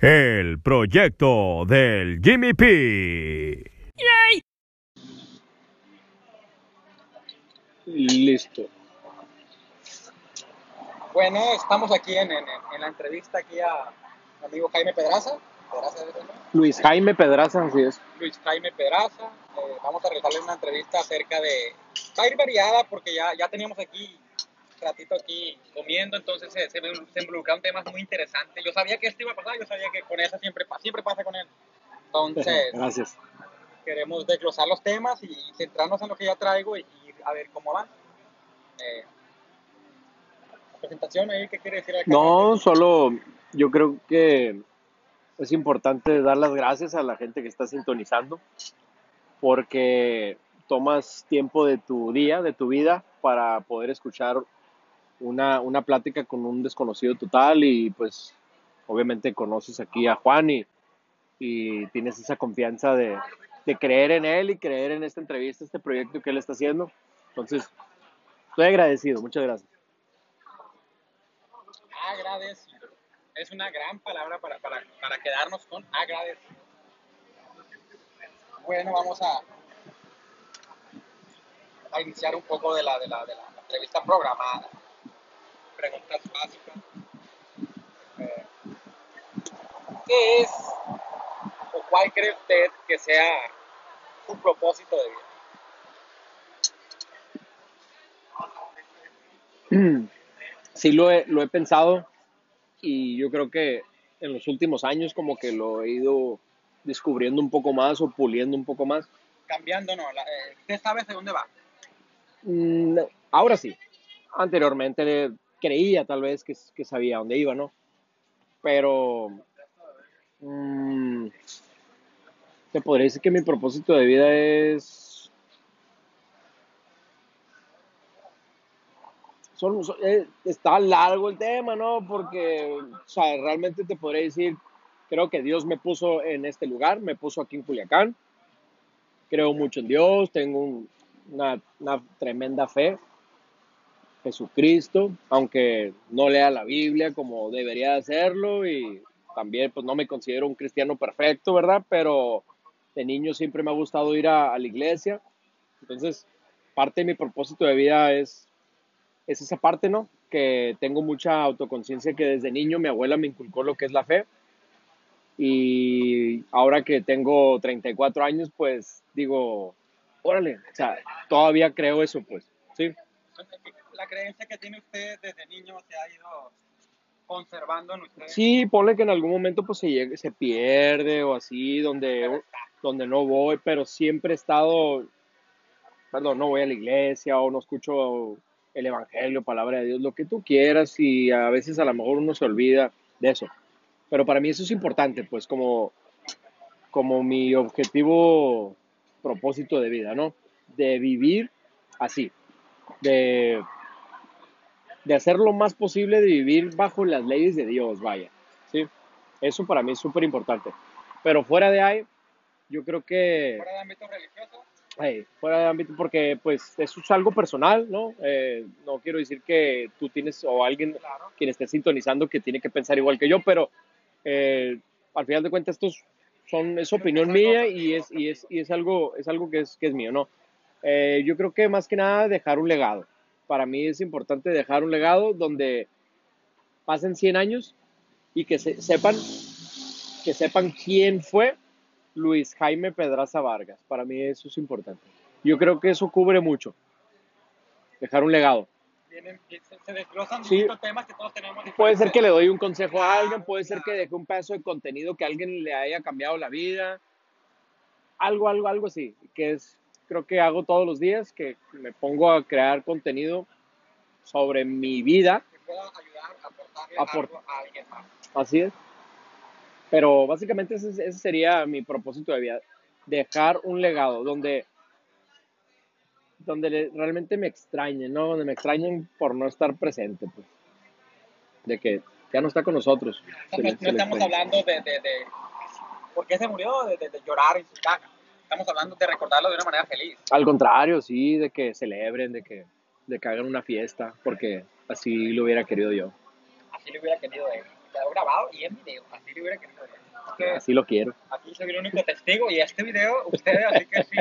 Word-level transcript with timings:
El 0.00 0.60
proyecto 0.60 1.64
del 1.66 2.20
Jimmy 2.22 2.54
P. 2.54 3.64
Listo. 7.86 8.62
Bueno, 11.12 11.40
estamos 11.54 11.90
aquí 11.92 12.16
en, 12.16 12.30
en- 12.30 12.44
en 12.74 12.80
la 12.80 12.88
entrevista 12.88 13.38
aquí 13.38 13.58
a 13.60 13.90
mi 14.40 14.46
amigo 14.46 14.68
Jaime 14.72 14.92
Pedraza. 14.92 15.36
Luis 16.52 16.80
Jaime 16.80 17.14
Pedraza, 17.14 17.64
así 17.64 17.80
es. 17.82 18.00
Luis 18.20 18.38
Jaime 18.44 18.70
Pedraza. 18.72 19.24
Eh, 19.56 19.76
vamos 19.82 20.04
a 20.04 20.08
realizarle 20.08 20.40
una 20.40 20.54
entrevista 20.54 21.00
acerca 21.00 21.40
de... 21.40 21.74
Va 22.18 22.22
a 22.24 22.28
ir 22.28 22.36
variada 22.36 22.84
porque 22.84 23.14
ya, 23.14 23.32
ya 23.38 23.48
teníamos 23.48 23.78
aquí 23.78 24.18
ratito 24.80 25.14
aquí 25.14 25.58
comiendo, 25.74 26.16
entonces 26.16 26.52
se, 26.52 26.70
se, 26.70 26.80
se 26.80 27.20
involucraron 27.20 27.62
temas 27.62 27.84
muy 27.90 28.00
interesantes. 28.00 28.64
Yo 28.64 28.72
sabía 28.72 28.98
que 28.98 29.08
esto 29.08 29.22
iba 29.22 29.32
a 29.32 29.36
pasar, 29.36 29.58
yo 29.58 29.66
sabía 29.66 29.88
que 29.92 30.02
con 30.02 30.18
eso 30.20 30.38
siempre, 30.38 30.64
siempre 30.80 31.02
pasa 31.02 31.24
con 31.24 31.34
él. 31.34 31.46
Entonces, 32.06 32.70
Gracias. 32.72 33.16
queremos 33.84 34.26
desglosar 34.26 34.66
los 34.68 34.82
temas 34.82 35.22
y 35.22 35.34
centrarnos 35.54 36.00
en 36.02 36.08
lo 36.08 36.16
que 36.16 36.24
ya 36.24 36.36
traigo 36.36 36.76
y, 36.76 36.80
y 36.80 37.14
a 37.24 37.32
ver 37.32 37.48
cómo 37.50 37.72
van. 37.72 37.86
Eh, 38.78 39.04
presentación 40.80 41.30
ahí, 41.30 41.48
¿qué 41.48 41.58
quiere 41.58 41.78
decir 41.78 41.96
acá? 41.96 42.04
No, 42.06 42.56
solo 42.56 43.10
yo 43.52 43.70
creo 43.70 43.96
que 44.08 44.60
es 45.38 45.52
importante 45.52 46.20
dar 46.22 46.36
las 46.36 46.52
gracias 46.52 46.94
a 46.94 47.02
la 47.02 47.16
gente 47.16 47.42
que 47.42 47.48
está 47.48 47.66
sintonizando 47.66 48.40
porque 49.40 50.36
tomas 50.66 51.24
tiempo 51.28 51.64
de 51.64 51.78
tu 51.78 52.12
día, 52.12 52.42
de 52.42 52.52
tu 52.52 52.68
vida, 52.68 53.04
para 53.20 53.60
poder 53.60 53.90
escuchar 53.90 54.36
una, 55.20 55.60
una 55.60 55.82
plática 55.82 56.24
con 56.24 56.44
un 56.46 56.62
desconocido 56.62 57.14
total 57.14 57.64
y 57.64 57.90
pues 57.90 58.34
obviamente 58.86 59.34
conoces 59.34 59.80
aquí 59.80 60.06
a 60.06 60.14
Juan 60.14 60.50
y, 60.50 60.66
y 61.38 61.86
tienes 61.88 62.18
esa 62.18 62.36
confianza 62.36 62.94
de, 62.94 63.18
de 63.66 63.76
creer 63.76 64.12
en 64.12 64.24
él 64.24 64.50
y 64.50 64.58
creer 64.58 64.92
en 64.92 65.04
esta 65.04 65.20
entrevista, 65.20 65.64
este 65.64 65.78
proyecto 65.78 66.20
que 66.20 66.30
él 66.30 66.38
está 66.38 66.52
haciendo. 66.52 66.90
Entonces, 67.30 67.68
estoy 68.50 68.66
agradecido, 68.66 69.20
muchas 69.20 69.42
gracias. 69.42 69.70
agradecido. 72.08 72.88
Es 73.34 73.50
una 73.52 73.70
gran 73.70 73.98
palabra 74.00 74.38
para, 74.38 74.58
para, 74.58 74.82
para 75.00 75.18
quedarnos 75.18 75.64
con 75.66 75.84
agradecido. 75.92 76.56
Bueno, 78.66 78.92
vamos 78.92 79.20
a, 79.22 79.40
a 81.92 82.00
iniciar 82.00 82.34
un 82.34 82.42
poco 82.42 82.74
de 82.74 82.82
la, 82.82 82.98
de, 82.98 83.08
la, 83.08 83.24
de 83.24 83.34
la 83.34 83.42
entrevista 83.62 84.02
programada. 84.02 84.68
Preguntas 85.78 86.20
básicas. 86.34 86.74
Eh, 88.18 88.44
¿Qué 90.06 90.40
es 90.42 90.50
o 91.72 91.82
cuál 91.88 92.12
cree 92.12 92.32
usted 92.32 92.70
que 92.88 92.98
sea 92.98 93.24
su 94.26 94.36
propósito 94.38 94.96
de 94.96 95.02
vida? 99.70 100.08
sí 100.74 100.90
lo 100.92 101.10
he, 101.12 101.24
lo 101.26 101.42
he 101.42 101.48
pensado 101.48 102.08
y 102.80 103.16
yo 103.18 103.30
creo 103.30 103.48
que 103.50 103.82
en 104.20 104.32
los 104.32 104.48
últimos 104.48 104.82
años 104.82 105.14
como 105.14 105.36
que 105.36 105.52
lo 105.52 105.82
he 105.82 105.90
ido 105.90 106.40
descubriendo 106.82 107.40
un 107.40 107.50
poco 107.50 107.72
más 107.72 108.00
o 108.00 108.10
puliendo 108.10 108.56
un 108.56 108.64
poco 108.64 108.84
más. 108.84 109.08
Cambiando, 109.46 109.94
no. 109.94 110.10
la- 110.12 110.22
eh, 110.22 110.56
¿Usted 110.60 110.80
sabe 110.80 111.02
hacia 111.02 111.14
dónde 111.14 111.30
va? 111.30 111.46
Mm, 112.42 112.98
ahora 113.30 113.56
sí, 113.56 113.76
anteriormente 114.36 115.30
creía 115.60 116.04
tal 116.04 116.22
vez 116.22 116.44
que, 116.44 116.54
sabía 116.84 117.18
dónde 117.18 117.36
iba, 117.38 117.54
¿no? 117.54 117.72
Pero 118.62 119.30
mm, 120.40 121.26
te 122.72 122.80
podría 122.80 123.04
decir 123.04 123.20
que 123.22 123.30
mi 123.30 123.42
propósito 123.42 123.94
de 123.94 124.04
vida 124.06 124.32
es... 124.32 125.30
Son- 129.56 129.80
eh, 130.04 130.26
está 130.44 130.78
largo 130.78 131.30
el 131.30 131.36
tema, 131.38 131.74
¿no? 131.74 131.98
Porque, 132.06 132.78
o 132.80 133.08
sea, 133.08 133.36
realmente 133.42 133.84
te 133.84 133.96
podría 133.96 134.22
decir, 134.22 134.56
creo 135.08 135.28
que 135.28 135.42
Dios 135.42 135.64
me 135.64 135.76
puso 135.76 136.22
en 136.22 136.44
este 136.44 136.66
lugar, 136.66 137.00
me 137.00 137.16
puso 137.16 137.40
aquí 137.40 137.56
en 137.56 137.62
Culiacán. 137.62 138.14
Creo 139.28 139.52
mucho 139.52 139.80
en 139.80 139.88
Dios, 139.88 140.30
tengo 140.30 140.60
un- 140.60 140.88
una, 141.32 141.60
una 141.80 142.02
tremenda 142.18 142.66
fe. 142.68 142.98
Jesucristo, 144.22 145.12
aunque 145.28 145.92
no 146.10 146.28
lea 146.28 146.50
la 146.50 146.64
Biblia 146.64 147.12
como 147.12 147.50
debería 147.50 147.96
hacerlo 147.96 148.66
y 148.66 149.02
también 149.34 149.70
pues 149.70 149.86
no 149.86 149.94
me 149.94 150.06
considero 150.06 150.46
un 150.46 150.54
cristiano 150.54 150.96
perfecto, 150.96 151.54
¿verdad? 151.54 151.84
Pero 151.88 152.42
de 152.94 153.04
niño 153.04 153.34
siempre 153.34 153.62
me 153.62 153.70
ha 153.70 153.74
gustado 153.74 154.16
ir 154.16 154.26
a, 154.26 154.52
a 154.52 154.58
la 154.58 154.66
iglesia. 154.66 155.20
Entonces, 155.80 156.26
parte 156.74 157.00
de 157.00 157.06
mi 157.06 157.14
propósito 157.14 157.64
de 157.64 157.74
vida 157.74 158.12
es, 158.12 158.48
es 159.26 159.40
esa 159.40 159.56
parte, 159.56 159.88
¿no? 159.88 160.08
Que 160.30 160.76
tengo 160.80 161.02
mucha 161.02 161.42
autoconciencia 161.42 162.14
que 162.14 162.24
desde 162.24 162.50
niño 162.50 162.78
mi 162.78 162.88
abuela 162.88 163.16
me 163.16 163.28
inculcó 163.28 163.62
lo 163.62 163.74
que 163.74 163.86
es 163.86 163.92
la 163.92 164.04
fe. 164.04 164.24
Y 165.36 166.44
ahora 166.50 166.82
que 166.82 167.00
tengo 167.00 167.58
34 167.60 168.24
años, 168.24 168.50
pues 168.56 169.04
digo, 169.14 169.74
órale, 170.22 170.56
o 170.56 170.74
sea, 170.74 170.98
todavía 171.28 171.72
creo 171.72 172.02
eso, 172.02 172.22
pues, 172.22 172.44
¿sí? 172.76 172.92
La 173.98 174.06
creencia 174.06 174.46
que 174.46 174.56
tiene 174.58 174.78
usted 174.78 175.18
desde 175.20 175.44
niño 175.46 175.76
se 175.80 175.94
ha 175.96 176.14
ido 176.14 176.52
conservando 177.26 177.94
en 177.94 178.02
usted. 178.02 178.28
Sí, 178.28 178.64
ponle 178.66 178.94
que 178.94 179.02
en 179.02 179.10
algún 179.10 179.30
momento 179.32 179.64
pues 179.64 179.78
se, 179.78 179.88
llegue- 179.88 180.16
se 180.16 180.30
pierde 180.30 181.24
o 181.24 181.34
así, 181.34 181.80
donde, 181.80 182.40
donde 182.80 183.06
no 183.08 183.26
voy, 183.26 183.58
pero 183.62 183.84
siempre 183.84 184.32
he 184.32 184.36
estado, 184.36 185.04
perdón, 186.12 186.38
no 186.38 186.46
voy 186.48 186.62
a 186.62 186.66
la 186.66 186.72
iglesia 186.74 187.38
o 187.40 187.50
no 187.50 187.58
escucho 187.58 188.36
el 188.72 188.86
evangelio, 188.86 189.42
palabra 189.42 189.80
de 189.80 189.86
Dios, 189.86 190.00
lo 190.00 190.12
que 190.12 190.24
tú 190.24 190.42
quieras 190.42 190.94
y 191.00 191.32
a 191.32 191.50
veces 191.50 191.80
a 191.80 191.84
lo 191.84 191.92
mejor 191.92 192.18
uno 192.18 192.34
se 192.36 192.44
olvida 192.44 192.92
de 193.18 193.30
eso. 193.30 193.48
Pero 194.08 194.24
para 194.24 194.38
mí 194.38 194.50
eso 194.50 194.62
es 194.62 194.70
importante, 194.70 195.24
pues 195.24 195.48
como, 195.48 195.92
como 196.92 197.24
mi 197.24 197.52
objetivo, 197.56 198.76
propósito 199.22 199.80
de 199.80 199.88
vida, 199.90 200.14
¿no? 200.14 200.34
De 200.76 201.00
vivir 201.00 201.50
así, 201.98 202.30
de, 203.00 203.60
de 205.04 205.14
hacer 205.14 205.36
lo 205.36 205.52
más 205.52 205.74
posible 205.74 206.20
de 206.20 206.26
vivir 206.26 206.74
bajo 206.76 207.04
las 207.04 207.24
leyes 207.24 207.56
de 207.56 207.66
Dios, 207.66 208.00
vaya, 208.00 208.30
¿sí? 208.70 208.86
Eso 209.40 209.66
para 209.66 209.82
mí 209.82 209.92
es 209.92 209.98
súper 209.98 210.24
importante. 210.24 210.70
Pero 211.22 211.44
fuera 211.44 211.70
de 211.70 211.80
ahí, 211.80 212.06
yo 212.68 212.84
creo 212.84 213.02
que, 213.02 213.54
Fuera 213.56 213.72
de 213.72 213.78
ámbito 213.78 214.06
religioso, 214.06 214.64
ay, 214.98 215.24
fuera 215.40 215.60
de 215.60 215.66
ámbito, 215.66 215.94
porque 215.96 216.38
pues 216.42 216.74
eso 216.78 217.00
es 217.00 217.10
algo 217.10 217.32
personal, 217.32 217.86
¿no? 217.90 218.14
Eh, 218.22 218.66
no 218.84 218.98
quiero 218.98 219.18
decir 219.18 219.42
que 219.42 219.90
tú 219.98 220.08
tienes 220.08 220.44
o 220.44 220.64
alguien 220.64 220.92
claro. 220.92 221.26
quien 221.36 221.50
esté 221.50 221.66
sintonizando 221.66 222.28
que 222.28 222.40
tiene 222.40 222.60
que 222.60 222.70
pensar 222.70 222.98
igual 222.98 223.18
que 223.18 223.28
yo, 223.28 223.40
pero 223.40 223.70
eh, 224.24 224.78
al 225.14 225.26
final 225.26 225.42
de 225.42 225.50
cuentas 225.50 225.76
estos 225.76 226.04
son 226.46 226.78
es 226.78 226.92
opinión 226.92 227.30
mía 227.30 227.66
y 227.66 227.94
es 227.94 228.10
y 228.10 228.28
es 228.28 228.46
y 228.48 228.60
es 228.60 228.70
algo 228.70 229.14
es 229.16 229.28
algo 229.28 229.50
que 229.50 229.60
es 229.60 229.76
que 229.76 229.86
es 229.86 229.94
mío, 229.94 230.12
¿no? 230.12 230.28
Eh, 230.82 231.22
yo 231.24 231.36
creo 231.36 231.52
que 231.52 231.68
más 231.68 231.88
que 231.88 231.96
nada 231.96 232.28
dejar 232.28 232.58
un 232.58 232.68
legado. 232.68 233.06
Para 233.48 233.66
mí 233.66 233.86
es 233.86 234.00
importante 234.00 234.50
dejar 234.50 234.84
un 234.84 234.92
legado 234.92 235.32
donde 235.32 235.88
pasen 236.84 237.16
100 237.16 237.36
años 237.36 237.74
y 238.34 238.44
que 238.44 238.58
se, 238.58 238.80
sepan 238.80 239.16
que 240.22 240.34
sepan 240.34 240.70
quién 240.70 241.22
fue 241.22 241.56
Luis 242.14 242.54
Jaime 242.54 242.92
Pedraza 242.92 243.40
Vargas. 243.40 243.80
Para 243.88 244.04
mí 244.04 244.20
eso 244.20 244.48
es 244.48 244.58
importante. 244.58 245.00
Yo 245.42 245.56
creo 245.56 245.80
que 245.80 245.90
eso 245.90 246.10
cubre 246.10 246.40
mucho. 246.40 246.74
Dejar 248.00 248.22
un 248.22 248.32
legado. 248.32 248.68
Vienen, 249.08 249.40
se, 249.48 249.92
desglosan 249.92 250.44
Sí. 250.44 250.66
temas 250.82 251.06
que 251.06 251.14
todos 251.14 251.32
tenemos. 251.32 251.64
Puede 251.74 251.96
ser 251.96 252.12
que 252.12 252.18
diferentes. 252.18 252.22
le 252.22 252.28
doy 252.28 252.48
un 252.48 252.58
consejo 252.58 253.02
a 253.02 253.18
alguien, 253.20 253.42
puede 253.42 253.64
ser 253.64 253.80
que 253.82 253.92
deje 253.92 254.14
un 254.14 254.26
pedazo 254.26 254.52
de 254.52 254.62
contenido 254.62 255.16
que 255.16 255.24
a 255.24 255.28
alguien 255.28 255.64
le 255.64 255.72
haya 255.72 256.02
cambiado 256.02 256.36
la 256.36 256.50
vida. 256.50 257.00
Algo, 258.18 258.48
algo, 258.48 258.68
algo 258.68 258.86
así. 258.88 259.14
Que 259.34 259.52
es, 259.52 259.78
creo 260.08 260.26
que 260.26 260.40
hago 260.40 260.64
todos 260.64 260.86
los 260.86 260.98
días, 260.98 261.32
que 261.32 261.56
me 261.72 261.92
pongo 261.92 262.32
a 262.32 262.42
crear 262.44 262.82
contenido 262.82 263.46
sobre 264.24 264.64
mi 264.64 265.02
vida. 265.02 265.42
que 265.52 265.58
pueda 265.66 265.82
ayudar 265.82 266.36
a 266.42 266.46
aportarle 266.46 266.96
Aport- 266.96 267.28
algo 267.36 267.42
a 267.50 267.58
alguien 267.60 267.84
más. 267.90 268.04
Así 268.34 268.60
es. 268.60 268.72
Pero 269.90 270.26
básicamente 270.26 270.74
ese, 270.74 270.88
ese 270.90 271.12
sería 271.18 271.64
mi 271.66 271.82
propósito 271.82 272.32
de 272.32 272.40
vida. 272.40 272.60
Dejar 273.06 273.60
un 273.64 273.80
legado 273.80 274.22
donde, 274.24 274.66
donde 276.38 276.70
le- 276.70 276.90
realmente 276.94 277.36
me 277.36 277.46
extrañen, 277.46 278.12
¿no? 278.12 278.26
Donde 278.28 278.44
me 278.44 278.52
extrañen 278.52 279.08
por 279.18 279.34
no 279.34 279.46
estar 279.46 279.74
presente, 279.76 280.26
pues. 280.34 280.46
De 281.64 281.78
que 281.78 282.02
ya 282.32 282.40
no 282.40 282.48
está 282.48 282.62
con 282.62 282.74
nosotros. 282.74 283.22
No, 283.52 283.58
le- 283.58 283.70
estamos 283.80 284.20
hablando 284.20 284.56
de, 284.62 284.74
de, 284.82 285.00
de 285.00 285.10
por 286.14 286.26
qué 286.26 286.36
se 286.38 286.48
murió, 286.48 286.84
de, 286.84 286.96
de- 286.98 287.08
de 287.10 287.20
llorar 287.26 287.56
en 287.58 287.66
su 287.72 287.80
caja. 287.82 288.00
Estamos 288.48 288.66
hablando 288.66 288.96
de 288.96 289.06
recordarlo 289.06 289.50
de 289.50 289.56
una 289.56 289.64
manera 289.66 289.84
feliz. 289.84 290.16
Al 290.30 290.42
contrario, 290.42 291.02
sí, 291.02 291.36
de 291.36 291.50
que 291.50 291.74
celebren, 291.74 292.32
de 292.32 292.42
que, 292.42 292.64
de 293.06 293.18
que 293.18 293.28
hagan 293.28 293.44
una 293.44 293.60
fiesta, 293.60 294.14
porque 294.24 294.64
así 294.88 295.34
lo 295.34 295.44
hubiera 295.44 295.64
querido 295.64 295.92
yo. 295.92 296.10
Así 296.72 296.90
le 296.90 296.98
hubiera 296.98 297.20
querido 297.20 297.46
él. 297.52 297.62
quedó 297.92 298.08
grabado 298.10 298.48
y 298.52 298.64
en 298.64 298.74
video. 298.82 299.04
Así 299.12 299.34
lo 299.34 299.42
hubiera 299.42 299.58
querido. 299.58 299.82
Así 299.84 300.36
que 300.38 300.50
Así 300.52 300.72
lo 300.72 300.86
quiero. 300.86 301.14
aquí 301.30 301.54
soy 301.54 301.68
el 301.68 301.76
único 301.78 302.02
testigo 302.02 302.50
y 302.50 302.58
este 302.60 302.82
video, 302.84 303.28
ustedes, 303.30 303.66
así 303.66 303.84
que 303.84 304.02
si, 304.04 304.16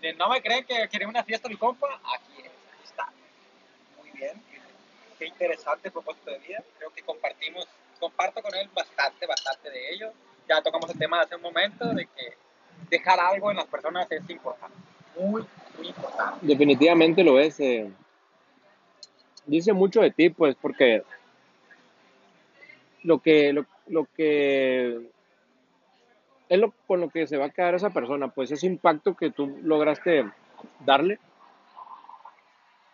si 0.00 0.12
no 0.14 0.28
me 0.28 0.42
creen 0.42 0.64
que 0.64 0.88
quería 0.88 1.06
una 1.06 1.22
fiesta 1.22 1.48
mi 1.48 1.56
compa, 1.56 1.86
aquí 2.16 2.40
es, 2.40 2.50
aquí 2.50 2.82
está. 2.82 3.12
Muy 3.96 4.10
bien, 4.10 4.42
qué 5.20 5.26
interesante 5.26 5.88
propósito 5.92 6.32
de 6.32 6.40
vida. 6.40 6.64
Creo 6.78 6.90
que 6.90 7.02
compartimos, 7.02 7.68
comparto 8.00 8.42
con 8.42 8.52
él 8.56 8.68
bastante, 8.74 9.24
bastante 9.24 9.70
de 9.70 9.90
ello. 9.90 10.12
Ya 10.48 10.60
tocamos 10.60 10.90
el 10.90 10.98
tema 10.98 11.20
hace 11.20 11.36
un 11.36 11.42
momento 11.42 11.86
de 11.94 12.06
que 12.06 12.43
dejar 12.90 13.20
algo 13.20 13.50
en 13.50 13.56
las 13.56 13.66
personas 13.66 14.10
es 14.10 14.28
importante. 14.28 14.76
Muy, 15.18 15.44
muy 15.76 15.88
importante. 15.88 16.46
Definitivamente 16.46 17.24
lo 17.24 17.38
es. 17.38 17.58
eh. 17.60 17.90
Dice 19.46 19.72
mucho 19.72 20.00
de 20.00 20.10
ti, 20.10 20.30
pues, 20.30 20.56
porque 20.60 21.02
lo 23.02 23.18
que, 23.18 23.52
lo, 23.52 23.66
lo 23.88 24.06
que 24.16 25.10
es 26.48 26.58
lo 26.58 26.72
con 26.86 27.00
lo 27.00 27.08
que 27.10 27.26
se 27.26 27.36
va 27.36 27.46
a 27.46 27.50
quedar 27.50 27.74
esa 27.74 27.90
persona, 27.90 28.28
pues 28.28 28.50
ese 28.50 28.66
impacto 28.66 29.14
que 29.14 29.30
tú 29.30 29.58
lograste 29.62 30.24
darle. 30.80 31.18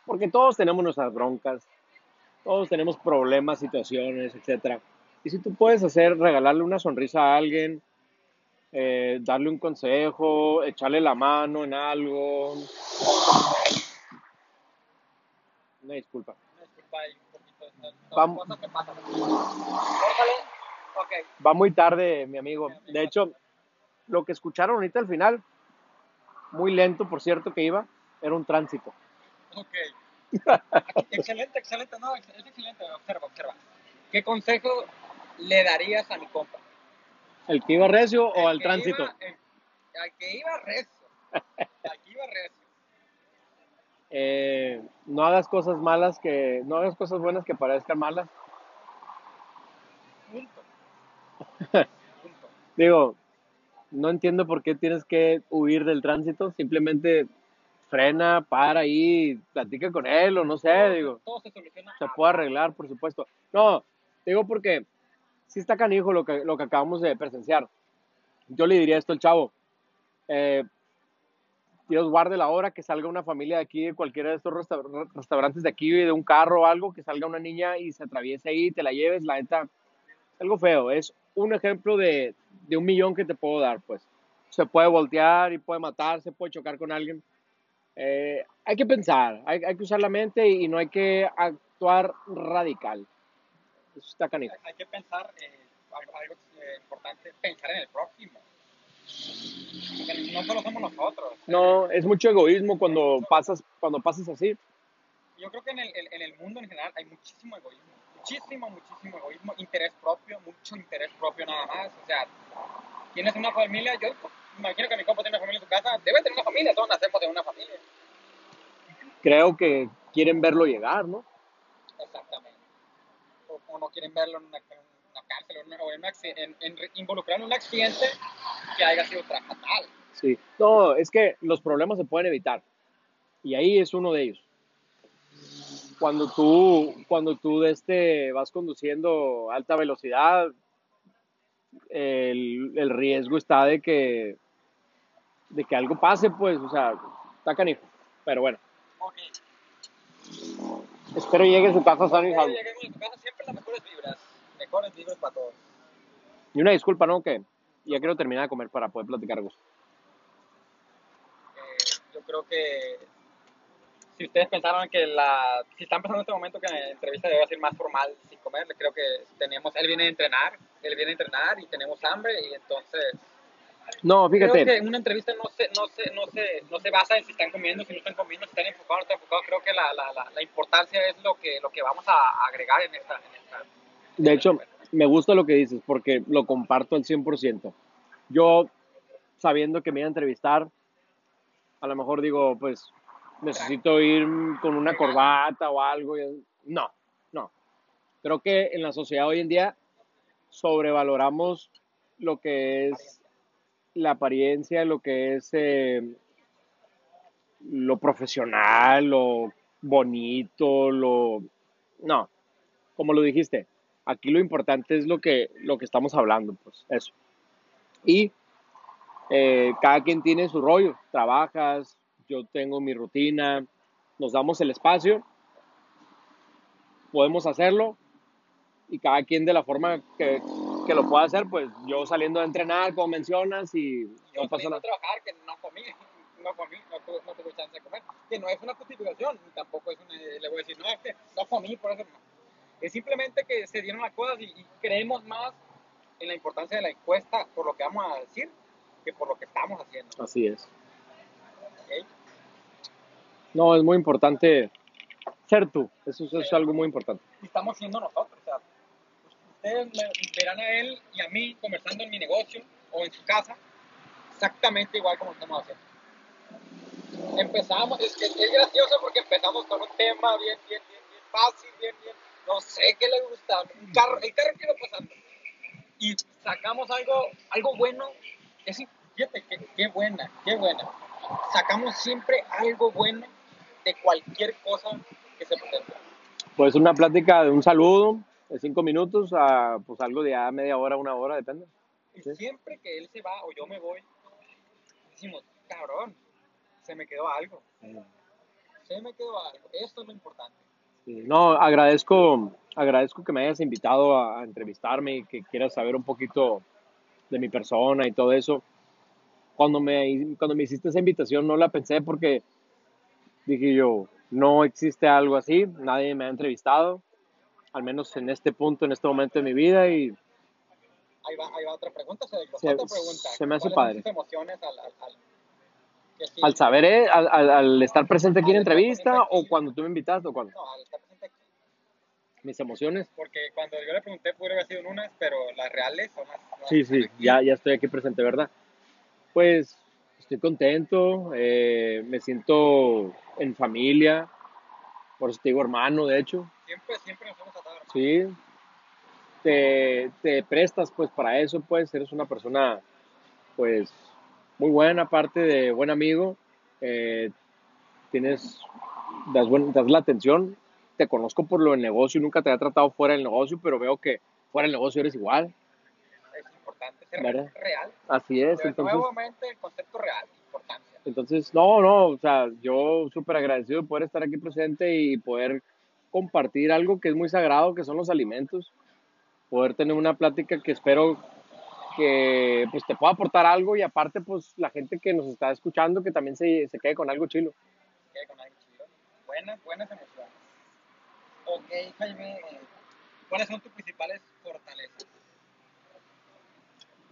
Porque 0.07 0.29
todos 0.29 0.57
tenemos 0.57 0.83
nuestras 0.83 1.13
broncas, 1.13 1.63
todos 2.43 2.69
tenemos 2.69 2.97
problemas, 2.97 3.61
situaciones, 3.61 4.35
etcétera. 4.35 4.81
Y 5.23 5.31
si 5.31 5.39
tú 5.39 5.55
puedes 5.55 5.85
hacer, 5.85 6.19
regalarle 6.19 6.63
una 6.63 6.79
sonrisa 6.79 7.21
a 7.21 7.37
alguien, 7.37 7.83
eh, 8.73 9.19
darle 9.21 9.49
un 9.49 9.59
consejo, 9.59 10.63
echarle 10.63 11.01
la 11.01 11.15
mano 11.15 11.65
en 11.65 11.75
algo. 11.75 12.55
Una 15.83 15.95
disculpa. 15.95 16.35
Ahí 16.93 17.13
un 17.13 17.33
poquito. 17.33 17.65
Vamos. 18.15 18.49
que. 21.09 21.25
Va 21.45 21.55
muy 21.55 21.71
tarde, 21.73 22.27
mi 22.27 22.39
amigo. 22.39 22.69
De 22.87 23.03
hecho, 23.03 23.33
lo 24.09 24.25
que 24.25 24.33
escucharon 24.33 24.77
ahorita 24.77 24.99
al 24.99 25.09
final, 25.09 25.43
muy 26.53 26.73
lento, 26.73 27.09
por 27.09 27.21
cierto, 27.21 27.53
que 27.55 27.63
iba, 27.63 27.87
era 28.21 28.35
un 28.35 28.45
tránsito. 28.45 28.93
Ok. 29.55 29.75
Excelente, 31.11 31.59
excelente. 31.59 31.99
No, 31.99 32.15
es 32.15 32.23
excelente. 32.29 32.85
Observa, 32.95 33.27
observa. 33.27 33.55
¿Qué 34.13 34.23
consejo 34.23 34.69
le 35.39 35.65
darías 35.65 36.09
a 36.11 36.19
mi 36.19 36.27
compa? 36.27 36.59
¿El 37.51 37.63
que 37.65 37.73
iba 37.75 37.89
recio 37.89 38.29
o 38.29 38.41
El 38.41 38.47
al 38.47 38.59
tránsito? 38.61 39.03
iba- 39.03 39.17
el- 39.21 40.01
al 40.03 40.13
que 40.19 40.37
iba 40.39 40.59
recio. 40.65 41.07
Al 41.33 42.01
que 42.05 42.11
iba 42.13 42.27
recio. 42.27 42.51
Eh, 44.13 44.83
no 45.07 45.23
hagas 45.25 45.47
cosas 45.47 45.79
malas 45.79 46.19
que, 46.19 46.63
no 46.65 46.79
hagas 46.79 46.97
cosas 46.97 47.21
buenas 47.21 47.45
que 47.45 47.55
parezcan 47.55 47.97
malas. 47.97 48.29
Punto. 50.33 50.51
Punto. 51.71 52.49
Digo, 52.77 53.15
no 53.93 54.11
entiendo 54.11 54.49
por 54.49 54.65
qué 54.65 54.75
tienes 54.75 55.05
que 55.05 55.43
huir 55.49 55.85
del 55.85 56.03
tránsito, 56.03 56.51
simplemente 56.57 57.29
frena, 57.89 58.45
para 58.49 58.81
ahí, 58.81 59.37
platica 59.53 59.93
con 59.93 60.09
él 60.09 60.39
o 60.39 60.45
no 60.45 60.59
sé, 60.59 60.73
Todo- 60.73 60.91
digo. 60.95 61.21
Todo 61.25 61.41
se 61.43 61.51
soluciona. 61.53 61.95
Se 61.97 62.07
puede 62.17 62.31
arreglar, 62.31 62.73
por 62.73 62.89
supuesto. 62.89 63.29
No, 63.53 63.85
digo 64.27 64.45
porque 64.45 64.85
sí 65.51 65.59
está 65.61 65.77
canijo 65.77 66.13
lo 66.13 66.25
que, 66.25 66.45
lo 66.45 66.57
que 66.57 66.63
acabamos 66.63 67.01
de 67.03 67.17
presenciar. 67.17 67.69
Yo 68.49 68.67
le 68.67 68.79
diría 68.79 68.97
esto 68.99 69.13
al 69.13 69.19
chavo. 69.19 69.53
eh, 70.29 70.65
Dios 71.89 72.09
guarde 72.09 72.37
la 72.37 72.47
hora 72.49 72.71
que 72.71 72.85
salga 72.85 73.09
una 73.09 73.25
familia 73.25 73.57
de 73.57 73.63
aquí, 73.65 73.87
de 73.87 73.95
cualquiera 73.95 74.31
de 74.31 74.37
estos 74.37 74.53
resta- 74.55 74.81
restaurantes 75.13 75.65
de 75.65 75.69
aquí, 75.69 75.91
de 75.91 76.13
un 76.13 76.23
carro 76.23 76.63
o 76.63 76.67
algo, 76.67 76.93
que 76.93 77.03
salga 77.03 77.27
una 77.27 77.41
niña 77.41 77.79
y 77.79 77.91
se 77.91 78.05
atraviese 78.05 78.49
ahí 78.49 78.71
te 78.71 78.85
la 78.85 78.93
lleves, 78.93 79.25
la 79.25 79.35
neta, 79.35 79.69
algo 80.39 80.57
feo. 80.57 80.93
Es 80.93 81.13
un 81.35 81.53
ejemplo 81.53 81.97
de, 81.97 82.37
de 82.69 82.77
un 82.77 82.85
millón 82.85 83.13
que 83.17 83.25
te 83.25 83.35
puedo 83.35 83.59
dar, 83.59 83.81
pues. 83.81 84.07
Se 84.51 84.67
puede 84.67 84.87
voltear 84.87 85.53
y 85.53 85.59
puede 85.59 85.81
matar, 85.81 86.21
se 86.23 86.31
puede 86.31 86.53
chocar 86.53 86.79
con 86.79 86.93
alguien. 86.93 87.25
Eh, 87.97 88.45
hay 88.65 88.77
que 88.77 88.87
pensar, 88.87 89.43
hay 89.45 89.77
que 89.77 89.83
usar 89.83 90.01
la 90.01 90.09
mente 90.09 90.49
y 90.49 90.69
no 90.69 90.79
hay 90.79 90.87
que 90.89 91.29
actuar 91.37 92.13
radical. 92.29 93.05
Eso 93.97 94.09
está 94.09 94.29
canijo. 94.29 94.55
Hay 94.65 94.75
que 94.75 94.87
pensar, 94.87 95.33
eh, 95.41 95.59
algo, 95.93 96.37
importante, 96.83 97.33
pensar 97.41 97.71
en 97.71 97.79
el 97.79 97.89
próximo. 97.89 98.41
Porque 99.99 100.33
no 100.33 100.43
solo 100.45 100.63
somos 100.63 100.83
nosotros. 100.83 101.35
No, 101.47 101.91
es 101.91 102.05
mucho 102.05 102.31
egoísmo 102.31 102.79
cuando 102.79 103.21
pasas, 103.29 103.63
cuando 103.81 104.01
pasas 104.01 104.29
así. 104.29 104.57
Yo 105.39 105.51
creo 105.51 105.63
que 105.63 105.71
en 105.71 105.79
el, 105.81 105.93
en 105.95 106.23
el 106.23 106.37
mundo 106.37 106.61
en 106.61 106.69
general 106.69 106.93
hay 106.95 107.07
muchísimo 107.07 107.57
egoísmo. 107.57 107.91
Muchísimo, 108.17 108.71
muchísimo 108.71 109.19
egoísmo. 109.19 109.55
Interés 109.57 109.93
propio, 110.01 110.39
mucho 110.41 110.77
interés 110.77 111.11
propio 111.19 111.47
nada 111.47 111.67
más. 111.67 111.91
O 112.03 112.07
sea, 112.07 112.27
tienes 113.15 113.35
una 113.35 113.51
familia, 113.51 113.95
yo 114.01 114.09
imagino 114.59 114.89
que 114.89 114.97
mi 114.97 115.05
compa 115.05 115.23
tiene 115.23 115.39
una 115.39 115.47
familia 115.47 115.59
en 115.59 115.65
su 115.65 115.71
casa. 115.71 115.99
Debe 116.05 116.23
tener 116.23 116.35
una 116.35 116.45
familia, 116.45 116.75
todos 116.75 116.89
nacemos 116.89 117.21
de 117.21 117.27
una 117.27 117.43
familia. 117.43 117.77
Creo 119.23 119.57
que 119.57 119.89
quieren 120.13 120.41
verlo 120.41 120.67
llegar, 120.67 121.07
¿no? 121.07 121.25
Exactamente. 121.99 122.50
O, 123.71 123.79
no 123.79 123.89
quieren 123.89 124.13
verlo 124.15 124.39
en 124.39 124.45
una, 124.47 124.59
en 124.59 124.79
una 125.13 125.23
cárcel 125.29 125.57
o 125.59 125.61
en, 125.61 125.81
o 125.81 125.93
en 125.93 126.01
un 126.01 126.07
acci- 126.07 126.35
en- 126.37 126.57
en 127.35 127.43
un 127.43 127.53
accidente 127.53 128.07
que 128.77 128.85
haya 128.85 129.05
sido 129.07 129.23
fatal. 129.25 129.85
Sí. 130.13 130.39
No, 130.59 130.95
es 130.97 131.11
que 131.11 131.37
los 131.41 131.61
problemas 131.61 131.99
se 131.99 132.05
pueden 132.05 132.27
evitar. 132.27 132.63
Y 133.43 133.55
ahí 133.55 133.79
es 133.79 133.95
uno 133.95 134.13
de 134.13 134.23
ellos. 134.23 134.41
Cuando 135.99 136.31
tú, 136.31 136.95
cuando 137.09 137.37
tú 137.37 137.61
de 137.61 137.71
este 137.73 138.33
vas 138.33 138.51
conduciendo 138.51 139.51
a 139.51 139.57
alta 139.57 139.77
velocidad, 139.77 140.49
el, 141.89 142.73
el 142.77 142.91
riesgo 142.91 143.37
está 143.37 143.65
de 143.65 143.81
que, 143.81 144.37
de 145.51 145.65
que 145.65 145.77
algo 145.77 145.99
pase, 145.99 146.31
pues, 146.31 146.59
o 146.59 146.71
sea, 146.71 146.95
está 147.39 147.55
canijo. 147.55 147.83
Pero 148.25 148.41
bueno. 148.43 148.59
Espero 151.17 151.45
llegue 151.45 151.69
a 151.69 151.73
su 151.73 151.83
casa 151.83 152.09
sano 152.09 152.29
y 152.29 152.35
salvo. 152.35 152.55
siempre 152.79 153.47
las 153.47 153.55
mejores 153.55 153.83
vibras. 153.85 154.17
Mejores 154.59 154.95
vibras 154.95 155.17
para 155.19 155.35
todos. 155.35 155.55
Y 156.55 156.61
una 156.61 156.73
disculpa, 156.73 157.07
¿no? 157.07 157.23
Que 157.23 157.43
ya 157.85 157.99
quiero 157.99 158.17
terminar 158.17 158.45
de 158.45 158.49
comer 158.49 158.69
para 158.69 158.89
poder 158.89 159.07
platicar 159.07 159.39
a 159.39 159.43
gusto. 159.43 159.61
Eh, 161.57 162.01
yo 162.15 162.21
creo 162.21 162.43
que 162.45 162.99
si 164.19 164.27
ustedes 164.27 164.49
pensaron 164.49 164.89
que 164.91 165.07
la, 165.07 165.65
si 165.79 165.85
están 165.85 166.03
pensando 166.03 166.19
en 166.19 166.23
este 166.23 166.33
momento 166.33 166.61
que 166.61 166.69
la 166.69 166.91
entrevista 166.91 167.29
debe 167.29 167.47
ser 167.47 167.59
más 167.59 167.75
formal 167.77 168.15
sin 168.29 168.39
comer, 168.41 168.67
creo 168.77 168.93
que 168.93 169.03
tenemos, 169.39 169.75
él 169.77 169.87
viene 169.87 170.05
a 170.05 170.09
entrenar, 170.09 170.59
él 170.83 170.95
viene 170.95 171.11
a 171.11 171.13
entrenar 171.13 171.59
y 171.59 171.67
tenemos 171.67 172.05
hambre 172.05 172.35
y 172.39 172.55
entonces 172.55 173.15
No, 174.03 174.29
fíjate. 174.31 174.53
creo 174.65 174.65
que 174.67 174.87
una 174.87 174.99
entrevista 174.99 175.33
no 175.35 175.49
se, 175.51 175.69
no 175.69 175.87
se, 175.89 176.15
no 176.15 176.27
se, 176.27 176.63
no 176.71 176.79
se 176.81 176.91
basa 176.91 177.17
en 177.19 177.25
si 177.25 177.33
están 177.33 177.51
comiendo, 177.51 177.85
si 177.85 177.93
no 177.93 177.99
están 177.99 178.15
comiendo, 178.15 178.47
si 178.47 178.51
están 178.51 178.67
enfocados 178.67 178.91
o 178.93 178.99
no 178.99 179.03
están 179.03 179.17
enfocados, 179.17 179.45
creo 179.47 179.61
que 179.61 179.73
la, 179.73 179.93
la, 179.95 180.13
la, 180.13 180.31
la 180.31 180.43
importancia 180.43 181.01
es 181.09 181.17
lo 181.23 181.35
que, 181.35 181.59
lo 181.61 181.71
que 181.71 181.83
vamos 181.83 182.05
a 182.09 182.47
agregar 182.49 182.83
en 182.83 182.95
esta, 182.95 183.17
en 183.17 183.35
esta 183.35 183.63
De 184.17 184.33
hecho, 184.33 184.59
me 184.93 185.07
gusta 185.07 185.35
lo 185.35 185.45
que 185.45 185.55
dices 185.55 185.81
porque 185.87 186.23
lo 186.29 186.45
comparto 186.47 186.97
al 186.97 187.05
100%. 187.05 187.73
Yo, 188.29 188.69
sabiendo 189.39 189.83
que 189.83 189.93
me 189.93 190.01
iba 190.01 190.07
a 190.07 190.09
entrevistar, 190.09 190.69
a 191.81 191.87
lo 191.87 191.97
mejor 191.97 192.21
digo, 192.21 192.57
pues, 192.59 192.93
necesito 193.43 194.01
ir 194.01 194.27
con 194.61 194.75
una 194.77 194.97
corbata 194.97 195.71
o 195.71 195.81
algo. 195.81 196.19
y- 196.19 196.45
No, 196.65 196.91
no. 197.33 197.51
Creo 198.23 198.41
que 198.41 198.71
en 198.73 198.83
la 198.83 198.93
sociedad 198.93 199.27
hoy 199.27 199.41
en 199.41 199.49
día 199.49 199.77
sobrevaloramos 200.51 201.71
lo 202.19 202.39
que 202.39 202.89
es 202.91 203.20
la 203.95 204.13
apariencia, 204.13 204.85
lo 204.85 205.01
que 205.01 205.35
es 205.37 205.51
eh, 205.53 206.03
lo 207.69 207.97
profesional, 207.99 209.07
lo 209.07 209.53
bonito, 209.83 210.91
lo... 210.91 211.43
No, 212.03 212.29
como 212.97 213.13
lo 213.13 213.23
dijiste, 213.23 213.67
aquí 214.05 214.31
lo 214.31 214.41
importante 214.41 214.97
es 214.97 215.07
lo 215.07 215.19
que, 215.19 215.51
lo 215.63 215.79
que 215.79 215.85
estamos 215.85 216.15
hablando, 216.15 216.55
pues 216.65 216.87
eso. 216.89 217.13
Y 218.05 218.33
eh, 219.31 219.73
cada 219.81 220.03
quien 220.03 220.23
tiene 220.23 220.49
su 220.49 220.61
rollo, 220.61 220.97
trabajas, 221.11 221.97
yo 222.29 222.45
tengo 222.45 222.81
mi 222.81 222.95
rutina, 222.95 223.65
nos 224.19 224.33
damos 224.33 224.61
el 224.61 224.71
espacio, 224.71 225.25
podemos 227.13 227.47
hacerlo 227.47 227.97
y 228.89 228.99
cada 228.99 229.23
quien 229.25 229.45
de 229.45 229.53
la 229.53 229.63
forma 229.63 230.01
que, 230.19 230.41
que 230.87 230.95
lo 230.95 231.09
pueda 231.09 231.25
hacer, 231.25 231.47
pues 231.49 231.69
yo 231.87 232.07
saliendo 232.07 232.41
a 232.41 232.45
entrenar, 232.45 232.95
como 232.95 233.09
mencionas, 233.09 233.75
y 233.75 234.07
Yo 234.35 234.43
no 234.43 234.49
pasa 234.49 234.69
nada. 234.69 234.81
trabajar 234.81 235.23
que 235.25 235.33
no 235.47 235.57
comí, 235.61 235.83
no 236.45 236.55
comí, 236.55 236.77
no 236.91 237.01
tuve, 237.01 237.19
no 237.27 237.35
tuve 237.35 237.53
chance 237.55 237.73
de 237.73 237.81
comer. 237.81 238.03
Que 238.29 238.39
no 238.39 238.49
es 238.49 238.61
una 238.63 238.75
justificación, 238.75 239.39
tampoco 239.55 239.91
es 239.91 239.99
una, 240.01 240.15
le 240.15 240.49
voy 240.49 240.59
a 240.59 240.65
decir, 240.67 240.79
no, 240.79 240.89
es 240.89 240.99
que 240.99 241.15
no 241.37 241.47
comí, 241.47 241.77
por 241.77 241.93
eso 241.93 242.05
no. 242.05 242.19
Es 242.81 242.93
simplemente 242.93 243.45
que 243.47 243.67
se 243.67 243.83
dieron 243.83 244.01
las 244.01 244.13
cosas 244.13 244.41
y, 244.41 244.45
y 244.45 244.65
creemos 244.81 245.25
más 245.27 245.53
en 246.19 246.29
la 246.29 246.35
importancia 246.35 246.77
de 246.79 246.83
la 246.83 246.91
encuesta 246.91 247.47
por 247.55 247.67
lo 247.67 247.75
que 247.75 247.85
vamos 247.85 248.05
a 248.13 248.21
decir 248.21 248.51
que 249.05 249.13
por 249.13 249.29
lo 249.29 249.37
que 249.37 249.45
estamos 249.47 249.81
haciendo. 249.81 250.23
Así 250.23 250.47
es. 250.47 250.69
¿ok? 251.85 252.07
No, 253.53 253.75
es 253.75 253.83
muy 253.83 253.97
importante 253.97 254.71
ser 255.47 255.69
tú, 255.71 255.91
eso, 256.07 256.25
eso 256.25 256.41
es 256.41 256.53
algo 256.53 256.73
muy 256.73 256.87
importante. 256.87 257.23
Y 257.43 257.47
estamos 257.47 257.77
siendo 257.77 258.01
nosotros, 258.01 258.39
ustedes 259.63 259.87
me 259.95 260.11
verán 260.37 260.59
a 260.59 260.69
él 260.81 260.99
y 261.13 261.21
a 261.21 261.29
mí 261.29 261.55
conversando 261.61 262.03
en 262.05 262.11
mi 262.11 262.19
negocio 262.19 262.63
o 262.93 263.05
en 263.05 263.13
su 263.13 263.23
casa, 263.25 263.57
exactamente 264.33 264.99
igual 264.99 265.19
como 265.19 265.33
estamos 265.33 265.63
haciendo. 265.63 265.83
Empezamos, 267.39 268.01
es, 268.01 268.17
es, 268.21 268.37
es 268.37 268.53
gracioso 268.53 268.97
porque 269.01 269.19
empezamos 269.19 269.67
con 269.67 269.83
un 269.83 269.89
tema 269.97 270.37
bien, 270.39 270.59
bien, 270.69 270.81
bien, 270.89 271.01
bien 271.11 271.23
fácil, 271.31 271.71
bien, 271.79 271.95
bien, 272.03 272.15
no 272.47 272.61
sé 272.61 272.97
qué 272.99 273.07
le 273.07 273.21
gusta, 273.29 273.61
un 273.81 273.93
carro, 273.93 274.19
el 274.21 274.35
carro 274.35 274.51
que 274.59 274.65
iba 274.65 274.75
pasando. 274.91 275.15
Y 275.99 276.17
sacamos 276.43 276.91
algo, 276.91 277.27
algo 277.51 277.77
bueno, 277.77 278.09
es, 278.65 278.79
fíjate, 279.15 279.45
qué, 279.49 279.59
qué 279.77 279.89
buena, 279.89 280.31
qué 280.45 280.57
buena. 280.57 280.89
Sacamos 281.53 281.97
siempre 281.99 282.43
algo 282.49 282.91
bueno 282.93 283.27
de 283.85 283.95
cualquier 284.03 284.55
cosa 284.63 284.89
que 285.39 285.45
se 285.45 285.57
presente. 285.57 285.93
Pues 286.57 286.75
una 286.75 286.95
plática 286.95 287.45
de 287.45 287.51
un 287.51 287.63
saludo 287.63 288.21
de 288.51 288.59
cinco 288.59 288.83
minutos 288.83 289.33
a 289.33 289.79
pues 289.87 290.01
algo 290.01 290.23
de 290.23 290.31
ya 290.31 290.51
media 290.51 290.77
hora, 290.77 290.97
una 290.97 291.15
hora, 291.15 291.37
depende. 291.37 291.67
Y 292.15 292.23
Sí. 292.23 292.35
siempre 292.35 292.79
que 292.79 292.99
él 292.99 293.09
se 293.13 293.23
va 293.23 293.31
o 293.45 293.53
yo 293.57 293.67
me 293.67 293.79
voy, 293.79 294.01
decimos, 295.13 295.45
cabrón, 295.69 296.15
se 296.83 296.95
me 296.95 297.07
quedó 297.07 297.29
algo, 297.29 297.63
se 298.83 299.01
me 299.01 299.13
quedó 299.15 299.39
algo. 299.41 299.69
Esto 299.73 300.01
es 300.03 300.07
lo 300.07 300.13
importante. 300.13 300.57
Sí, 301.05 301.23
No, 301.27 301.53
agradezco, 301.53 302.53
agradezco 302.77 303.25
que 303.25 303.33
me 303.33 303.43
hayas 303.47 303.61
invitado 303.61 304.17
a, 304.17 304.41
a 304.41 304.45
entrevistarme 304.45 305.17
y 305.19 305.25
que 305.25 305.43
quieras 305.43 305.75
saber 305.75 305.95
un 305.97 306.03
poquito 306.03 306.63
de 307.31 307.39
mi 307.39 307.49
persona 307.49 308.07
y 308.07 308.13
todo 308.13 308.33
eso. 308.33 308.63
Cuando 309.57 309.79
me, 309.81 310.35
cuando 310.39 310.55
me 310.57 310.65
hiciste 310.65 310.89
esa 310.89 310.99
invitación 310.99 311.47
no 311.47 311.57
la 311.57 311.69
pensé 311.69 312.03
porque 312.03 312.43
dije 313.47 313.75
yo, 313.75 314.07
no 314.31 314.65
existe 314.65 315.07
algo 315.07 315.37
así, 315.37 315.67
nadie 315.67 316.15
me 316.15 316.25
ha 316.25 316.29
entrevistado, 316.29 317.01
al 317.73 317.83
menos 317.83 318.17
en 318.17 318.31
este 318.31 318.53
punto, 318.53 318.85
en 318.85 318.93
este 318.93 319.07
momento 319.07 319.39
de 319.39 319.43
mi 319.45 319.53
vida 319.53 319.89
y 319.89 320.13
Ahí 321.23 321.37
va, 321.37 321.45
ahí 321.55 321.65
va 321.67 321.75
otra 321.75 321.91
pregunta, 321.91 322.27
Cedric, 322.27 322.57
Se- 322.57 322.71
otra 322.71 322.87
pregunta. 322.87 323.29
se 323.29 323.47
me 323.47 323.55
hace 323.57 323.71
¿Cuáles 323.71 324.03
padre. 324.03 324.11
emociones 324.11 324.59
al, 324.63 324.79
al, 324.79 324.93
al- 325.01 326.29
sí- 326.29 326.41
al 326.43 326.57
saber, 326.57 326.85
eh, 326.85 327.09
al, 327.09 327.83
estar 327.83 328.07
presente 328.07 328.41
aquí 328.41 328.51
en 328.53 328.57
entrevista 328.57 329.25
o 329.31 329.47
cuando 329.47 329.73
tú 329.73 329.83
me 329.83 329.89
invitaste 329.89 330.29
o 330.29 330.33
cuando 330.33 330.53
No, 330.55 330.73
al 330.73 330.81
estar 330.81 330.99
presente 330.99 331.27
aquí. 331.27 331.35
mis 332.43 332.59
emociones. 332.59 333.07
Porque 333.15 333.51
cuando 333.55 333.77
yo 333.87 333.93
le 333.93 334.01
pregunté, 334.01 334.33
pudo 334.33 334.53
haber 334.53 334.67
sido 334.67 334.81
en 334.81 334.87
unas, 334.87 335.13
pero 335.19 335.37
las 335.57 335.71
reales 335.71 336.11
son 336.13 336.27
las. 336.27 336.69
Sí, 336.69 336.85
sí, 336.85 337.05
ya, 337.19 337.43
ya 337.43 337.53
estoy 337.55 337.75
aquí 337.75 337.87
presente, 337.87 338.23
¿verdad? 338.23 338.51
Pues 339.35 339.77
estoy 340.19 340.39
contento, 340.39 341.33
eh, 341.35 342.03
me 342.07 342.21
siento 342.21 343.13
en 343.39 343.55
familia, 343.55 344.29
por 345.19 345.31
eso 345.31 345.41
te 345.43 345.51
digo 345.51 345.61
hermano, 345.61 346.07
de 346.07 346.19
hecho, 346.19 346.51
Siempre, 346.71 346.97
siempre 347.01 347.29
nos 347.31 347.41
hemos 347.41 347.53
tratado, 347.53 347.77
hermano. 347.77 347.91
sí. 347.93 348.37
Te, 349.43 350.11
te 350.23 350.45
prestas 350.45 350.93
pues 350.93 351.11
para 351.11 351.41
eso, 351.41 351.61
pues 351.61 351.93
eres 351.95 352.13
una 352.13 352.27
persona 352.27 352.79
pues 353.57 353.93
muy 354.59 354.71
buena, 354.71 355.03
aparte 355.03 355.41
de 355.41 355.73
buen 355.73 355.91
amigo, 355.91 356.37
eh, 356.81 357.31
tienes, 358.13 358.61
das, 359.33 359.49
buen- 359.49 359.73
das 359.73 359.91
la 359.91 359.99
atención, 359.99 360.57
te 360.97 361.09
conozco 361.09 361.45
por 361.45 361.61
lo 361.61 361.73
del 361.73 361.81
negocio, 361.83 362.21
nunca 362.21 362.41
te 362.41 362.51
había 362.51 362.59
tratado 362.61 362.91
fuera 362.93 363.15
del 363.15 363.25
negocio, 363.25 363.59
pero 363.61 363.81
veo 363.81 363.97
que 363.97 364.21
fuera 364.53 364.67
del 364.67 364.73
negocio 364.73 365.01
eres 365.01 365.17
igual, 365.17 365.53
Es 366.39 366.45
importante 366.55 367.05
ser 367.07 367.21
¿Verdad? 367.21 367.51
real. 367.55 367.91
así 368.09 368.41
es, 368.43 368.65
entonces... 368.65 368.95
nuevamente, 368.95 369.49
el 369.49 369.57
concepto 369.59 369.99
real, 369.99 370.25
importancia. 370.47 370.99
Entonces, 371.05 371.53
no, 371.53 371.81
no, 371.81 372.07
o 372.09 372.19
sea, 372.19 372.49
yo 372.61 373.09
súper 373.13 373.39
agradecido 373.39 373.83
de 373.83 373.89
poder 373.89 374.05
estar 374.05 374.23
aquí 374.23 374.37
presente 374.37 374.95
y 374.95 375.17
poder 375.17 375.63
compartir 376.11 376.73
algo 376.73 377.01
que 377.01 377.09
es 377.09 377.15
muy 377.15 377.29
sagrado, 377.29 377.75
que 377.75 377.85
son 377.85 377.97
los 377.97 378.11
alimentos. 378.11 378.73
Poder 379.49 379.75
tener 379.75 379.95
una 379.95 380.15
plática 380.15 380.61
que 380.61 380.73
espero 380.73 381.19
que 381.97 382.67
pues 382.71 382.85
te 382.87 382.95
pueda 382.95 383.13
aportar 383.13 383.47
algo 383.47 383.77
y 383.77 383.83
aparte 383.83 384.21
pues 384.21 384.55
la 384.57 384.71
gente 384.71 384.99
que 384.99 385.13
nos 385.13 385.27
está 385.27 385.51
escuchando 385.51 386.03
que 386.03 386.13
también 386.13 386.37
se, 386.37 386.69
se 386.69 386.79
quede 386.79 386.95
con 386.95 387.11
algo 387.11 387.27
chilo. 387.27 387.53
Quede 388.13 388.27
con 388.27 388.41
algo 388.41 388.55
chido. 388.61 388.85
Buenas, 389.27 389.63
buenas 389.65 389.91
emociones. 389.91 390.31
Ok, 391.47 391.95
Jaime, 391.99 392.41
¿cuáles 393.29 393.49
son 393.49 393.61
tus 393.61 393.73
principales 393.73 394.21
fortalezas? 394.43 395.07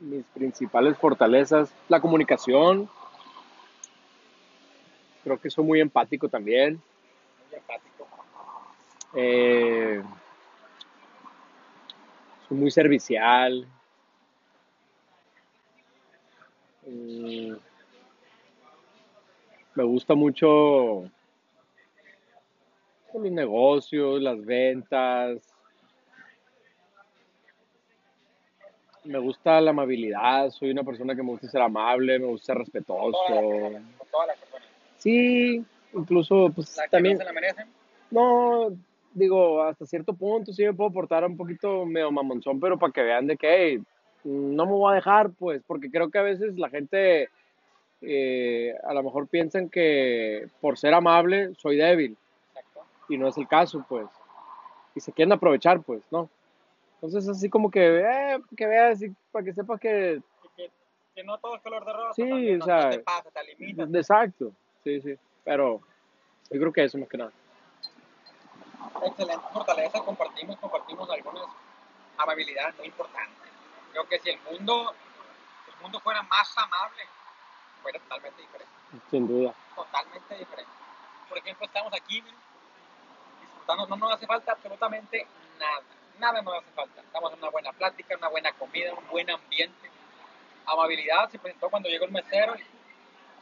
Mis 0.00 0.24
principales 0.26 0.96
fortalezas, 0.96 1.72
la 1.88 2.00
comunicación. 2.00 2.88
Creo 5.24 5.40
que 5.40 5.50
soy 5.50 5.64
muy 5.64 5.80
empático 5.80 6.28
también. 6.28 6.80
Muy 7.48 7.58
empático. 7.58 7.87
Eh, 9.14 10.02
soy 12.48 12.56
muy 12.56 12.70
servicial. 12.70 13.66
Mm, 16.86 17.54
me 19.74 19.84
gusta 19.84 20.14
mucho 20.14 21.04
los 23.14 23.32
negocios, 23.32 24.22
las 24.22 24.44
ventas. 24.44 25.42
Me 29.04 29.18
gusta 29.18 29.60
la 29.60 29.70
amabilidad, 29.70 30.50
soy 30.50 30.70
una 30.70 30.84
persona 30.84 31.14
que 31.14 31.22
me 31.22 31.30
gusta 31.30 31.48
ser 31.48 31.62
amable, 31.62 32.18
me 32.18 32.26
gusta 32.26 32.46
ser 32.46 32.58
respetuoso. 32.58 33.18
Con 33.26 34.08
todas 34.10 34.28
las 34.28 34.36
personas. 34.38 34.68
Sí, 34.98 35.64
incluso 35.94 36.52
pues 36.54 36.78
que 36.78 36.88
también... 36.88 37.14
no 37.14 37.20
se 37.20 37.24
la 37.24 37.32
merecen. 37.32 37.68
No, 38.10 38.76
digo, 39.18 39.62
hasta 39.62 39.86
cierto 39.86 40.14
punto 40.14 40.52
sí 40.52 40.64
me 40.64 40.74
puedo 40.74 40.90
portar 40.90 41.24
un 41.24 41.36
poquito 41.36 41.84
medio 41.84 42.10
mamonzón, 42.10 42.60
pero 42.60 42.78
para 42.78 42.92
que 42.92 43.02
vean 43.02 43.26
de 43.26 43.36
que 43.36 43.48
hey, 43.50 43.82
no 44.24 44.66
me 44.66 44.72
voy 44.72 44.92
a 44.92 44.96
dejar, 44.96 45.30
pues, 45.30 45.62
porque 45.66 45.90
creo 45.90 46.10
que 46.10 46.18
a 46.18 46.22
veces 46.22 46.58
la 46.58 46.68
gente 46.70 47.28
eh, 48.00 48.74
a 48.84 48.94
lo 48.94 49.02
mejor 49.02 49.26
piensan 49.28 49.68
que 49.68 50.48
por 50.60 50.78
ser 50.78 50.94
amable 50.94 51.52
soy 51.56 51.76
débil 51.76 52.16
Exacto. 52.48 52.80
y 53.08 53.18
no 53.18 53.28
es 53.28 53.36
el 53.38 53.48
caso, 53.48 53.84
pues, 53.88 54.06
y 54.94 55.00
se 55.00 55.12
quieren 55.12 55.32
aprovechar, 55.32 55.80
pues, 55.82 56.02
¿no? 56.10 56.28
Entonces 56.94 57.28
así 57.28 57.48
como 57.48 57.70
que, 57.70 58.00
eh, 58.00 58.38
que 58.56 58.66
veas 58.66 59.02
y 59.02 59.14
para 59.30 59.44
que 59.44 59.52
sepas 59.52 59.78
que, 59.80 60.20
que, 60.56 60.70
que 61.14 61.24
no 61.24 61.38
todo 61.38 61.56
es 61.56 61.62
color 61.62 61.84
de 61.84 61.92
rosa. 61.92 62.14
Sí, 62.14 62.54
o 62.54 62.64
sea, 62.64 62.84
no 62.84 62.90
te 62.90 62.98
pasa, 63.00 63.30
te 63.30 63.44
limitas. 63.44 63.94
exacto, 63.94 64.52
sí, 64.82 65.00
sí, 65.00 65.14
pero 65.44 65.80
yo 66.50 66.60
creo 66.60 66.72
que 66.72 66.84
eso 66.84 66.98
más 66.98 67.08
que 67.08 67.18
nada. 67.18 67.32
Excelente 69.04 69.44
fortaleza, 69.52 70.00
compartimos, 70.00 70.56
compartimos 70.58 71.08
algunas 71.10 71.44
amabilidades 72.16 72.76
muy 72.78 72.86
importantes. 72.86 73.50
Creo 73.92 74.06
que 74.08 74.18
si 74.20 74.30
el 74.30 74.40
mundo, 74.40 74.94
el 75.68 75.82
mundo 75.82 76.00
fuera 76.00 76.22
más 76.24 76.56
amable, 76.58 77.02
fuera 77.82 77.98
totalmente 78.00 78.42
diferente. 78.42 78.72
Sin 79.10 79.26
duda. 79.28 79.54
Totalmente 79.74 80.34
diferente. 80.36 80.72
Por 81.28 81.38
ejemplo, 81.38 81.66
estamos 81.66 81.92
aquí, 81.94 82.22
disfrutando, 83.40 83.86
no 83.86 83.96
nos 83.96 84.12
hace 84.14 84.26
falta 84.26 84.52
absolutamente 84.52 85.26
nada. 85.58 85.82
Nada 86.18 86.42
nos 86.42 86.54
hace 86.54 86.70
falta. 86.72 87.00
Estamos 87.00 87.32
en 87.32 87.38
una 87.38 87.50
buena 87.50 87.72
plática, 87.72 88.16
una 88.16 88.28
buena 88.28 88.52
comida, 88.52 88.92
un 88.94 89.06
buen 89.08 89.30
ambiente. 89.30 89.90
Amabilidad 90.66 91.30
se 91.30 91.38
presentó 91.38 91.70
cuando 91.70 91.88
llegó 91.88 92.04
el 92.06 92.12
mesero 92.12 92.54
y 92.56 92.62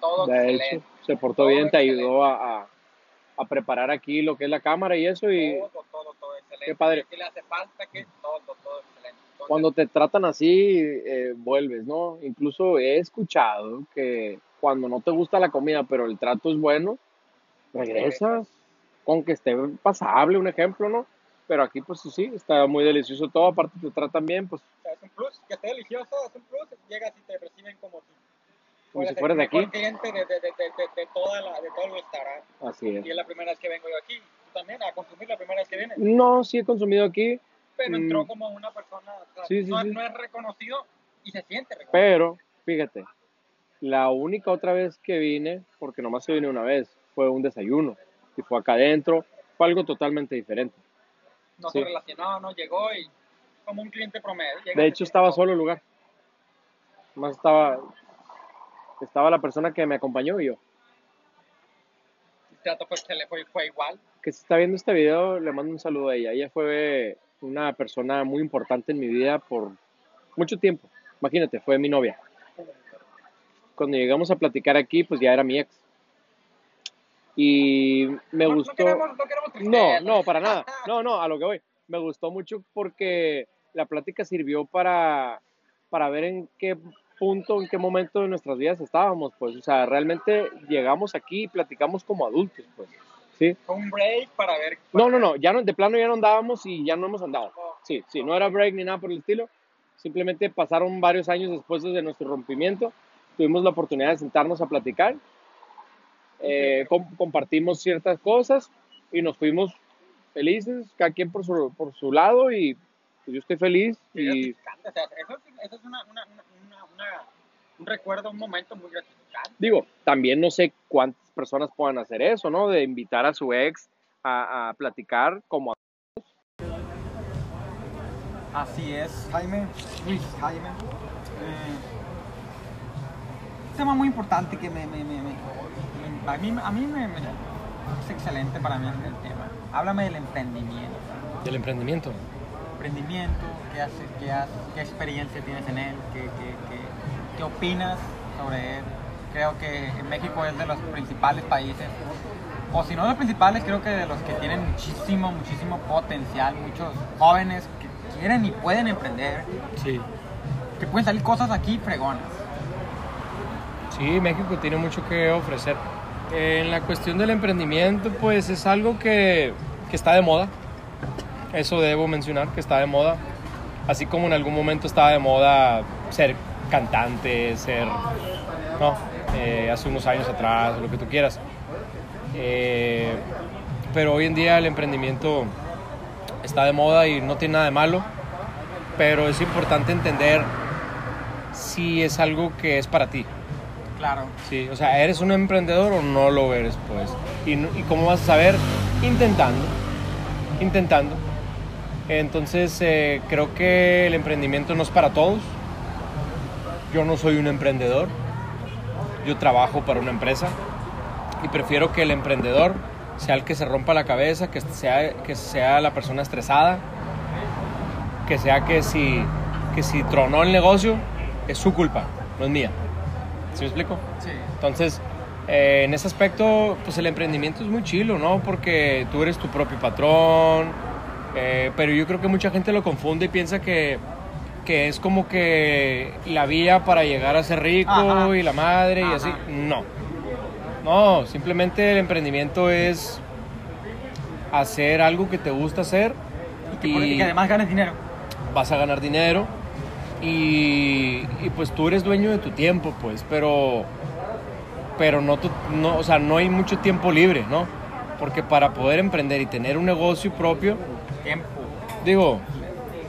todo 0.00 0.26
De 0.26 0.34
excelente. 0.36 0.76
hecho, 0.76 0.84
se 1.06 1.16
portó 1.16 1.36
Todo 1.36 1.46
bien, 1.48 1.70
te 1.70 1.78
excelente. 1.78 2.02
ayudó 2.02 2.24
a, 2.24 2.60
a, 2.62 2.66
a 3.36 3.44
preparar 3.44 3.90
aquí 3.90 4.22
lo 4.22 4.36
que 4.36 4.44
es 4.44 4.50
la 4.50 4.60
cámara 4.60 4.96
y 4.96 5.06
eso. 5.06 5.30
Y 5.30 5.58
Todo, 5.58 5.84
todo, 5.90 6.14
todo 6.20 6.36
excelente. 6.36 6.66
Qué 6.66 6.74
padre. 6.74 7.06
¿Qué 7.08 7.16
le 7.16 7.24
hace 7.24 7.42
falta? 7.42 7.86
¿Qué? 7.92 8.06
Todo, 8.22 8.40
todo 8.46 8.80
excelente. 8.80 9.20
Entonces, 9.32 9.46
cuando 9.48 9.72
te 9.72 9.86
tratan 9.86 10.24
así, 10.24 10.78
eh, 10.80 11.34
vuelves, 11.36 11.84
¿no? 11.84 12.18
Incluso 12.22 12.78
he 12.78 12.98
escuchado 12.98 13.84
que 13.94 14.38
cuando 14.60 14.88
no 14.88 15.00
te 15.00 15.10
gusta 15.10 15.38
la 15.38 15.50
comida, 15.50 15.82
pero 15.84 16.06
el 16.06 16.18
trato 16.18 16.50
es 16.50 16.58
bueno, 16.58 16.98
regresas 17.72 18.48
con 19.04 19.22
que 19.22 19.32
esté 19.32 19.56
pasable, 19.82 20.38
un 20.38 20.48
ejemplo, 20.48 20.88
¿no? 20.88 21.06
Pero 21.46 21.62
aquí, 21.62 21.80
pues 21.80 22.00
sí, 22.00 22.32
está 22.34 22.66
muy 22.66 22.84
delicioso 22.84 23.28
todo. 23.28 23.46
Aparte, 23.46 23.78
te 23.80 23.90
tratan 23.90 24.26
bien, 24.26 24.48
pues 24.48 24.62
O 24.62 24.82
sea, 24.82 24.92
es 24.92 25.02
un 25.02 25.08
plus, 25.10 25.40
que 25.46 25.54
esté 25.54 25.68
delicioso, 25.68 26.16
es 26.26 26.34
un 26.34 26.42
plus, 26.42 26.68
llegas 26.88 27.12
y 27.16 27.20
te 27.20 27.38
reciben 27.38 27.76
como 27.80 28.00
si 28.00 28.25
como 28.96 29.08
si 29.08 29.14
fueras 29.14 29.36
de 29.36 29.42
aquí. 29.44 29.66
cliente 29.66 30.12
de, 30.12 30.18
de, 30.24 30.40
de, 30.40 30.40
de, 30.96 31.06
toda 31.14 31.40
la, 31.40 31.60
de 31.60 31.68
todo 31.68 31.84
el 31.86 31.92
restaurante. 31.92 32.46
Así 32.62 32.88
Y 32.88 32.96
es. 32.96 33.06
es 33.06 33.14
la 33.16 33.24
primera 33.24 33.52
vez 33.52 33.58
que 33.58 33.68
vengo 33.68 33.88
yo 33.88 33.96
aquí, 34.02 34.18
tú 34.18 34.50
también, 34.54 34.82
a 34.82 34.92
consumir 34.92 35.28
la 35.28 35.36
primera 35.36 35.60
vez 35.60 35.68
que 35.68 35.76
vienes. 35.76 35.98
No, 35.98 36.42
sí 36.44 36.58
he 36.58 36.64
consumido 36.64 37.04
aquí, 37.04 37.38
Pero 37.76 37.96
entró 37.96 38.24
Mm. 38.24 38.26
como 38.26 38.48
una 38.48 38.70
persona, 38.72 39.12
o 39.14 39.34
sea, 39.34 39.44
Sí, 39.46 39.64
sí, 39.64 39.70
no, 39.70 39.82
sí. 39.82 39.90
no 39.90 40.00
es 40.02 40.14
reconocido 40.14 40.86
y 41.24 41.30
se 41.30 41.42
siente 41.42 41.74
reconocido. 41.74 41.90
pero 41.92 42.38
fíjate, 42.64 43.04
la 43.80 44.08
única 44.10 44.50
otra 44.50 44.72
vez 44.72 44.96
que 44.98 45.18
vine, 45.18 45.62
porque 45.78 46.00
nomás 46.00 46.24
se 46.24 46.32
vine 46.32 46.48
una 46.48 46.62
vez, 46.62 46.88
fue 47.14 47.28
un 47.28 47.42
desayuno. 47.42 47.96
Y 48.36 48.42
fue 48.42 48.58
acá 48.58 48.72
adentro, 48.74 49.24
fue 49.58 49.66
algo 49.66 49.84
totalmente 49.84 50.34
diferente. 50.34 50.74
no 51.58 51.68
se 51.70 51.80
relacionó, 51.84 52.40
no 52.40 52.52
llegó 52.54 52.92
y 52.94 53.06
como 53.64 53.82
un 53.82 53.90
cliente 53.90 54.20
promedio. 54.20 54.52
De 54.74 54.86
hecho, 54.86 55.04
estaba 55.04 55.32
solo 55.32 55.52
el 55.52 55.58
lugar. 55.58 55.82
Más 57.14 57.34
estaba, 57.36 57.78
estaba 59.04 59.30
la 59.30 59.38
persona 59.40 59.72
que 59.74 59.86
me 59.86 59.96
acompañó 59.96 60.40
y 60.40 60.46
yo. 60.46 60.54
Trato 62.62 62.86
fue, 62.86 62.96
excel- 62.96 63.28
fue, 63.28 63.44
fue 63.46 63.66
igual. 63.66 63.98
Que 64.22 64.32
si 64.32 64.40
está 64.40 64.56
viendo 64.56 64.76
este 64.76 64.92
video, 64.92 65.38
le 65.38 65.52
mando 65.52 65.70
un 65.72 65.78
saludo 65.78 66.08
a 66.08 66.16
ella. 66.16 66.32
Ella 66.32 66.50
fue 66.50 67.16
una 67.40 67.72
persona 67.74 68.24
muy 68.24 68.40
importante 68.42 68.92
en 68.92 68.98
mi 68.98 69.06
vida 69.06 69.38
por 69.38 69.70
mucho 70.36 70.58
tiempo. 70.58 70.88
Imagínate, 71.20 71.60
fue 71.60 71.78
mi 71.78 71.88
novia. 71.88 72.18
Cuando 73.74 73.96
llegamos 73.96 74.30
a 74.30 74.36
platicar 74.36 74.76
aquí, 74.76 75.04
pues 75.04 75.20
ya 75.20 75.32
era 75.32 75.44
mi 75.44 75.58
ex. 75.60 75.78
Y 77.36 78.06
me 78.32 78.44
No- 78.44 78.50
no 78.50 78.54
gustó. 78.56 78.74
queremos- 78.74 79.16
no 79.16 79.24
queremos 79.24 79.48
No, 79.48 79.52
tristeza. 79.52 80.00
no, 80.00 80.22
para 80.24 80.40
nada. 80.40 80.64
No, 80.86 81.02
no, 81.02 81.20
a 81.20 81.28
lo 81.28 81.38
que 81.38 81.44
voy. 81.44 81.60
Me 81.88 81.98
gustó 81.98 82.30
mucho 82.30 82.64
porque 82.72 83.46
la 83.74 83.84
plática 83.86 84.24
sirvió 84.24 84.64
para, 84.64 85.40
para 85.90 86.08
ver 86.08 86.24
en 86.24 86.48
qué 86.58 86.76
punto, 87.18 87.60
en 87.60 87.68
qué 87.68 87.78
momento 87.78 88.20
de 88.20 88.28
nuestras 88.28 88.58
vidas 88.58 88.80
estábamos, 88.80 89.32
pues. 89.38 89.56
O 89.56 89.62
sea, 89.62 89.86
realmente 89.86 90.48
llegamos 90.68 91.14
aquí 91.14 91.44
y 91.44 91.48
platicamos 91.48 92.04
como 92.04 92.26
adultos, 92.26 92.64
pues. 92.76 92.88
¿Sí? 93.38 93.54
Un 93.66 93.90
break 93.90 94.30
para 94.30 94.56
ver. 94.56 94.78
No, 94.92 95.10
no, 95.10 95.18
no, 95.18 95.36
ya 95.36 95.52
no, 95.52 95.62
de 95.62 95.74
plano 95.74 95.98
ya 95.98 96.06
no 96.06 96.14
andábamos 96.14 96.64
y 96.64 96.84
ya 96.84 96.96
no 96.96 97.06
hemos 97.06 97.22
andado. 97.22 97.52
Sí, 97.82 98.02
sí, 98.08 98.22
no 98.22 98.34
era 98.34 98.48
break 98.48 98.74
ni 98.74 98.84
nada 98.84 98.98
por 98.98 99.12
el 99.12 99.18
estilo. 99.18 99.48
Simplemente 99.96 100.48
pasaron 100.48 101.00
varios 101.00 101.28
años 101.28 101.50
después 101.50 101.82
de 101.82 102.00
nuestro 102.02 102.28
rompimiento. 102.28 102.92
Tuvimos 103.36 103.62
la 103.62 103.70
oportunidad 103.70 104.10
de 104.10 104.18
sentarnos 104.18 104.60
a 104.62 104.66
platicar. 104.66 105.16
Eh, 106.40 106.86
com- 106.88 107.14
compartimos 107.16 107.80
ciertas 107.80 108.18
cosas 108.20 108.70
y 109.12 109.22
nos 109.22 109.36
fuimos 109.36 109.72
felices, 110.34 110.86
cada 110.96 111.10
quien 111.10 111.30
por 111.32 111.44
su, 111.44 111.72
por 111.76 111.94
su 111.94 112.12
lado 112.12 112.52
y 112.52 112.74
pues, 113.24 113.34
yo 113.34 113.40
estoy 113.40 113.56
feliz 113.56 113.98
Sí, 114.12 114.20
y 114.20 114.50
eso, 114.50 115.38
eso 115.62 115.76
es 115.76 115.84
una, 115.84 116.04
una, 116.04 116.26
una, 116.26 116.42
una- 116.96 117.22
un 117.78 117.86
recuerdo, 117.86 118.30
un 118.30 118.38
momento 118.38 118.74
muy 118.74 118.90
gratificante. 118.90 119.50
digo, 119.58 119.86
también 120.04 120.40
no 120.40 120.50
sé 120.50 120.72
cuántas 120.88 121.30
personas 121.32 121.70
puedan 121.76 121.98
hacer 121.98 122.22
eso, 122.22 122.50
¿no? 122.50 122.68
De 122.68 122.82
invitar 122.82 123.26
a 123.26 123.34
su 123.34 123.52
ex 123.52 123.88
a, 124.24 124.70
a 124.70 124.74
platicar 124.74 125.42
como 125.48 125.74
Así 128.54 128.94
es, 128.94 129.28
Jaime, 129.30 129.66
Luis 130.06 130.22
Jaime. 130.40 130.68
Eh, 130.68 131.76
un 133.70 133.76
tema 133.76 133.94
muy 133.94 134.08
importante 134.08 134.56
que 134.56 134.70
me, 134.70 134.86
me- 134.86 135.04
me- 135.04 135.20
me- 135.20 135.34
me- 135.34 136.30
a 136.30 136.38
mí, 136.38 136.54
a 136.64 136.70
mí 136.72 136.86
me, 136.86 137.06
me- 137.08 137.18
es 137.18 138.10
excelente 138.10 138.58
para 138.60 138.78
mí 138.78 138.88
el 138.88 139.14
tema. 139.16 139.50
Háblame 139.72 140.04
del 140.04 140.16
emprendimiento. 140.16 140.96
Del 141.44 141.56
emprendimiento. 141.56 142.12
Emprendimiento, 142.76 143.46
¿qué, 143.72 143.80
haces, 143.80 143.94
qué, 144.20 144.30
haces, 144.30 144.54
qué 144.74 144.80
experiencia 144.82 145.40
tienes 145.40 145.66
en 145.66 145.78
él? 145.78 145.94
¿Qué, 146.12 146.20
qué, 146.20 146.54
qué- 147.38 147.42
opinas 147.42 147.98
sobre 148.38 148.78
él? 148.78 148.84
Creo 149.32 149.56
que 149.58 149.90
México 150.08 150.44
es 150.44 150.56
de 150.58 150.66
los 150.66 150.76
principales 150.92 151.42
países, 151.44 151.86
o 152.72 152.84
si 152.84 152.94
no 152.94 153.02
de 153.02 153.08
los 153.08 153.16
principales, 153.16 153.62
creo 153.64 153.82
que 153.82 153.88
de 153.90 154.06
los 154.06 154.18
que 154.22 154.32
tienen 154.34 154.70
muchísimo, 154.70 155.32
muchísimo 155.32 155.78
potencial, 155.80 156.54
muchos 156.54 156.92
jóvenes 157.18 157.64
que 157.80 158.18
quieren 158.18 158.44
y 158.44 158.50
pueden 158.50 158.88
emprender, 158.88 159.44
Sí. 159.82 160.00
que 160.78 160.86
pueden 160.86 161.04
salir 161.04 161.22
cosas 161.22 161.50
aquí 161.50 161.78
fregonas. 161.78 162.22
Sí, 163.96 164.20
México 164.20 164.56
tiene 164.58 164.76
mucho 164.76 165.06
que 165.08 165.30
ofrecer. 165.32 165.76
En 166.32 166.70
la 166.70 166.80
cuestión 166.82 167.16
del 167.18 167.30
emprendimiento, 167.30 168.10
pues 168.20 168.48
es 168.50 168.66
algo 168.66 168.98
que, 168.98 169.52
que 169.90 169.96
está 169.96 170.12
de 170.14 170.22
moda. 170.22 170.48
Eso 171.52 171.80
debo 171.80 172.08
mencionar, 172.08 172.48
que 172.48 172.60
está 172.60 172.78
de 172.78 172.86
moda. 172.86 173.16
Así 173.88 174.06
como 174.06 174.26
en 174.26 174.32
algún 174.32 174.54
momento 174.54 174.86
estaba 174.86 175.10
de 175.10 175.18
moda 175.18 175.82
ser 176.10 176.34
cantante, 176.70 177.56
ser, 177.56 177.86
no, 178.80 178.96
eh, 179.36 179.70
hace 179.72 179.88
unos 179.88 180.06
años 180.06 180.28
atrás, 180.28 180.78
lo 180.80 180.90
que 180.90 180.98
tú 180.98 181.06
quieras. 181.06 181.38
Eh, 182.34 183.14
pero 183.94 184.14
hoy 184.14 184.26
en 184.26 184.34
día 184.34 184.58
el 184.58 184.66
emprendimiento 184.66 185.44
está 186.42 186.64
de 186.64 186.72
moda 186.72 187.06
y 187.06 187.20
no 187.20 187.36
tiene 187.36 187.52
nada 187.52 187.64
de 187.66 187.70
malo. 187.70 188.02
Pero 188.98 189.28
es 189.28 189.40
importante 189.40 189.92
entender 189.92 190.42
si 191.52 192.02
es 192.02 192.18
algo 192.18 192.52
que 192.60 192.78
es 192.78 192.86
para 192.86 193.08
ti. 193.08 193.24
Claro. 193.98 194.22
Sí, 194.48 194.68
o 194.70 194.76
sea, 194.76 195.02
¿eres 195.02 195.20
un 195.20 195.32
emprendedor 195.32 195.92
o 195.92 196.02
no 196.02 196.30
lo 196.30 196.54
eres, 196.54 196.76
pues? 196.88 197.10
¿Y, 197.46 197.52
y 197.78 197.84
cómo 197.88 198.06
vas 198.06 198.22
a 198.22 198.26
saber? 198.26 198.54
Intentando, 199.02 199.64
intentando. 200.60 201.14
Entonces, 202.08 202.78
eh, 202.80 203.20
creo 203.28 203.54
que 203.54 204.06
el 204.06 204.14
emprendimiento 204.14 204.74
no 204.74 204.82
es 204.82 204.90
para 204.90 205.10
todos. 205.10 205.40
Yo 206.94 207.04
no 207.04 207.16
soy 207.16 207.36
un 207.36 207.46
emprendedor. 207.46 208.08
Yo 209.26 209.36
trabajo 209.36 209.80
para 209.80 209.98
una 210.00 210.10
empresa 210.10 210.46
y 211.42 211.48
prefiero 211.48 211.92
que 211.92 212.02
el 212.02 212.12
emprendedor 212.12 212.74
sea 213.16 213.34
el 213.34 213.44
que 213.44 213.54
se 213.54 213.64
rompa 213.64 213.92
la 213.94 214.04
cabeza, 214.04 214.50
que 214.50 214.60
sea, 214.60 215.14
que 215.14 215.34
sea 215.34 215.80
la 215.80 215.92
persona 215.92 216.22
estresada, 216.22 216.78
que 218.28 218.38
sea 218.38 218.64
que 218.64 218.82
si, 218.82 219.24
que 219.74 219.82
si 219.82 220.02
tronó 220.04 220.42
el 220.42 220.52
negocio, 220.52 220.96
es 221.48 221.58
su 221.58 221.74
culpa, 221.74 222.04
no 222.38 222.44
es 222.44 222.50
mía. 222.50 222.70
¿Sí 223.54 223.60
me 223.60 223.66
explico? 223.66 223.98
Sí. 224.20 224.30
Entonces, 224.54 225.00
eh, 225.48 225.82
en 225.84 225.94
ese 225.94 226.06
aspecto, 226.06 226.76
pues 226.84 226.98
el 226.98 227.06
emprendimiento 227.06 227.62
es 227.62 227.68
muy 227.68 227.82
chilo, 227.82 228.18
¿no? 228.18 228.40
Porque 228.40 229.06
tú 229.10 229.22
eres 229.22 229.38
tu 229.38 229.48
propio 229.48 229.78
patrón, 229.78 230.68
eh, 231.36 231.70
pero 231.76 231.92
yo 231.92 232.06
creo 232.06 232.20
que 232.20 232.28
mucha 232.28 232.50
gente 232.50 232.72
lo 232.72 232.82
confunde 232.82 233.26
y 233.26 233.28
piensa 233.28 233.60
que, 233.60 233.98
que 234.64 234.88
es 234.88 234.98
como 234.98 235.28
que 235.28 236.12
la 236.26 236.46
vía 236.46 236.84
para 236.84 237.04
llegar 237.04 237.36
a 237.36 237.42
ser 237.42 237.62
rico 237.62 237.90
Ajá. 237.90 238.36
y 238.36 238.42
la 238.42 238.52
madre 238.52 239.02
y 239.02 239.12
así. 239.12 239.28
No. 239.48 239.82
No, 240.84 241.26
simplemente 241.26 241.92
el 241.92 241.98
emprendimiento 241.98 242.70
es 242.70 243.20
hacer 244.52 245.02
algo 245.02 245.28
que 245.28 245.38
te 245.38 245.50
gusta 245.50 245.80
hacer 245.82 246.12
Y 246.74 246.76
que, 246.78 246.88
y 246.88 247.16
que 247.16 247.22
además 247.24 247.48
ganes 247.48 247.68
dinero. 247.68 247.92
vas 248.54 248.70
a 248.72 248.76
ganar 248.76 249.00
dinero 249.00 249.46
y, 250.22 251.24
y, 251.42 251.50
pues 251.54 251.72
tú 251.72 251.88
eres 251.88 252.02
dueño 252.02 252.30
de 252.30 252.38
tu 252.38 252.50
tiempo, 252.50 252.94
pues, 253.02 253.24
pero 253.28 253.84
pero 254.96 255.20
no, 255.20 255.36
tu- 255.36 255.50
no, 255.74 255.98
o 255.98 256.02
sea, 256.02 256.18
no 256.18 256.38
hay 256.38 256.48
mucho 256.48 256.78
tiempo 256.78 257.12
libre, 257.12 257.44
¿no? 257.50 257.66
Porque 258.18 258.42
para 258.42 258.72
poder 258.72 258.98
emprender 258.98 259.42
y 259.42 259.46
tener 259.46 259.76
un 259.76 259.84
negocio 259.84 260.32
propio, 260.32 260.78
Tiempo. 261.26 261.46
digo, 262.04 262.40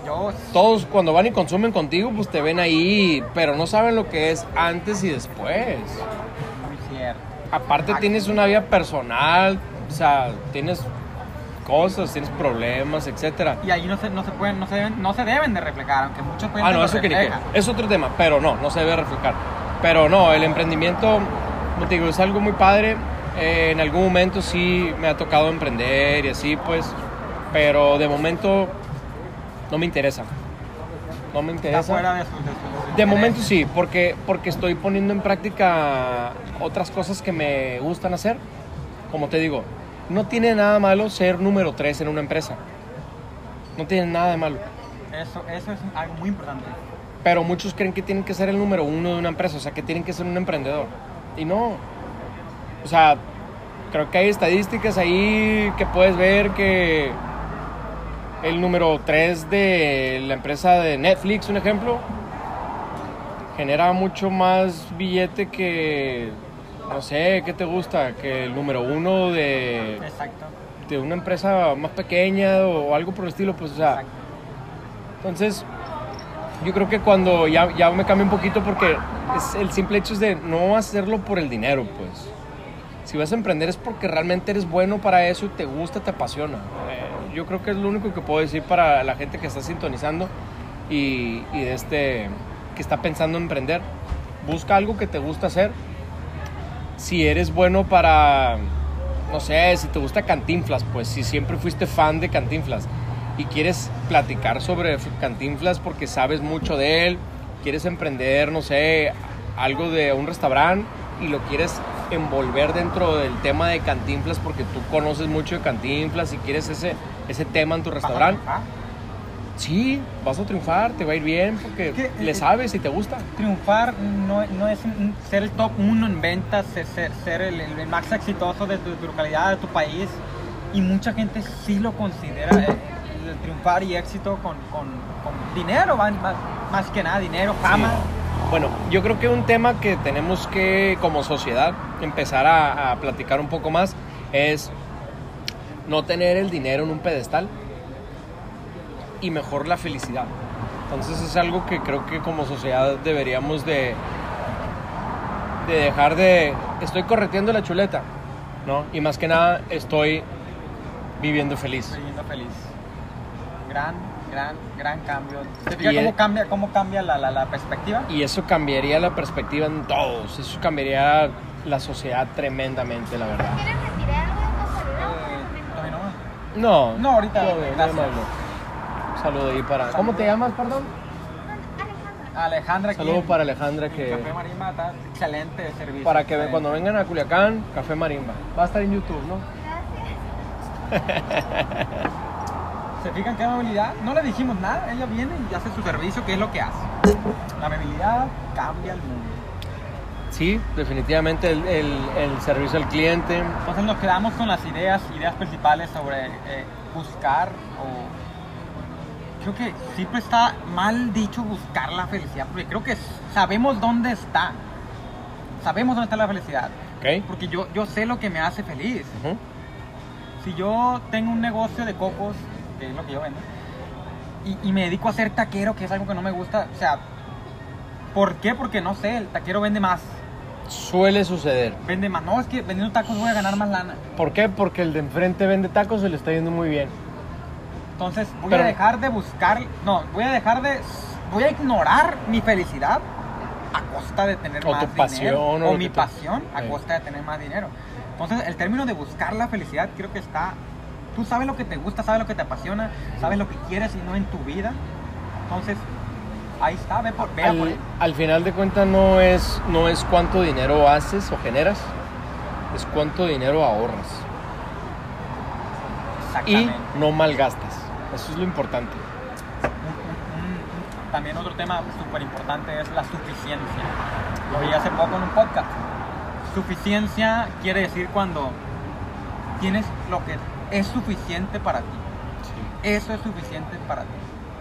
Yo 0.03 0.31
todos 0.51 0.87
cuando 0.87 1.13
van 1.13 1.27
y 1.27 1.31
consumen 1.31 1.71
contigo, 1.71 2.11
pues 2.15 2.27
te 2.29 2.41
ven 2.41 2.59
ahí, 2.59 3.23
pero 3.35 3.55
no 3.55 3.67
saben 3.67 3.95
lo 3.95 4.09
que 4.09 4.31
es 4.31 4.45
antes 4.55 5.03
y 5.03 5.09
después. 5.09 5.77
muy 5.77 6.97
cierto. 6.97 7.19
Aparte 7.51 7.93
tienes 7.99 8.27
una 8.27 8.45
vida 8.45 8.63
personal, 8.63 9.59
o 9.87 9.93
sea, 9.93 10.31
tienes 10.51 10.81
cosas, 11.65 12.11
tienes 12.11 12.31
problemas, 12.31 13.05
etcétera. 13.05 13.57
Y 13.63 13.69
ahí 13.69 13.85
no 13.85 13.97
se, 13.97 14.09
no 14.09 14.23
se 14.23 14.31
pueden, 14.31 14.59
no 14.59 14.65
se 14.65 14.75
deben, 14.75 15.01
no 15.01 15.13
se 15.13 15.23
deben 15.23 15.53
de 15.53 15.61
reflejar, 15.61 16.05
aunque 16.05 16.21
muchos 16.23 16.49
pueden 16.49 16.65
Ah, 16.65 16.71
no, 16.71 16.83
eso 16.83 16.99
que. 16.99 17.29
Es 17.53 17.67
otro 17.67 17.87
tema, 17.87 18.09
pero 18.17 18.41
no, 18.41 18.55
no 18.55 18.71
se 18.71 18.79
debe 18.79 18.95
reflejar. 18.95 19.35
Pero 19.81 20.09
no, 20.09 20.33
el 20.33 20.43
emprendimiento, 20.43 21.19
como 21.75 21.87
te 21.87 21.95
digo, 21.95 22.07
es 22.07 22.19
algo 22.19 22.39
muy 22.39 22.53
padre. 22.53 22.97
Eh, 23.37 23.69
en 23.71 23.79
algún 23.79 24.03
momento 24.05 24.41
sí 24.41 24.91
me 24.99 25.07
ha 25.07 25.17
tocado 25.17 25.49
emprender 25.49 26.25
y 26.25 26.29
así, 26.29 26.55
pues. 26.55 26.91
Pero 27.57 27.97
de 27.97 28.07
momento 28.07 28.67
no 29.71 29.79
me 29.79 29.87
interesa. 29.87 30.23
No 31.33 31.41
me 31.41 31.53
Está 31.53 31.67
interesa. 31.69 31.91
fuera 31.91 32.13
de 32.13 32.23
sus, 32.25 32.33
de 32.33 32.51
sus 32.51 32.95
De 32.95 33.05
momento 33.07 33.41
sí, 33.41 33.65
porque, 33.73 34.15
porque 34.27 34.49
estoy 34.49 34.75
poniendo 34.75 35.11
en 35.11 35.21
práctica 35.21 36.33
otras 36.61 36.91
cosas 36.91 37.23
que 37.23 37.31
me 37.31 37.79
gustan 37.79 38.13
hacer. 38.13 38.37
Como 39.11 39.27
te 39.27 39.39
digo, 39.39 39.63
no 40.07 40.27
tiene 40.27 40.53
nada 40.53 40.77
malo 40.77 41.09
ser 41.09 41.39
número 41.39 41.73
3 41.73 42.01
en 42.01 42.09
una 42.09 42.19
empresa. 42.19 42.53
No 43.75 43.87
tiene 43.87 44.05
nada 44.05 44.29
de 44.29 44.37
malo. 44.37 44.57
Eso, 45.19 45.41
eso 45.51 45.71
es 45.71 45.79
algo 45.95 46.13
muy 46.19 46.29
importante. 46.29 46.63
Pero 47.23 47.43
muchos 47.43 47.73
creen 47.73 47.91
que 47.91 48.03
tienen 48.03 48.23
que 48.23 48.35
ser 48.35 48.49
el 48.49 48.59
número 48.59 48.83
uno 48.83 49.13
de 49.13 49.17
una 49.17 49.29
empresa, 49.29 49.57
o 49.57 49.59
sea, 49.59 49.71
que 49.71 49.81
tienen 49.81 50.03
que 50.03 50.13
ser 50.13 50.27
un 50.27 50.37
emprendedor. 50.37 50.85
Y 51.35 51.43
no. 51.43 51.71
O 52.85 52.87
sea, 52.87 53.15
creo 53.91 54.11
que 54.11 54.19
hay 54.19 54.29
estadísticas 54.29 54.99
ahí 54.99 55.73
que 55.75 55.87
puedes 55.87 56.15
ver 56.15 56.51
que 56.51 57.09
el 58.43 58.61
número 58.61 58.99
3 59.05 59.49
de 59.49 60.23
la 60.27 60.35
empresa 60.35 60.73
de 60.73 60.97
Netflix, 60.97 61.49
un 61.49 61.57
ejemplo, 61.57 61.99
genera 63.55 63.91
mucho 63.93 64.29
más 64.29 64.87
billete 64.97 65.47
que, 65.47 66.29
no 66.89 67.01
sé, 67.01 67.41
¿qué 67.45 67.53
te 67.53 67.65
gusta? 67.65 68.13
Que 68.13 68.45
el 68.45 68.55
número 68.55 68.81
uno 68.81 69.31
de, 69.31 69.95
Exacto. 69.95 70.45
de 70.87 70.99
una 70.99 71.15
empresa 71.15 71.73
más 71.75 71.91
pequeña 71.91 72.59
o 72.59 72.93
algo 72.93 73.11
por 73.11 73.25
el 73.25 73.29
estilo, 73.29 73.55
pues, 73.55 73.71
o 73.71 73.75
sea, 73.75 73.89
Exacto. 74.01 74.11
entonces, 75.17 75.65
yo 76.65 76.73
creo 76.73 76.89
que 76.89 76.99
cuando 76.99 77.47
ya, 77.47 77.75
ya 77.75 77.89
me 77.91 78.05
cambia 78.05 78.23
un 78.23 78.31
poquito 78.31 78.61
porque 78.63 78.95
es 79.35 79.55
el 79.55 79.71
simple 79.71 79.97
hecho 79.97 80.13
es 80.13 80.19
de 80.19 80.35
no 80.35 80.75
hacerlo 80.75 81.17
por 81.19 81.39
el 81.39 81.49
dinero, 81.49 81.85
pues. 81.97 82.31
Si 83.07 83.15
vas 83.15 83.31
a 83.31 83.35
emprender 83.35 83.69
es 83.69 83.77
porque 83.77 84.09
realmente 84.09 84.51
eres 84.51 84.69
bueno 84.69 84.97
para 84.97 85.29
eso 85.29 85.45
y 85.45 85.47
te 85.47 85.63
gusta, 85.63 86.01
te 86.01 86.09
apasiona. 86.09 86.57
Eh, 86.57 87.33
yo 87.33 87.45
creo 87.45 87.63
que 87.63 87.71
es 87.71 87.77
lo 87.77 87.87
único 87.87 88.13
que 88.13 88.19
puedo 88.19 88.41
decir 88.41 88.63
para 88.63 89.01
la 89.05 89.15
gente 89.15 89.39
que 89.39 89.47
está 89.47 89.61
sintonizando 89.61 90.27
y, 90.89 91.41
y 91.53 91.61
de 91.61 91.73
este 91.73 92.29
que 92.75 92.81
está 92.81 93.01
pensando 93.01 93.37
en 93.37 93.45
emprender. 93.45 93.79
Busca 94.45 94.75
algo 94.75 94.97
que 94.97 95.07
te 95.07 95.19
gusta 95.19 95.47
hacer. 95.47 95.71
Si 96.97 97.25
eres 97.25 97.53
bueno 97.53 97.85
para, 97.85 98.57
no 99.31 99.39
sé, 99.39 99.77
si 99.77 99.87
te 99.87 99.99
gusta 99.99 100.23
Cantinflas, 100.23 100.83
pues 100.91 101.07
si 101.07 101.23
siempre 101.23 101.55
fuiste 101.55 101.87
fan 101.87 102.19
de 102.19 102.27
Cantinflas 102.27 102.89
y 103.37 103.45
quieres 103.45 103.89
platicar 104.09 104.61
sobre 104.61 104.97
Cantinflas 105.21 105.79
porque 105.79 106.07
sabes 106.07 106.41
mucho 106.41 106.75
de 106.75 107.07
él, 107.07 107.17
quieres 107.63 107.85
emprender, 107.85 108.51
no 108.51 108.61
sé, 108.61 109.13
algo 109.55 109.89
de 109.91 110.11
un 110.11 110.27
restaurante 110.27 110.85
y 111.21 111.27
lo 111.27 111.39
quieres 111.39 111.73
envolver 112.11 112.73
dentro 112.73 113.17
del 113.17 113.33
tema 113.41 113.69
de 113.69 113.79
Cantinflas 113.79 114.39
porque 114.39 114.63
tú 114.63 114.79
conoces 114.91 115.27
mucho 115.27 115.55
de 115.55 115.61
Cantinflas 115.61 116.33
y 116.33 116.37
quieres 116.37 116.69
ese, 116.69 116.95
ese 117.27 117.45
tema 117.45 117.75
en 117.75 117.83
tu 117.83 117.91
restaurante, 117.91 118.41
sí, 119.57 119.99
vas 120.23 120.37
a 120.39 120.43
triunfar, 120.45 120.91
te 120.91 121.03
va 121.05 121.13
a 121.13 121.15
ir 121.15 121.23
bien 121.23 121.57
porque 121.61 121.91
¿Qué? 121.93 122.11
le 122.19 122.33
sabes 122.35 122.73
y 122.75 122.79
te 122.79 122.89
gusta. 122.89 123.17
triunfar 123.35 123.93
no, 123.95 124.45
no 124.45 124.67
es 124.67 124.79
ser 125.29 125.43
el 125.43 125.49
top 125.51 125.71
uno 125.79 126.05
en 126.05 126.21
ventas, 126.21 126.65
ser, 126.73 126.85
ser- 127.23 127.41
el, 127.41 127.59
el 127.61 127.87
más 127.87 128.11
exitoso 128.11 128.67
de 128.67 128.77
tu, 128.77 128.91
de 128.91 128.95
tu 128.97 129.07
localidad, 129.07 129.49
de 129.51 129.55
tu 129.57 129.67
país. 129.67 130.07
Y 130.73 130.81
mucha 130.81 131.13
gente 131.13 131.41
sí 131.65 131.79
lo 131.79 131.93
considera 131.93 132.51
eh, 132.59 132.77
el, 133.25 133.35
triunfar 133.37 133.81
y 133.83 133.95
éxito 133.95 134.37
con, 134.43 134.55
con- 134.71 134.91
con 135.23 135.33
dinero, 135.55 135.97
más, 135.97 136.13
más- 136.21 136.35
más 136.71 136.85
que 136.91 137.01
nada, 137.01 137.19
dinero, 137.19 137.53
fama. 137.61 137.89
Bueno, 138.49 138.69
yo 138.89 139.03
creo 139.03 139.19
que 139.19 139.27
un 139.27 139.45
tema 139.45 139.79
que 139.81 139.97
tenemos 139.97 140.47
que, 140.47 140.97
como 141.01 141.23
sociedad, 141.23 141.73
empezar 142.01 142.47
a, 142.47 142.95
platicar 143.01 143.41
un 143.41 143.49
poco 143.49 143.69
más 143.69 143.93
es 144.31 144.71
no 145.89 146.05
tener 146.05 146.37
el 146.37 146.49
dinero 146.49 146.83
en 146.83 146.91
un 146.91 146.99
pedestal 146.99 147.49
y 149.19 149.31
mejor 149.31 149.67
la 149.67 149.75
felicidad. 149.75 150.25
Entonces 150.85 151.21
es 151.21 151.35
algo 151.35 151.65
que 151.65 151.81
creo 151.81 152.05
que 152.05 152.19
como 152.19 152.45
sociedad 152.45 152.95
deberíamos 153.03 153.65
de, 153.65 153.93
de 155.67 155.73
dejar 155.73 156.15
de... 156.15 156.53
Estoy 156.81 157.03
correteando 157.03 157.51
la 157.51 157.63
chuleta, 157.63 158.01
¿no? 158.65 158.85
Y 158.93 159.01
más 159.01 159.17
que 159.17 159.27
nada 159.27 159.61
estoy 159.69 160.23
viviendo 161.21 161.57
feliz. 161.57 161.93
Viviendo 161.97 162.23
feliz. 162.23 162.47
Gran, 163.69 163.95
gran, 164.37 164.55
gran 164.77 164.99
cambio. 165.01 165.39
¿Se 165.67 165.75
fija 165.77 165.91
Y 165.91 165.95
cómo 165.95 166.09
el- 166.09 166.15
cambia, 166.15 166.45
cómo 166.45 166.69
cambia 166.71 167.01
la, 167.01 167.17
la- 167.17 167.31
la 167.31 167.45
perspectiva? 167.47 168.03
Y 168.09 168.21
eso 168.21 168.43
cambiaría 168.45 168.99
la 168.99 169.15
perspectiva 169.15 169.65
en 169.65 169.83
todos, 169.85 170.37
eso 170.37 170.59
cambiaría 170.61 171.29
la 171.65 171.79
sociedad 171.79 172.27
tremendamente, 172.35 173.17
la 173.17 173.25
verdad. 173.25 173.49
¿Quieres 173.55 173.75
decir 173.97 174.15
algo? 174.15 175.15
Eh, 175.87 175.91
no. 176.55 176.91
No, 176.93 176.97
No, 176.99 177.11
ahorita, 177.15 177.43
gracias. 177.75 177.95
no. 177.95 178.01
Un 179.15 179.21
saludo 179.23 179.51
ahí 179.51 179.63
para. 179.63 179.89
¿Cómo 179.89 180.13
te 180.13 180.25
llamas, 180.25 180.51
perdón? 180.51 180.83
Alejandra. 182.35 182.45
Alejandra 182.45 182.91
aquí. 182.91 182.97
Saludo 182.99 183.15
en- 183.15 183.23
para 183.27 183.41
Alejandra 183.43 183.89
que 183.89 184.09
Café 184.11 184.33
Marimba 184.33 184.69
está 184.69 184.93
excelente 185.09 185.71
servicio. 185.77 186.03
para 186.03 186.19
que 186.19 186.33
Excelente. 186.35 186.51
cuando 186.51 186.71
vengan 186.71 186.95
a 186.97 187.03
Culiacán, 187.05 187.63
Café 187.73 187.95
Marimba. 187.95 188.33
Va 188.57 188.61
a 188.63 188.65
estar 188.67 188.81
en 188.83 188.93
YouTube, 188.93 189.21
¿no? 189.27 189.37
¿Se 193.07 193.13
fijan 193.13 193.37
qué 193.37 193.43
amabilidad? 193.45 193.93
No 194.03 194.13
le 194.13 194.21
dijimos 194.21 194.59
nada, 194.59 194.91
ella 194.91 195.05
viene 195.05 195.31
y 195.49 195.53
hace 195.53 195.69
su 195.73 195.81
servicio, 195.81 196.25
que 196.25 196.33
es 196.33 196.39
lo 196.39 196.51
que 196.51 196.59
hace. 196.59 196.77
La 197.57 197.67
amabilidad 197.67 198.27
cambia 198.53 198.93
el 198.93 198.99
mundo. 198.99 199.23
Sí, 200.29 200.59
definitivamente 200.75 201.51
el, 201.51 201.65
el- 201.67 202.09
el 202.17 202.41
servicio 202.41 202.77
al 202.79 202.89
cliente. 202.89 203.37
Entonces 203.37 203.85
nos 203.85 203.95
quedamos 203.97 204.33
con 204.33 204.49
las 204.49 204.63
ideas, 204.65 205.01
ideas 205.17 205.33
principales 205.35 205.89
sobre 205.91 206.25
eh, 206.25 206.65
buscar 206.93 207.47
o... 207.81 208.07
Creo 209.41 209.55
que 209.55 209.73
siempre 209.95 210.19
está 210.19 210.55
mal 210.75 211.13
dicho 211.13 211.41
buscar 211.43 211.93
la 211.93 212.07
felicidad, 212.07 212.45
porque 212.47 212.65
creo 212.65 212.83
que 212.83 212.97
sabemos 213.33 213.79
dónde 213.79 214.11
está. 214.11 214.51
Sabemos 215.63 215.95
dónde 215.95 216.07
está 216.07 216.17
la 216.17 216.27
felicidad. 216.27 216.69
¿Ok? 216.97 217.23
Porque 217.25 217.47
yo, 217.47 217.67
yo 217.73 217.85
sé 217.85 218.05
lo 218.05 218.19
que 218.19 218.29
me 218.29 218.41
hace 218.41 218.63
feliz. 218.63 219.05
Ujú. 219.23 219.37
Si 220.43 220.53
yo 220.55 220.99
tengo 221.09 221.31
un 221.31 221.39
negocio 221.39 221.85
de 221.85 221.93
cocos, 221.93 222.35
que 222.79 222.87
es 222.89 222.95
lo 222.95 223.05
que 223.05 223.13
yo 223.13 223.21
vendo, 223.21 223.39
y, 224.45 224.57
y 224.69 224.71
me 224.71 224.83
dedico 224.83 225.09
a 225.09 225.13
ser 225.13 225.29
taquero, 225.31 225.75
que 225.75 225.85
es 225.85 225.91
algo 225.91 226.07
que 226.07 226.13
no 226.13 226.21
me 226.21 226.31
gusta, 226.31 226.67
o 226.73 226.77
sea, 226.77 226.99
¿por 228.13 228.35
qué? 228.35 228.55
Porque 228.55 228.81
no 228.81 228.95
sé, 228.95 229.17
el 229.17 229.27
taquero 229.27 229.61
vende 229.61 229.79
más. 229.79 230.01
Suele 230.67 231.23
suceder. 231.23 231.73
Vende 231.87 232.09
más. 232.09 232.23
No, 232.23 232.41
es 232.41 232.47
que 232.47 232.61
vendiendo 232.61 232.91
tacos 232.91 233.17
voy 233.17 233.29
a 233.29 233.33
ganar 233.33 233.55
más 233.55 233.69
lana. 233.69 233.95
¿Por 234.17 234.33
qué? 234.33 234.49
Porque 234.49 234.81
el 234.81 234.91
de 234.91 234.99
enfrente 234.99 235.47
vende 235.47 235.69
tacos 235.69 236.03
y 236.03 236.09
le 236.09 236.17
está 236.17 236.31
yendo 236.33 236.51
muy 236.51 236.67
bien. 236.69 236.89
Entonces 237.93 238.27
voy 238.41 238.49
Pero- 238.49 238.63
a 238.63 238.67
dejar 238.67 238.99
de 238.99 239.09
buscar, 239.09 239.59
no, 239.85 240.03
voy 240.13 240.23
a 240.25 240.31
dejar 240.31 240.61
de, 240.61 240.79
voy 241.31 241.43
a 241.43 241.51
ignorar 241.51 242.17
mi 242.29 242.41
felicidad 242.41 242.99
a 243.73 243.81
costa 243.95 244.27
de 244.27 244.35
tener 244.35 244.65
O 244.65 244.71
más 244.71 244.81
tu 244.81 244.87
pasión, 244.95 245.19
dinero. 245.19 245.41
o 245.41 245.73
O, 245.73 245.77
mi 245.77 245.89
te- 245.89 245.95
pasión 245.95 246.43
a 246.53 246.61
costa 246.63 246.95
de 246.95 246.99
tener 246.99 247.23
más 247.23 247.39
dinero. 247.39 247.69
Entonces 248.11 248.45
el 248.47 248.55
término 248.55 248.85
de 248.85 248.93
buscar 248.93 249.33
la 249.33 249.47
felicidad 249.47 249.89
creo 249.95 250.11
que 250.11 250.19
está, 250.19 250.53
tú 251.17 251.25
sabes 251.25 251.47
lo 251.47 251.57
que 251.57 251.65
te 251.65 251.77
gusta, 251.77 252.03
sabes 252.03 252.21
lo 252.21 252.27
que 252.27 252.35
te 252.35 252.43
apasiona, 252.43 252.91
sabes 253.19 253.39
lo 253.39 253.49
que 253.49 253.55
quieres 253.67 253.93
y 253.95 253.97
no 254.07 254.15
en 254.15 254.25
tu 254.25 254.37
vida. 254.39 254.71
Entonces 255.43 255.75
ahí 256.61 256.75
está, 256.75 257.01
ve 257.01 257.11
por, 257.11 257.33
vea 257.35 257.51
por 257.53 257.67
Al, 257.67 257.77
al 257.99 258.13
final 258.13 258.43
de 258.43 258.53
cuentas 258.53 258.87
no 258.87 259.19
es, 259.19 259.59
no 259.69 259.89
es 259.89 260.03
cuánto 260.05 260.43
dinero 260.43 260.87
haces 260.87 261.31
o 261.31 261.37
generas, 261.39 261.79
es 262.75 262.85
cuánto 262.93 263.25
dinero 263.25 263.65
ahorras. 263.65 264.05
Y 266.45 266.69
no 266.99 267.11
malgastas. 267.11 267.73
Eso 268.13 268.31
es 268.31 268.37
lo 268.37 268.43
importante. 268.43 268.95
También 271.11 271.35
otro 271.35 271.53
tema 271.55 271.81
súper 271.97 272.21
importante 272.21 272.79
es 272.79 272.87
la 272.91 273.03
suficiencia. 273.03 273.83
Lo 274.53 274.59
vi 274.59 274.71
hace 274.71 274.91
poco 274.91 275.15
en 275.15 275.23
un 275.23 275.29
podcast. 275.29 275.67
Suficiencia 276.53 277.47
quiere 277.63 277.81
decir 277.81 278.07
cuando 278.13 278.51
tienes 279.59 279.85
lo 280.11 280.23
que 280.23 280.37
es 280.71 280.87
suficiente 280.87 281.59
para 281.59 281.79
ti. 281.79 281.85
Eso 282.83 283.13
es 283.13 283.21
suficiente 283.21 283.77
para 283.87 284.01
ti. 284.03 284.07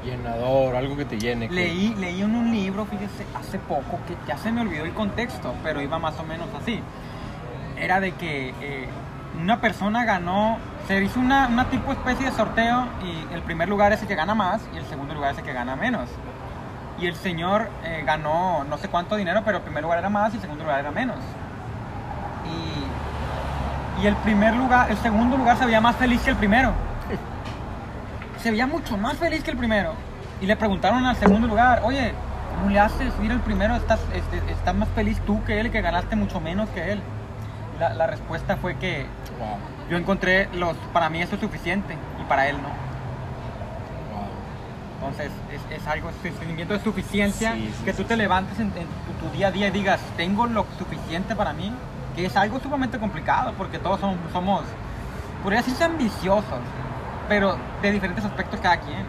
Llenador, 0.05 0.77
algo 0.77 0.97
que 0.97 1.05
te 1.05 1.19
llene. 1.19 1.49
que- 1.49 1.55
Leí, 1.55 1.95
leí 1.97 2.23
en 2.23 2.35
un 2.35 2.51
libro, 2.53 2.85
fíjese, 2.87 3.27
hace 3.39 3.59
poco, 3.59 3.99
que 4.07 4.17
ya 4.27 4.37
se 4.39 4.53
me 4.53 4.61
olvidó 4.61 4.85
el 4.85 4.93
contexto, 4.95 5.55
pero 5.63 5.81
iba 5.81 5.99
más 5.99 6.19
o 6.21 6.23
menos 6.25 6.49
así. 6.61 6.81
Era 7.77 8.01
de 8.01 8.13
que 8.13 8.55
eh, 8.61 8.89
una 9.41 9.61
persona 9.61 10.05
ganó, 10.05 10.59
se 10.87 11.03
hizo 11.03 11.19
una, 11.21 11.49
una 11.49 11.65
tipo 11.71 11.93
especie 11.93 12.27
de 12.27 12.33
sorteo 12.33 12.87
y 13.03 13.35
el 13.35 13.43
primer 13.43 13.69
lugar 13.69 13.93
es 13.93 14.01
el 14.01 14.09
que 14.09 14.15
gana 14.15 14.35
más 14.35 14.63
y 14.73 14.79
el 14.79 14.87
segundo 14.87 15.13
lugar 15.13 15.33
es 15.33 15.39
el 15.39 15.45
que 15.45 15.53
gana 15.53 15.75
menos. 15.77 16.09
Y 16.99 17.07
el 17.07 17.15
señor 17.17 17.69
eh, 17.85 18.03
ganó 18.07 18.65
no 18.65 18.79
sé 18.79 18.89
cuánto 18.89 19.17
dinero, 19.17 19.43
pero 19.45 19.59
el 19.59 19.63
primer 19.65 19.83
lugar 19.83 19.99
era 19.99 20.09
más 20.09 20.33
y 20.33 20.37
el 20.37 20.41
segundo 20.43 20.65
lugar 20.65 20.81
era 20.81 20.91
menos. 20.93 21.19
Y, 22.47 22.86
y 24.03 24.07
el 24.07 24.17
primer 24.17 24.55
lugar, 24.55 24.91
el 24.91 24.97
segundo 24.99 25.37
lugar 25.37 25.57
se 25.59 25.65
veía 25.67 25.81
más 25.81 25.97
feliz 25.97 26.21
que 26.23 26.31
el 26.31 26.37
primero 26.37 26.73
se 28.47 28.53
veía 28.53 28.67
mucho 28.69 28.97
más 28.97 29.17
feliz 29.17 29.43
que 29.43 29.51
el 29.51 29.57
primero. 29.57 29.93
Y 30.41 30.47
le 30.47 30.55
preguntaron 30.55 31.05
al 31.05 31.17
segundo 31.17 31.49
lugar, 31.49 31.81
oye, 31.83 32.13
¿cómo 32.55 32.71
le 32.71 32.79
haces? 32.79 33.13
Ir 33.21 33.33
el 33.33 33.41
primero, 33.41 33.75
estás, 33.75 33.99
estás 34.49 34.73
más 34.73 34.89
feliz 34.91 35.19
tú 35.27 35.43
que 35.45 35.59
él, 35.59 35.73
que 35.73 35.81
ganaste 35.81 36.15
mucho 36.15 36.41
menos 36.41 36.69
que 36.71 36.93
él. 36.93 37.01
La, 37.81 37.93
la 37.95 38.07
respuesta 38.07 38.57
fue 38.57 38.77
que 38.77 39.07
Wow, 39.41 39.59
yo 39.91 39.97
encontré 39.97 40.49
los, 40.55 40.77
para 40.93 41.11
mí 41.11 41.21
eso 41.21 41.35
es 41.35 41.41
suficiente 41.41 41.97
y 42.21 42.25
para 42.29 42.49
él 42.49 42.57
no. 42.63 42.69
wow. 42.69 44.29
Entonces 45.01 45.33
es, 45.53 45.81
es 45.81 45.87
algo, 45.89 46.09
es 46.11 46.17
sentimiento 46.39 46.73
de 46.73 46.81
suficiencia, 46.81 47.53
Sí, 47.55 47.75
sí, 47.77 47.85
que 47.85 47.93
tú 47.93 48.05
te 48.05 48.17
levantes 48.17 48.61
en, 48.61 48.67
en 48.69 48.87
tu, 49.19 49.27
tu 49.27 49.37
día 49.37 49.49
a 49.49 49.51
día 49.51 49.67
y 49.67 49.71
digas, 49.73 50.01
tengo 50.17 50.47
lo 50.47 50.67
suficiente 50.79 51.35
para 51.35 51.53
mí, 51.53 51.73
que 52.17 52.27
es 52.27 52.37
algo 52.37 52.59
sumamente 52.59 52.99
complicado 52.99 53.53
porque 53.57 53.79
todos 53.79 54.01
somos, 54.01 54.17
somos 54.33 54.63
podría 55.43 55.61
decirse 55.61 55.85
ambiciosos, 55.85 56.59
pero 57.29 57.57
de 57.83 57.93
diferentes 57.93 58.25
aspectos 58.25 58.59
cada 58.61 58.79
quien. 58.79 59.05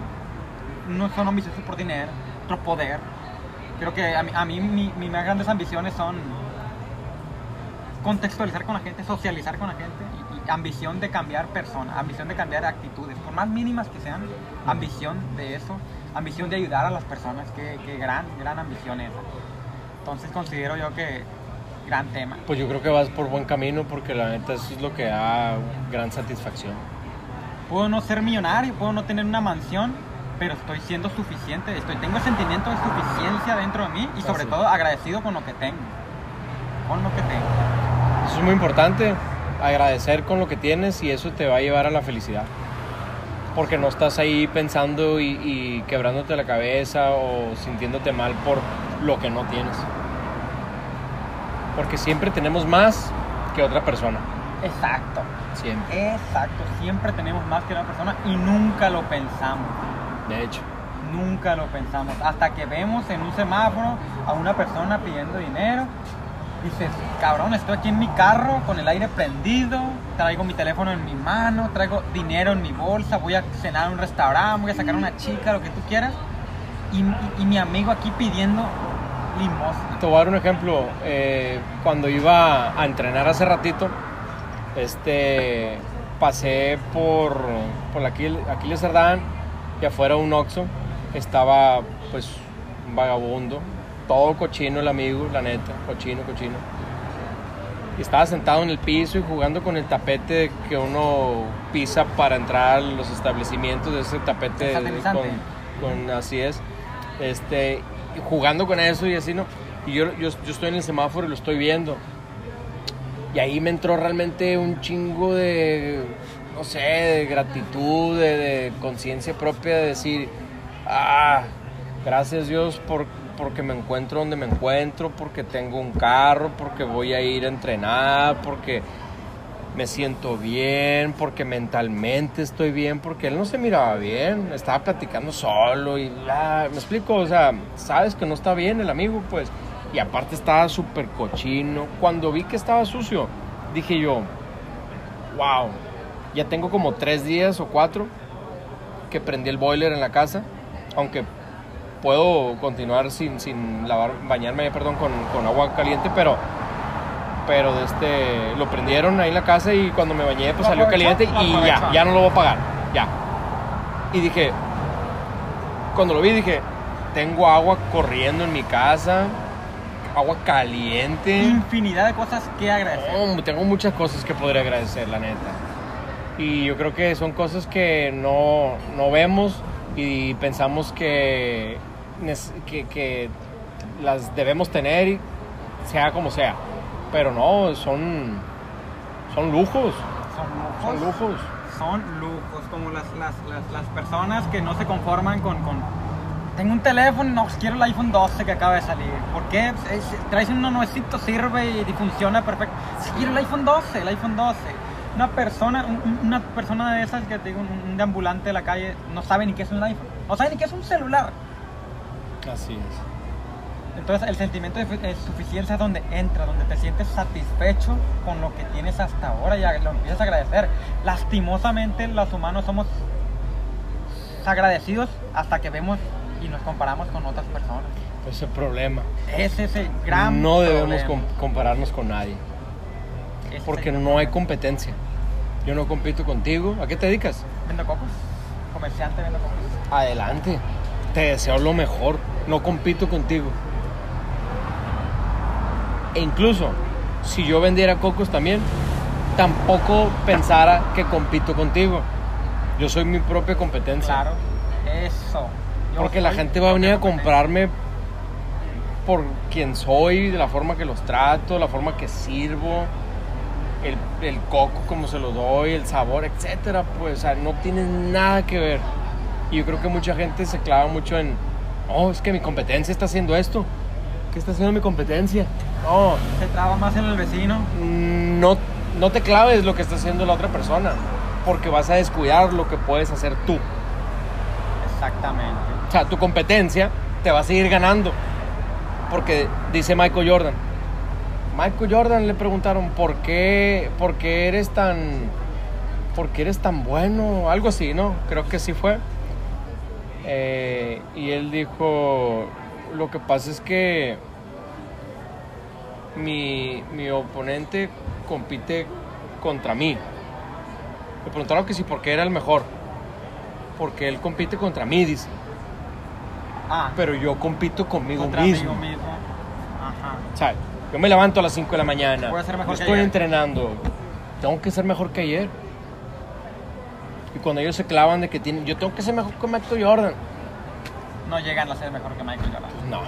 Unos 0.89 1.11
son 1.13 1.27
ambiciosos 1.27 1.61
por 1.63 1.75
dinero, 1.75 2.11
otros 2.45 2.59
poder. 2.59 2.99
Creo 3.79 3.93
que 3.93 4.15
a 4.15 4.21
mí, 4.23 4.31
a 4.33 4.45
mí 4.45 4.59
mi- 4.61 4.93
mis 4.97 5.09
más 5.09 5.23
grandes 5.23 5.47
ambiciones 5.47 5.93
son 5.95 6.15
contextualizar 8.03 8.63
con 8.65 8.73
la 8.75 8.79
gente, 8.81 9.03
socializar 9.03 9.57
con 9.57 9.67
la 9.67 9.73
gente 9.73 10.05
ambición 10.49 11.01
de 11.01 11.09
cambiar 11.09 11.47
personas, 11.47 11.97
ambición 11.97 12.29
de 12.29 12.35
cambiar 12.35 12.63
actitudes, 12.63 13.17
por 13.17 13.33
más 13.33 13.49
mínimas 13.49 13.89
que 13.89 13.99
sean, 13.99 14.21
ambición 14.65 15.17
de 15.35 15.55
eso, 15.55 15.75
ambición 16.15 16.49
de 16.49 16.55
ayudar 16.55 16.85
a 16.85 16.89
las 16.89 17.03
personas, 17.03 17.51
que, 17.51 17.77
que 17.85 17.97
gran, 17.97 18.25
gran 18.39 18.57
ambición 18.57 19.01
esa. 19.01 19.17
Entonces 19.99 20.31
considero 20.31 20.77
yo 20.77 20.93
que 20.95 21.23
gran 21.87 22.07
tema. 22.07 22.37
Pues 22.45 22.59
yo 22.59 22.67
creo 22.67 22.81
que 22.81 22.89
vas 22.89 23.09
por 23.09 23.29
buen 23.29 23.45
camino 23.45 23.83
porque 23.83 24.13
la 24.13 24.29
neta 24.29 24.53
eso 24.53 24.73
es 24.73 24.81
lo 24.81 24.93
que 24.93 25.05
da 25.05 25.55
gran 25.91 26.11
satisfacción. 26.11 26.73
Puedo 27.69 27.89
no 27.89 28.01
ser 28.01 28.21
millonario, 28.21 28.73
puedo 28.73 28.93
no 28.93 29.03
tener 29.05 29.25
una 29.25 29.41
mansión, 29.41 29.93
pero 30.37 30.53
estoy 30.53 30.79
siendo 30.81 31.09
suficiente, 31.09 31.75
estoy, 31.75 31.95
tengo 31.95 32.17
el 32.17 32.23
sentimiento 32.23 32.69
de 32.69 32.77
suficiencia 32.77 33.55
dentro 33.55 33.83
de 33.83 33.89
mí 33.89 34.09
y 34.17 34.21
sobre 34.21 34.43
Así. 34.43 34.51
todo 34.51 34.67
agradecido 34.67 35.21
con 35.21 35.33
lo 35.33 35.43
que 35.43 35.53
tengo. 35.53 35.77
Con 36.87 37.03
lo 37.03 37.09
que 37.09 37.21
tengo. 37.21 37.45
Eso 38.27 38.37
es 38.37 38.43
muy 38.43 38.53
importante, 38.53 39.15
agradecer 39.61 40.23
con 40.23 40.39
lo 40.39 40.47
que 40.47 40.55
tienes 40.57 41.01
y 41.03 41.11
eso 41.11 41.31
te 41.31 41.47
va 41.47 41.57
a 41.57 41.61
llevar 41.61 41.87
a 41.87 41.91
la 41.91 42.01
felicidad. 42.01 42.43
Porque 43.55 43.77
no 43.77 43.87
estás 43.87 44.19
ahí 44.19 44.47
pensando 44.47 45.19
y, 45.19 45.31
y 45.43 45.83
quebrándote 45.87 46.35
la 46.35 46.43
cabeza 46.43 47.11
o 47.11 47.55
sintiéndote 47.55 48.11
mal 48.11 48.33
por 48.45 48.59
lo 49.03 49.19
que 49.19 49.29
no 49.29 49.43
tienes. 49.45 49.75
Porque 51.77 51.97
siempre 51.97 52.29
tenemos 52.31 52.65
más 52.67 53.09
que 53.55 53.63
otra 53.63 53.85
persona. 53.85 54.17
Exacto. 54.63 55.21
Siempre. 55.53 56.11
Exacto. 56.15 56.63
Siempre 56.81 57.13
tenemos 57.13 57.45
más 57.45 57.63
que 57.63 57.73
una 57.73 57.83
persona 57.83 58.15
y 58.25 58.35
nunca 58.35 58.89
lo 58.89 59.03
pensamos. 59.03 59.67
De 60.27 60.43
hecho. 60.43 60.59
Nunca 61.13 61.55
lo 61.55 61.67
pensamos. 61.67 62.13
Hasta 62.21 62.49
que 62.49 62.65
vemos 62.65 63.09
en 63.09 63.21
un 63.21 63.33
semáforo 63.33 63.95
a 64.25 64.33
una 64.33 64.53
persona 64.53 64.97
pidiendo 64.97 65.37
dinero. 65.37 65.85
Dices, 66.63 66.89
cabrón, 67.21 67.53
estoy 67.53 67.77
aquí 67.77 67.87
en 67.89 67.99
mi 67.99 68.07
carro 68.09 68.59
con 68.65 68.77
el 68.79 68.87
aire 68.87 69.07
prendido, 69.07 69.79
traigo 70.17 70.43
mi 70.43 70.53
teléfono 70.55 70.91
en 70.91 71.05
mi 71.05 71.13
mano, 71.13 71.69
traigo 71.73 72.01
dinero 72.13 72.51
en 72.51 72.61
mi 72.63 72.73
bolsa, 72.73 73.17
voy 73.17 73.35
a 73.35 73.43
cenar 73.61 73.85
a 73.87 73.89
un 73.91 73.99
restaurante, 73.99 74.63
voy 74.63 74.71
a 74.71 74.75
sacar 74.75 74.95
una 74.95 75.15
chica, 75.15 75.53
lo 75.53 75.61
que 75.61 75.69
tú 75.69 75.79
quieras. 75.87 76.13
Y, 76.91 76.97
y- 77.01 77.31
y 77.39 77.45
mi 77.45 77.57
amigo 77.59 77.91
aquí 77.91 78.11
pidiendo 78.17 78.63
limosna. 79.37 79.97
Te 79.99 80.05
voy 80.05 80.15
a 80.15 80.17
dar 80.19 80.29
un 80.29 80.35
ejemplo. 80.35 80.85
Eh, 81.03 81.59
cuando 81.83 82.09
iba 82.09 82.79
a 82.79 82.85
entrenar 82.85 83.27
hace 83.27 83.45
ratito, 83.45 83.87
este, 84.75 85.77
pasé 86.19 86.77
por, 86.93 87.37
por 87.93 88.01
Aquil- 88.03 88.39
Aquiles 88.49 88.79
Cerdán 88.79 89.19
y 89.81 89.85
afuera 89.85 90.15
un 90.15 90.33
Oxxo 90.33 90.65
estaba 91.13 91.81
pues 92.11 92.29
un 92.87 92.95
vagabundo, 92.95 93.59
todo 94.07 94.35
cochino 94.37 94.79
el 94.79 94.87
amigo, 94.87 95.27
la 95.31 95.41
neta, 95.41 95.71
cochino, 95.85 96.21
cochino. 96.23 96.55
Y 97.97 98.01
estaba 98.01 98.27
sentado 98.27 98.61
en 98.61 98.69
el 98.69 98.77
piso 98.77 99.17
y 99.17 99.23
jugando 99.27 99.63
con 99.63 99.75
el 99.75 99.85
tapete 99.85 100.51
que 100.69 100.77
uno 100.77 101.45
pisa 101.73 102.05
para 102.15 102.35
entrar 102.35 102.77
a 102.77 102.81
los 102.81 103.09
establecimientos, 103.09 103.93
ese 103.95 104.19
tapete 104.19 104.73
con, 105.81 105.97
con- 106.05 106.11
así 106.11 106.39
es, 106.39 106.61
este, 107.19 107.81
jugando 108.29 108.67
con 108.67 108.79
eso 108.79 109.07
y 109.07 109.15
así, 109.15 109.33
¿no? 109.33 109.45
Y 109.85 109.93
yo, 109.93 110.13
yo, 110.17 110.29
yo 110.29 110.51
estoy 110.51 110.69
en 110.69 110.75
el 110.75 110.83
semáforo 110.83 111.25
y 111.25 111.29
lo 111.29 111.35
estoy 111.35 111.57
viendo. 111.57 111.97
Y 113.33 113.39
ahí 113.39 113.59
me 113.59 113.69
entró 113.69 113.97
realmente 113.97 114.57
un 114.57 114.81
chingo 114.81 115.33
de, 115.33 116.03
no 116.55 116.63
sé, 116.63 116.79
de 116.79 117.25
gratitud, 117.25 118.17
de, 118.19 118.37
de 118.37 118.73
conciencia 118.81 119.33
propia, 119.33 119.77
de 119.77 119.87
decir, 119.87 120.29
ah, 120.87 121.43
gracias 122.05 122.47
Dios 122.47 122.79
por, 122.87 123.05
porque 123.37 123.61
me 123.61 123.73
encuentro 123.75 124.19
donde 124.19 124.35
me 124.35 124.47
encuentro, 124.47 125.11
porque 125.11 125.43
tengo 125.43 125.79
un 125.79 125.91
carro, 125.91 126.51
porque 126.57 126.83
voy 126.83 127.13
a 127.13 127.21
ir 127.21 127.45
a 127.45 127.47
entrenar, 127.47 128.41
porque 128.41 128.81
me 129.77 129.85
siento 129.85 130.37
bien, 130.37 131.13
porque 131.13 131.45
mentalmente 131.45 132.41
estoy 132.41 132.71
bien, 132.71 132.99
porque 132.99 133.27
él 133.27 133.37
no 133.37 133.45
se 133.45 133.59
miraba 133.59 133.93
bien, 133.93 134.49
estaba 134.51 134.83
platicando 134.83 135.31
solo 135.31 135.99
y 135.99 136.09
la, 136.25 136.67
me 136.71 136.77
explico, 136.77 137.13
o 137.13 137.27
sea, 137.27 137.53
sabes 137.75 138.15
que 138.15 138.25
no 138.25 138.33
está 138.33 138.55
bien 138.55 138.81
el 138.81 138.89
amigo, 138.89 139.21
pues, 139.29 139.51
y 139.93 139.99
aparte 139.99 140.33
estaba 140.33 140.67
súper 140.67 141.05
cochino. 141.09 141.85
Cuando 142.01 142.31
vi 142.31 142.43
que 142.43 142.55
estaba 142.55 142.83
sucio, 142.85 143.27
dije 143.75 143.99
yo, 143.99 144.23
wow, 145.37 145.69
ya 146.33 146.45
tengo 146.45 146.71
como 146.71 146.95
tres 146.95 147.23
días 147.23 147.59
o 147.59 147.67
cuatro 147.67 148.07
que 149.11 149.21
prendí 149.21 149.51
el 149.51 149.57
boiler 149.57 149.93
en 149.93 149.99
la 149.99 150.09
casa, 150.09 150.41
aunque 150.95 151.23
puedo 152.01 152.59
continuar 152.59 153.11
sin, 153.11 153.39
sin 153.39 153.87
lavar, 153.87 154.13
bañarme, 154.27 154.71
perdón, 154.71 154.95
con, 154.95 155.11
con 155.31 155.45
agua 155.45 155.75
caliente, 155.75 156.09
pero 156.15 156.35
pero 157.47 157.73
de 157.73 157.85
este 157.85 158.55
lo 158.57 158.69
prendieron 158.69 159.19
ahí 159.19 159.29
en 159.29 159.35
la 159.35 159.43
casa 159.43 159.73
y 159.73 159.89
cuando 159.91 160.13
me 160.13 160.23
bañé 160.23 160.53
pues 160.53 160.67
salió 160.67 160.87
caliente 160.87 161.27
y 161.41 161.51
ya, 161.65 161.89
ya 161.91 162.05
no 162.05 162.11
lo 162.11 162.19
voy 162.19 162.29
a 162.29 162.33
pagar, 162.33 162.57
ya. 162.93 163.07
Y 164.13 164.19
dije, 164.19 164.51
cuando 165.95 166.13
lo 166.13 166.21
vi 166.21 166.31
dije, 166.31 166.61
tengo 167.13 167.47
agua 167.47 167.77
corriendo 167.91 168.43
en 168.43 168.53
mi 168.53 168.63
casa, 168.63 169.25
agua 170.15 170.37
caliente. 170.45 171.37
Infinidad 171.37 172.07
de 172.07 172.13
cosas 172.13 172.43
que 172.59 172.69
agradecer. 172.69 173.11
No, 173.13 173.43
tengo 173.43 173.63
muchas 173.63 173.93
cosas 173.93 174.23
que 174.23 174.33
podría 174.33 174.61
agradecer, 174.61 175.07
la 175.07 175.19
neta. 175.19 175.35
Y 176.37 176.65
yo 176.65 176.77
creo 176.77 176.93
que 176.93 177.15
son 177.15 177.31
cosas 177.31 177.65
que 177.65 178.11
no, 178.13 178.73
no 178.95 179.09
vemos 179.09 179.55
y 179.95 180.35
pensamos 180.35 180.91
que, 180.91 181.77
que, 182.67 182.85
que 182.85 183.29
las 184.03 184.35
debemos 184.35 184.69
tener, 184.69 185.17
sea 185.91 186.11
como 186.11 186.29
sea. 186.29 186.55
Pero 187.11 187.31
no, 187.31 187.73
son, 187.75 188.39
son 189.33 189.51
lujos. 189.51 189.93
Son 190.35 190.81
Son 190.81 190.99
lujos. 190.99 191.19
lujos. 191.21 191.41
Son 191.77 192.19
lujos, 192.19 192.65
como 192.71 192.89
las, 192.89 193.03
las, 193.19 193.35
las, 193.47 193.71
las 193.71 193.83
personas 193.93 194.45
que 194.47 194.61
no 194.61 194.73
se 194.75 194.85
conforman 194.85 195.41
con, 195.41 195.57
con... 195.63 195.75
Tengo 196.57 196.73
un 196.73 196.79
teléfono, 196.79 197.29
no, 197.29 197.47
quiero 197.59 197.75
el 197.75 197.83
iPhone 197.83 198.11
12 198.11 198.43
que 198.45 198.51
acaba 198.51 198.73
de 198.75 198.81
salir. 198.81 199.11
¿Por 199.31 199.43
qué? 199.43 199.69
Es- 199.69 199.91
es- 199.91 200.29
traes 200.31 200.49
uno 200.49 200.71
nuevecito, 200.71 201.19
sirve 201.19 201.81
y 201.87 201.93
funciona 201.93 202.41
perfecto. 202.43 202.73
Sí, 202.99 203.11
quiero 203.15 203.31
el 203.31 203.37
iPhone 203.37 203.63
12, 203.63 204.01
el 204.01 204.07
iPhone 204.07 204.35
12. 204.35 204.57
Una 205.15 205.27
persona, 205.27 205.85
un- 205.85 206.01
un- 206.03 206.19
una 206.25 206.39
persona 206.41 206.95
de 206.95 207.03
esas 207.03 207.23
que 207.25 207.37
te 207.37 207.49
digo, 207.49 207.61
un, 207.61 207.91
un 207.91 207.97
deambulante 207.97 208.45
de 208.45 208.53
la 208.53 208.63
calle, 208.63 208.95
no 209.13 209.21
sabe 209.21 209.45
ni 209.45 209.53
qué 209.53 209.61
es 209.63 209.71
un 209.71 209.83
iPhone. 209.83 210.07
No 210.27 210.35
sabe 210.35 210.49
ni 210.51 210.57
qué 210.57 210.65
es 210.65 210.71
un 210.73 210.83
celular. 210.83 211.29
Así 212.51 212.73
es. 212.73 212.79
Entonces 213.97 214.29
el 214.29 214.35
sentimiento 214.35 214.79
de 214.79 214.85
fi- 214.85 214.97
de 214.97 215.15
suficiencia 215.15 215.73
es 215.73 215.79
donde 215.79 216.03
entra, 216.11 216.45
donde 216.45 216.65
te 216.65 216.77
sientes 216.77 217.07
satisfecho 217.07 217.97
con 218.25 218.39
lo 218.41 218.55
que 218.55 218.63
tienes 218.65 218.99
hasta 218.99 219.29
ahora 219.29 219.57
y 219.57 219.61
lo 219.83 219.91
empiezas 219.91 220.21
a 220.21 220.23
agradecer. 220.23 220.69
Lastimosamente 221.03 222.07
los 222.07 222.31
humanos 222.31 222.65
somos 222.65 222.87
agradecidos 224.45 225.09
hasta 225.33 225.59
que 225.59 225.69
vemos 225.69 225.97
y 226.41 226.47
nos 226.47 226.61
comparamos 226.61 227.07
con 227.09 227.25
otras 227.25 227.45
personas. 227.47 227.83
Ese 228.29 228.47
problema. 228.47 229.01
Ese 229.35 229.65
es 229.65 229.75
el 229.75 229.89
gran 230.05 230.41
no 230.41 230.61
debemos 230.61 231.01
problema. 231.03 231.23
compararnos 231.39 231.91
con 231.91 232.09
nadie. 232.09 232.35
Ese 233.47 233.57
es 233.57 233.63
Porque 233.63 233.89
el 233.89 234.03
no 234.03 234.17
hay 234.17 234.27
competencia. 234.27 234.93
Yo 235.65 235.75
no 235.75 235.87
compito 235.87 236.23
contigo. 236.23 236.75
¿A 236.81 236.87
qué 236.87 236.95
te 236.95 237.07
dedicas? 237.07 237.43
Vendo 237.67 237.85
cocos. 237.85 238.07
Comerciante 238.73 239.21
vendo 239.21 239.39
cocos. 239.39 239.57
Adelante. 239.91 240.59
Te 241.13 241.21
deseo 241.21 241.57
lo 241.57 241.73
mejor. 241.73 242.19
No 242.47 242.61
compito 242.63 243.09
contigo. 243.09 243.49
E 246.17 246.19
incluso, 246.19 246.69
si 247.21 247.45
yo 247.45 247.61
vendiera 247.61 247.97
cocos 247.97 248.29
también, 248.29 248.59
tampoco 249.37 250.09
pensara 250.25 250.81
que 250.95 251.03
compito 251.03 251.53
contigo. 251.53 252.01
Yo 252.79 252.89
soy 252.89 253.05
mi 253.05 253.19
propia 253.19 253.55
competencia. 253.55 254.15
Claro. 254.15 254.31
Eso. 255.03 255.47
Yo 255.93 256.01
Porque 256.01 256.19
la 256.19 256.31
gente 256.31 256.59
va 256.59 256.71
a 256.71 256.73
venir 256.73 256.93
a 256.93 256.99
comprarme 256.99 257.69
por 259.05 259.25
quien 259.51 259.75
soy, 259.75 260.31
de 260.31 260.39
la 260.39 260.47
forma 260.47 260.75
que 260.75 260.85
los 260.85 260.99
trato, 261.01 261.59
la 261.59 261.67
forma 261.67 261.95
que 261.95 262.07
sirvo, 262.07 262.85
el, 263.83 263.95
el 264.27 264.39
coco 264.49 264.81
como 264.87 265.07
se 265.07 265.19
lo 265.19 265.31
doy, 265.31 265.73
el 265.73 265.85
sabor, 265.85 266.25
etcétera. 266.25 266.83
Pues, 266.97 267.19
o 267.19 267.21
sea, 267.21 267.35
no 267.35 267.53
tiene 267.61 267.83
nada 267.83 268.43
que 268.43 268.57
ver. 268.57 268.79
Y 269.51 269.57
yo 269.57 269.65
creo 269.65 269.79
que 269.79 269.87
mucha 269.87 270.15
gente 270.15 270.47
se 270.47 270.57
clava 270.57 270.87
mucho 270.87 271.19
en, 271.19 271.35
oh, 271.89 272.09
es 272.09 272.23
que 272.23 272.33
mi 272.33 272.39
competencia 272.39 272.91
está 272.91 273.05
haciendo 273.05 273.35
esto. 273.35 273.65
¿Qué 274.33 274.39
está 274.39 274.51
haciendo 274.51 274.71
mi 274.71 274.81
competencia? 274.81 275.45
No, 275.87 276.17
Se 276.37 276.47
traba 276.47 276.75
más 276.75 276.97
en 276.97 277.05
el 277.05 277.15
vecino. 277.15 277.59
no, 277.79 278.57
no 278.99 279.09
te 279.09 279.21
claves 279.21 279.63
lo 279.63 279.73
que 279.73 279.81
está 279.83 279.95
haciendo 279.95 280.25
la 280.25 280.33
otra 280.33 280.49
persona, 280.49 280.91
porque 281.45 281.69
vas 281.69 281.89
a 281.89 281.93
descuidar 281.95 282.51
lo 282.51 282.67
que 282.67 282.75
puedes 282.75 283.09
hacer 283.09 283.35
tú. 283.45 283.57
Exactamente. 284.93 285.55
O 285.87 285.91
sea, 285.91 286.03
tu 286.03 286.17
competencia 286.17 286.89
te 287.23 287.31
va 287.31 287.39
a 287.39 287.43
seguir 287.43 287.69
ganando. 287.69 288.11
Porque 289.09 289.47
dice 289.71 289.95
Michael 289.95 290.29
Jordan. 290.29 290.53
Michael 291.57 291.93
Jordan 291.93 292.27
le 292.27 292.33
preguntaron, 292.33 292.89
¿por 292.89 293.15
qué, 293.15 293.89
por 293.97 294.15
qué 294.15 294.49
eres 294.49 294.69
tan... 294.69 295.29
¿Por 296.17 296.29
qué 296.29 296.41
eres 296.41 296.57
tan 296.59 296.83
bueno? 296.83 297.49
Algo 297.49 297.69
así, 297.69 297.93
¿no? 297.93 298.15
Creo 298.27 298.49
que 298.49 298.59
sí 298.59 298.73
fue. 298.73 298.97
Eh, 300.25 301.01
y 301.15 301.31
él 301.31 301.51
dijo, 301.51 302.47
lo 302.95 303.09
que 303.09 303.19
pasa 303.19 303.51
es 303.51 303.61
que 303.61 304.17
mi, 306.17 306.83
mi 306.93 307.09
oponente 307.09 307.89
compite 308.27 308.85
contra 309.41 309.73
mí. 309.75 309.97
Le 311.25 311.31
preguntaron 311.31 311.65
que 311.65 311.73
sí, 311.73 311.83
por 311.83 312.01
qué 312.01 312.13
era 312.13 312.23
el 312.23 312.29
mejor. 312.29 312.63
Porque 313.77 314.07
él 314.07 314.19
compite 314.19 314.57
contra 314.57 314.85
mí, 314.85 315.05
dice. 315.05 315.27
Ah, 316.69 316.91
Pero 316.95 317.13
yo 317.13 317.35
compito 317.39 317.87
conmigo 317.87 318.23
contra 318.23 318.41
mismo. 318.41 318.71
Ajá. 318.71 320.17
O 320.33 320.37
sea, 320.37 320.53
yo 320.91 320.99
me 320.99 321.07
levanto 321.07 321.39
a 321.39 321.43
las 321.43 321.53
5 321.53 321.69
de 321.71 321.77
la 321.77 321.83
mañana. 321.83 322.29
Voy 322.29 322.39
a 322.39 322.43
ser 322.43 322.57
mejor 322.57 322.73
yo 322.73 322.77
que 322.77 322.83
estoy 322.83 322.93
ayer. 322.95 323.05
entrenando. 323.05 323.71
Tengo 324.41 324.59
que 324.61 324.71
ser 324.71 324.83
mejor 324.83 325.11
que 325.11 325.21
ayer. 325.21 325.49
Y 327.35 327.39
cuando 327.39 327.61
ellos 327.61 327.75
se 327.75 327.85
clavan 327.85 328.21
de 328.21 328.29
que 328.29 328.39
tienen, 328.39 328.65
yo 328.65 328.75
tengo 328.77 328.93
que 328.95 329.01
ser 329.01 329.13
mejor 329.13 329.33
que 329.33 329.47
Michael 329.47 329.83
Jordan. 329.83 330.13
No 331.29 331.39
llegan 331.39 331.69
a 331.71 331.75
ser 331.75 331.91
mejor 331.91 332.13
que 332.13 332.23
Michael 332.23 332.51
Jordan. 332.51 332.71
Pues 332.71 332.85
no. 332.85 333.01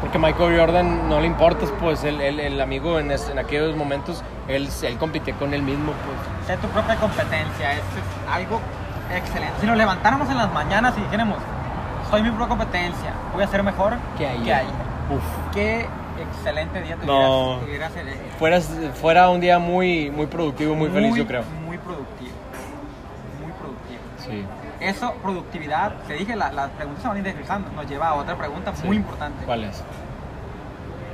Porque 0.00 0.18
Michael 0.18 0.58
Jordan 0.58 1.08
no 1.08 1.20
le 1.20 1.26
importas, 1.26 1.70
pues 1.80 2.04
el, 2.04 2.20
el- 2.20 2.38
el 2.40 2.60
amigo 2.60 2.98
en, 2.98 3.10
es- 3.10 3.28
en 3.30 3.38
aquellos 3.38 3.74
momentos, 3.76 4.22
él, 4.46 4.68
él 4.82 4.98
compite 4.98 5.32
con 5.32 5.54
él 5.54 5.62
mismo, 5.62 5.92
pues. 5.92 6.46
Sé 6.46 6.56
tu 6.58 6.68
propia 6.68 6.96
competencia, 6.96 7.72
eso 7.72 7.82
es 7.96 8.32
algo 8.32 8.60
excelente. 9.14 9.54
Si 9.60 9.66
nos 9.66 9.76
levantáramos 9.76 10.28
en 10.30 10.36
las 10.36 10.52
mañanas 10.52 10.94
y 10.98 11.00
dijéramos, 11.00 11.38
soy 12.10 12.22
mi 12.22 12.30
propia 12.30 12.48
competencia, 12.48 13.12
voy 13.32 13.42
a 13.42 13.46
ser 13.48 13.62
mejor 13.62 13.94
Que 14.18 14.26
ayer. 14.28 14.44
que 14.44 14.54
ayer. 14.54 14.72
Uf. 15.10 15.22
Qué 15.54 15.86
excelente 16.20 16.82
día 16.82 16.96
No. 17.04 17.58
tuvieras, 17.60 17.92
tuvieras, 17.92 18.16
eh, 18.16 18.30
Fueras, 18.38 18.70
fuera 19.00 19.30
un 19.30 19.40
día 19.40 19.58
muy, 19.58 20.10
muy 20.10 20.26
productivo, 20.26 20.74
muy 20.74 20.88
feliz, 20.90 21.14
yo 21.16 21.26
creo. 21.26 21.42
Muy 21.66 21.78
productivo. 21.78 22.30
Muy 23.42 23.52
productivo. 23.52 24.00
Sí. 24.18 24.44
Eso, 24.80 25.14
productividad, 25.22 25.94
te 26.06 26.14
dije, 26.14 26.36
la- 26.36 26.52
las 26.52 26.68
preguntas 26.70 27.02
se 27.02 27.08
van 27.08 27.16
a 27.16 27.20
ir 27.20 27.24
desglosando. 27.24 27.70
Nos 27.74 27.86
lleva 27.88 28.08
a 28.08 28.14
otra 28.14 28.36
pregunta 28.36 28.72
Sí. 28.74 28.86
muy 28.86 28.96
importante. 28.96 29.44
¿Cuál 29.44 29.64
es? 29.64 29.82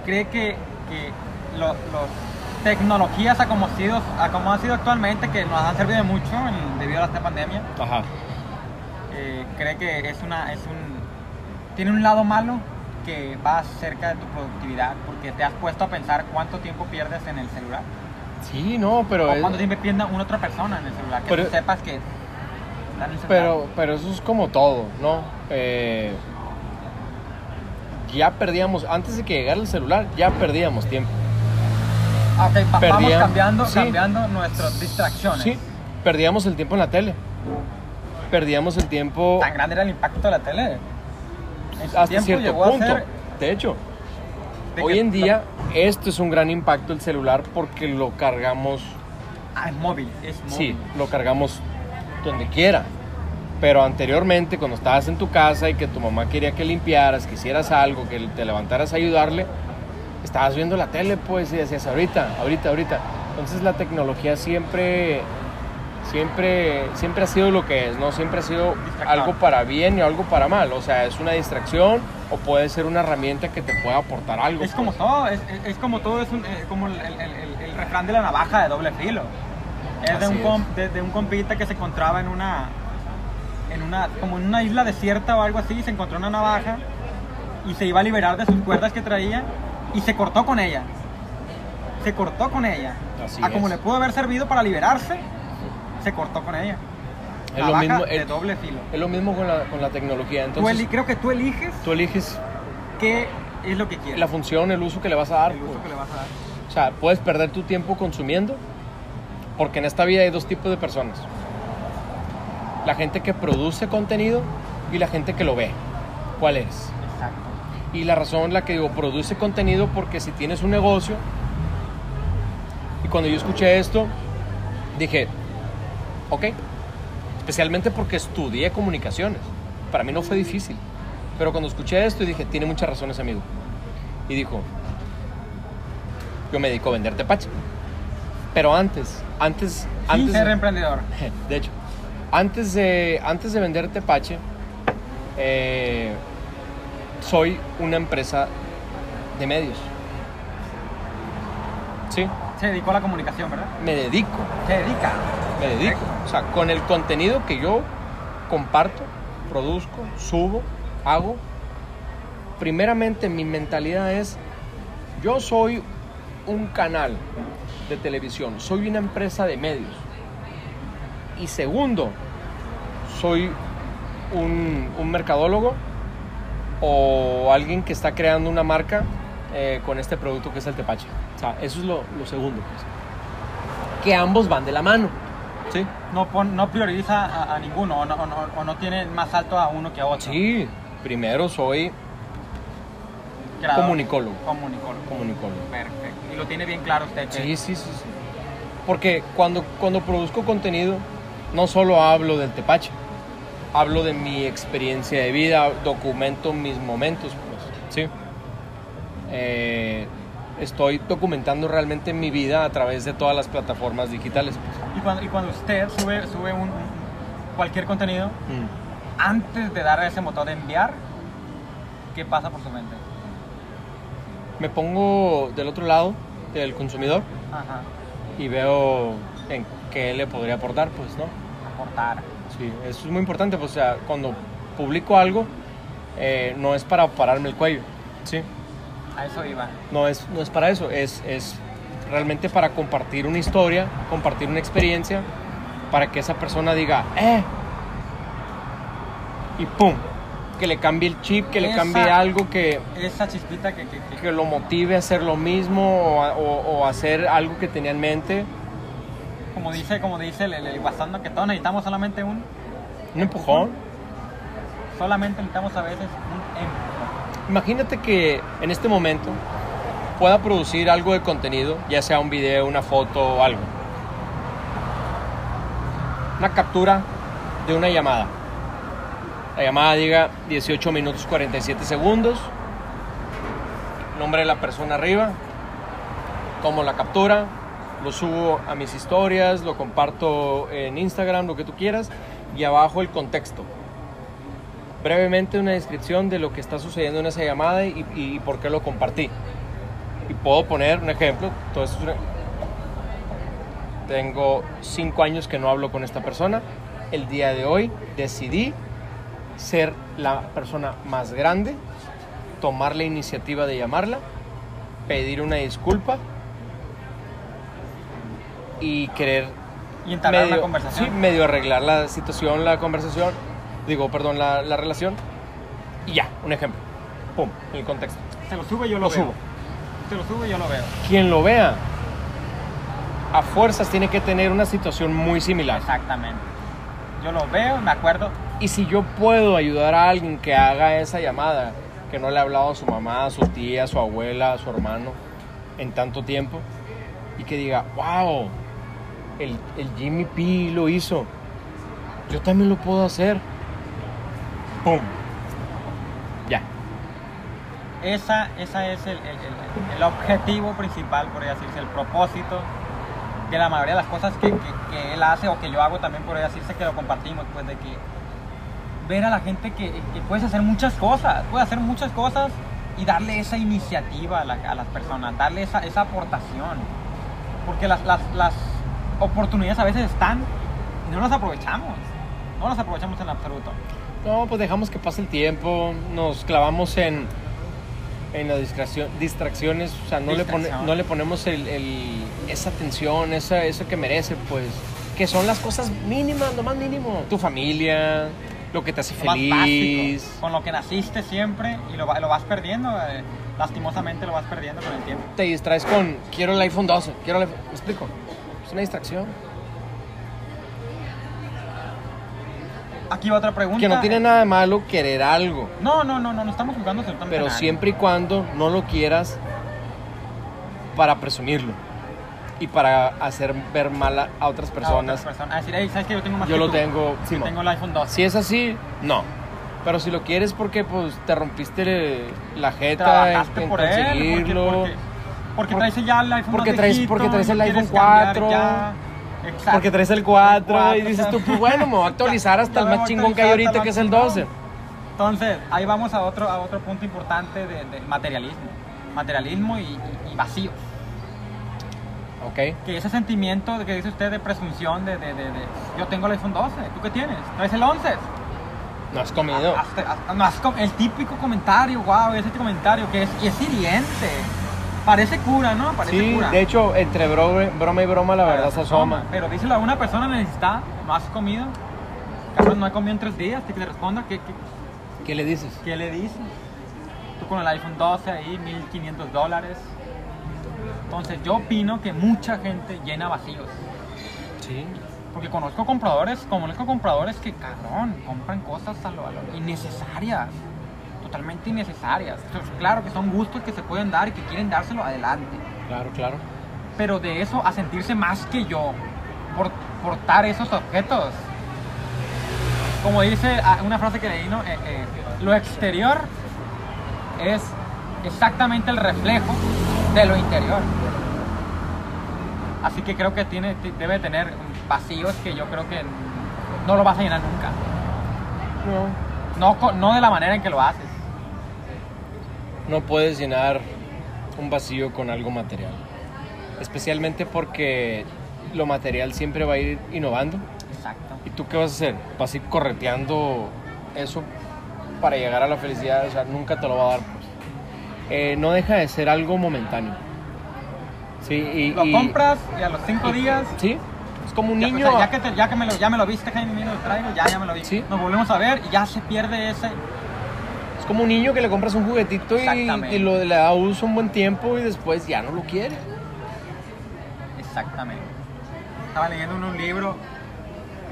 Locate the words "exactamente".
335.79-336.39, 508.25-508.91, 557.59-558.23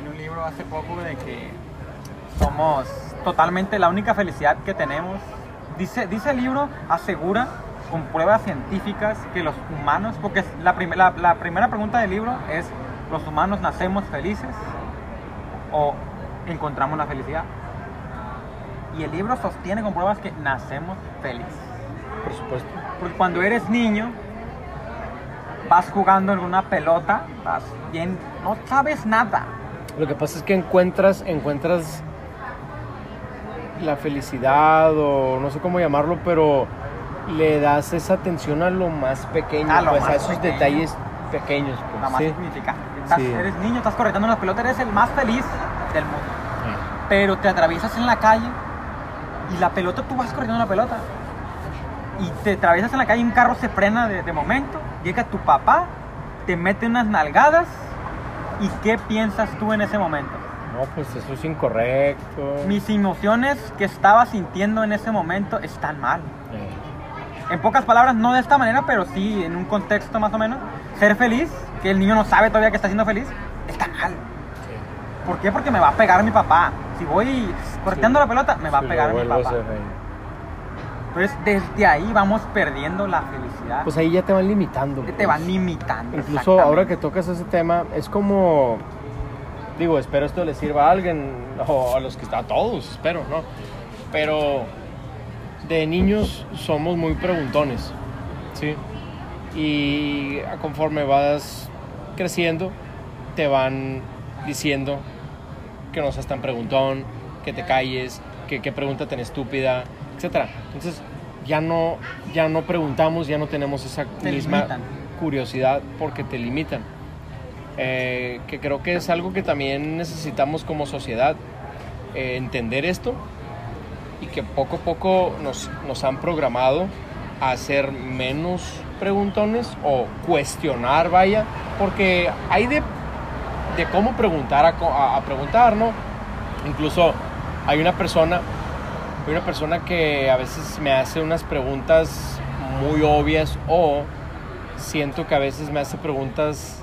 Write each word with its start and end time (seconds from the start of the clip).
en 0.01 0.09
un 0.09 0.17
libro 0.17 0.45
hace 0.45 0.63
poco 0.65 0.97
de 1.03 1.17
que 1.17 1.51
somos 2.39 2.87
totalmente 3.25 3.79
la 3.79 3.89
única 3.89 4.15
felicidad 4.15 4.57
que 4.65 4.73
tenemos. 4.75 5.19
Dice, 5.81 6.07
dice 6.07 6.31
el 6.31 6.37
libro, 6.37 6.69
asegura 6.91 7.49
con 7.91 8.03
pruebas 8.03 8.43
científicas 8.43 9.17
que 9.33 9.43
los 9.43 9.55
humanos, 9.73 10.15
porque 10.21 10.45
la, 10.63 10.75
prim- 10.75 10.93
la, 10.95 11.13
la 11.17 11.37
primera 11.37 11.69
pregunta 11.69 12.01
del 12.01 12.11
libro 12.11 12.35
es, 12.53 12.67
¿los 13.11 13.27
humanos 13.27 13.61
nacemos 13.63 14.05
felices 14.05 14.51
o 15.73 15.95
encontramos 16.47 16.99
la 16.99 17.07
felicidad? 17.07 17.45
Y 18.99 19.05
el 19.05 19.11
libro 19.11 19.37
sostiene 19.39 19.83
con 19.83 19.95
pruebas 19.95 20.19
que 20.19 20.33
nacemos 20.43 20.99
felices. 21.23 21.55
Por 22.25 22.35
supuesto. 22.35 22.69
supuesto. 22.69 22.97
Porque 23.01 23.17
cuando 23.17 23.41
eres 23.41 23.67
niño, 23.71 24.11
vas 25.71 25.89
jugando 25.91 26.35
en 26.35 26.41
una 26.41 26.61
pelota, 26.61 27.23
vas 27.43 27.63
bien, 27.91 28.19
no 28.45 28.55
sabes 28.67 29.07
nada. 29.07 29.45
Lo 29.99 30.07
que 30.07 30.15
pasa 30.15 30.37
es 30.37 30.45
que 30.45 30.55
encuentras, 30.55 31.25
encuentras 31.27 32.03
la 33.83 33.97
felicidad 33.97 34.93
o 34.97 35.39
no 35.41 35.51
sé 35.51 35.59
cómo 35.61 35.81
llamarlo, 35.81 36.19
pero 36.25 36.67
le 37.37 37.61
das 37.61 37.93
esa 37.93 38.15
atención 38.15 38.63
a 38.63 38.71
lo 38.71 38.89
más 38.89 39.27
pequeño, 39.27 39.73
A 39.73 39.81
lo 39.83 39.91
pues, 39.91 40.03
a 40.03 40.07
más 40.07 40.15
esos 40.17 40.37
pequeño. 40.37 40.53
detalles 40.55 40.97
pequeños. 41.31 41.79
pues, 41.79 41.95
Nada 41.97 42.11
más 42.11 42.19
sí. 42.21 42.27
significa. 42.29 42.75
Estás- 43.05 43.19
Sí. 43.19 43.27
Eres 43.33 43.55
niño, 43.57 43.79
estás 43.79 43.95
corriendo 43.95 44.21
en 44.21 44.31
la 44.31 44.37
pelota, 44.37 44.61
eres 44.61 44.79
el 44.79 44.93
más 44.93 45.11
feliz 45.11 45.45
del 45.95 46.05
mundo. 46.05 46.19
Pero 47.09 47.39
te 47.39 47.49
atraviesas 47.49 47.97
en 47.97 48.07
la 48.07 48.17
calle 48.17 48.47
y 49.55 49.59
la 49.59 49.71
pelota, 49.71 50.03
tú 50.03 50.15
vas 50.17 50.29
corriendo 50.33 50.55
en 50.55 50.61
la 50.61 50.67
pelota. 50.67 50.97
Y 52.21 52.29
te 52.45 52.53
atraviesas 52.53 52.93
en 52.93 52.99
la 52.99 53.07
calle 53.07 53.23
y 53.23 53.25
un 53.25 53.31
carro 53.33 53.55
se 53.57 53.69
frena 53.69 54.07
de, 54.07 54.23
de 54.23 54.33
momento. 54.33 54.79
Llega 55.03 55.25
tu 55.25 55.39
papá, 55.39 55.87
te 56.47 56.57
mete 56.57 56.87
unas 56.87 57.07
nalgadas. 57.07 57.67
¿Y 58.61 58.69
qué 58.83 58.99
piensas 59.09 59.49
tú 59.59 59.73
en 59.73 59.81
ese 59.81 59.99
momento? 59.99 60.31
No, 60.73 60.85
pues 60.95 61.09
eso 61.15 61.33
es 61.33 61.45
incorrecto. 61.45 62.57
Mis 62.67 62.89
emociones 62.91 63.59
que 63.79 63.85
estaba 63.85 64.25
sintiendo 64.27 64.85
en 64.85 64.93
ese 64.93 65.11
momento 65.11 65.59
están 65.59 66.01
mal. 66.01 66.21
Eh, 66.53 66.69
En 67.53 67.61
pocas 67.61 67.85
palabras, 67.85 68.15
no 68.15 68.33
de 68.33 68.41
esta 68.41 68.57
manera, 68.59 68.85
pero 68.87 69.05
sí 69.07 69.43
en 69.45 69.57
un 69.57 69.65
contexto 69.65 70.21
más 70.21 70.33
o 70.33 70.39
menos. 70.39 70.59
Ser 70.99 71.17
feliz, 71.17 71.51
que 71.83 71.91
el 71.91 71.99
niño 71.99 72.15
no 72.15 72.25
sabe 72.25 72.49
todavía 72.49 72.71
que 72.71 72.77
está 72.77 72.87
siendo 72.89 73.05
feliz, 73.05 73.27
está 73.67 73.89
mal. 73.89 74.13
sí. 74.13 75.27
¿Por 75.27 75.39
qué? 75.39 75.51
Porque 75.51 75.71
me 75.71 75.81
va 75.81 75.89
a 75.89 75.93
pegar 75.93 76.23
mi 76.23 76.31
papá. 76.31 76.71
Si 76.99 77.05
voy 77.05 77.53
corteando 77.85 78.19
Sí. 78.21 78.25
la 78.25 78.29
pelota, 78.29 78.57
me 78.63 78.71
va 78.71 78.79
a 78.79 78.83
pegar 78.83 79.13
mi 79.15 79.25
papá. 79.25 79.53
Entonces, 81.09 81.37
desde 81.45 81.87
ahí 81.87 82.09
vamos 82.13 82.41
perdiendo 82.55 83.07
la 83.09 83.23
felicidad. 83.23 83.83
Pues 83.83 83.97
ahí 83.97 84.13
ya 84.13 84.23
te 84.23 84.33
van 84.33 84.47
limitando. 84.47 85.03
te 85.03 85.13
pues. 85.13 85.27
van 85.27 85.45
limitando. 85.45 86.17
Incluso 86.19 86.61
ahora 86.61 86.87
que 86.87 86.97
tocas 86.97 87.27
ese 87.27 87.43
tema, 87.45 87.83
es 87.97 88.09
como, 88.09 88.79
digo, 89.81 89.99
espero 89.99 90.27
esto 90.27 90.45
le 90.45 90.55
sirva 90.55 90.87
a 90.87 90.91
alguien, 90.93 91.33
o 91.67 91.97
a 91.97 92.01
los 92.01 92.17
que 92.17 92.25
a 92.35 92.43
todos, 92.45 92.89
espero, 92.93 93.25
¿no? 93.29 93.43
Pero 94.13 94.65
de 95.69 95.87
niños 95.87 96.47
somos 96.55 96.97
muy 96.97 97.15
preguntones, 97.15 97.93
¿sí? 98.55 98.75
Y 99.57 100.39
conforme 100.61 101.03
vas 101.05 101.69
creciendo, 102.17 102.71
te 103.35 103.49
van 103.49 104.03
diciendo 104.47 104.99
que 105.93 106.01
no 106.01 106.13
seas 106.13 106.27
tan 106.27 106.41
preguntón, 106.41 107.05
que 107.45 107.53
te 107.53 107.65
calles, 107.65 108.21
que 108.49 108.61
qué 108.61 108.71
pregunta 108.73 109.07
tan 109.07 109.19
estúpida, 109.19 109.85
etcétera. 110.17 110.49
Entonces, 110.67 111.01
ya 111.47 111.61
no, 111.61 111.97
ya 112.35 112.49
no 112.49 112.63
preguntamos, 112.63 113.27
ya 113.27 113.39
no 113.39 113.47
tenemos 113.47 113.85
esa 113.85 114.05
Te 114.05 114.31
misma 114.31 114.59
limitan. 114.59 114.81
curiosidad 115.19 115.81
porque 115.99 116.23
te 116.23 116.39
limitan. 116.39 116.83
Eh, 117.83 118.41
que 118.47 118.61
creo 118.61 118.83
que 118.83 118.95
es 118.97 119.09
algo 119.09 119.33
que 119.33 119.43
también 119.43 119.97
necesitamos 119.97 120.65
como 120.65 120.85
sociedad, 120.85 121.35
eh, 122.15 122.37
entender 122.37 122.85
esto 122.85 123.15
y 124.21 124.27
que 124.27 124.43
poco 124.43 124.77
a 124.77 124.81
poco 124.81 125.33
nos, 125.43 125.71
nos 125.89 126.05
han 126.05 126.19
programado 126.21 126.89
a 127.41 127.57
ser 127.57 127.91
menos 127.91 128.63
preguntones 128.99 129.67
o 129.83 130.05
cuestionar, 130.27 131.09
vaya, 131.09 131.45
porque 131.79 132.29
hay 132.51 132.67
de, 132.67 132.83
de 133.79 133.87
cómo 133.91 134.13
preguntar 134.13 134.67
a- 134.67 135.17
a 135.17 135.21
preguntar, 135.23 135.75
¿no? 135.75 135.93
Incluso 136.69 137.15
hay 137.67 137.81
una 137.81 137.93
persona, 137.93 138.43
hay 139.27 139.33
una 139.33 139.41
persona 139.41 139.87
que 139.87 140.31
a 140.31 140.37
veces 140.37 140.79
me 140.81 140.93
hace 140.93 141.23
unas 141.23 141.45
preguntas 141.45 142.39
muy 142.83 143.01
obvias 143.01 143.57
o 143.69 144.03
siento 144.77 145.27
que 145.27 145.35
a 145.35 145.39
veces 145.39 145.71
me 145.71 145.81
hace 145.81 145.97
preguntas 145.97 146.80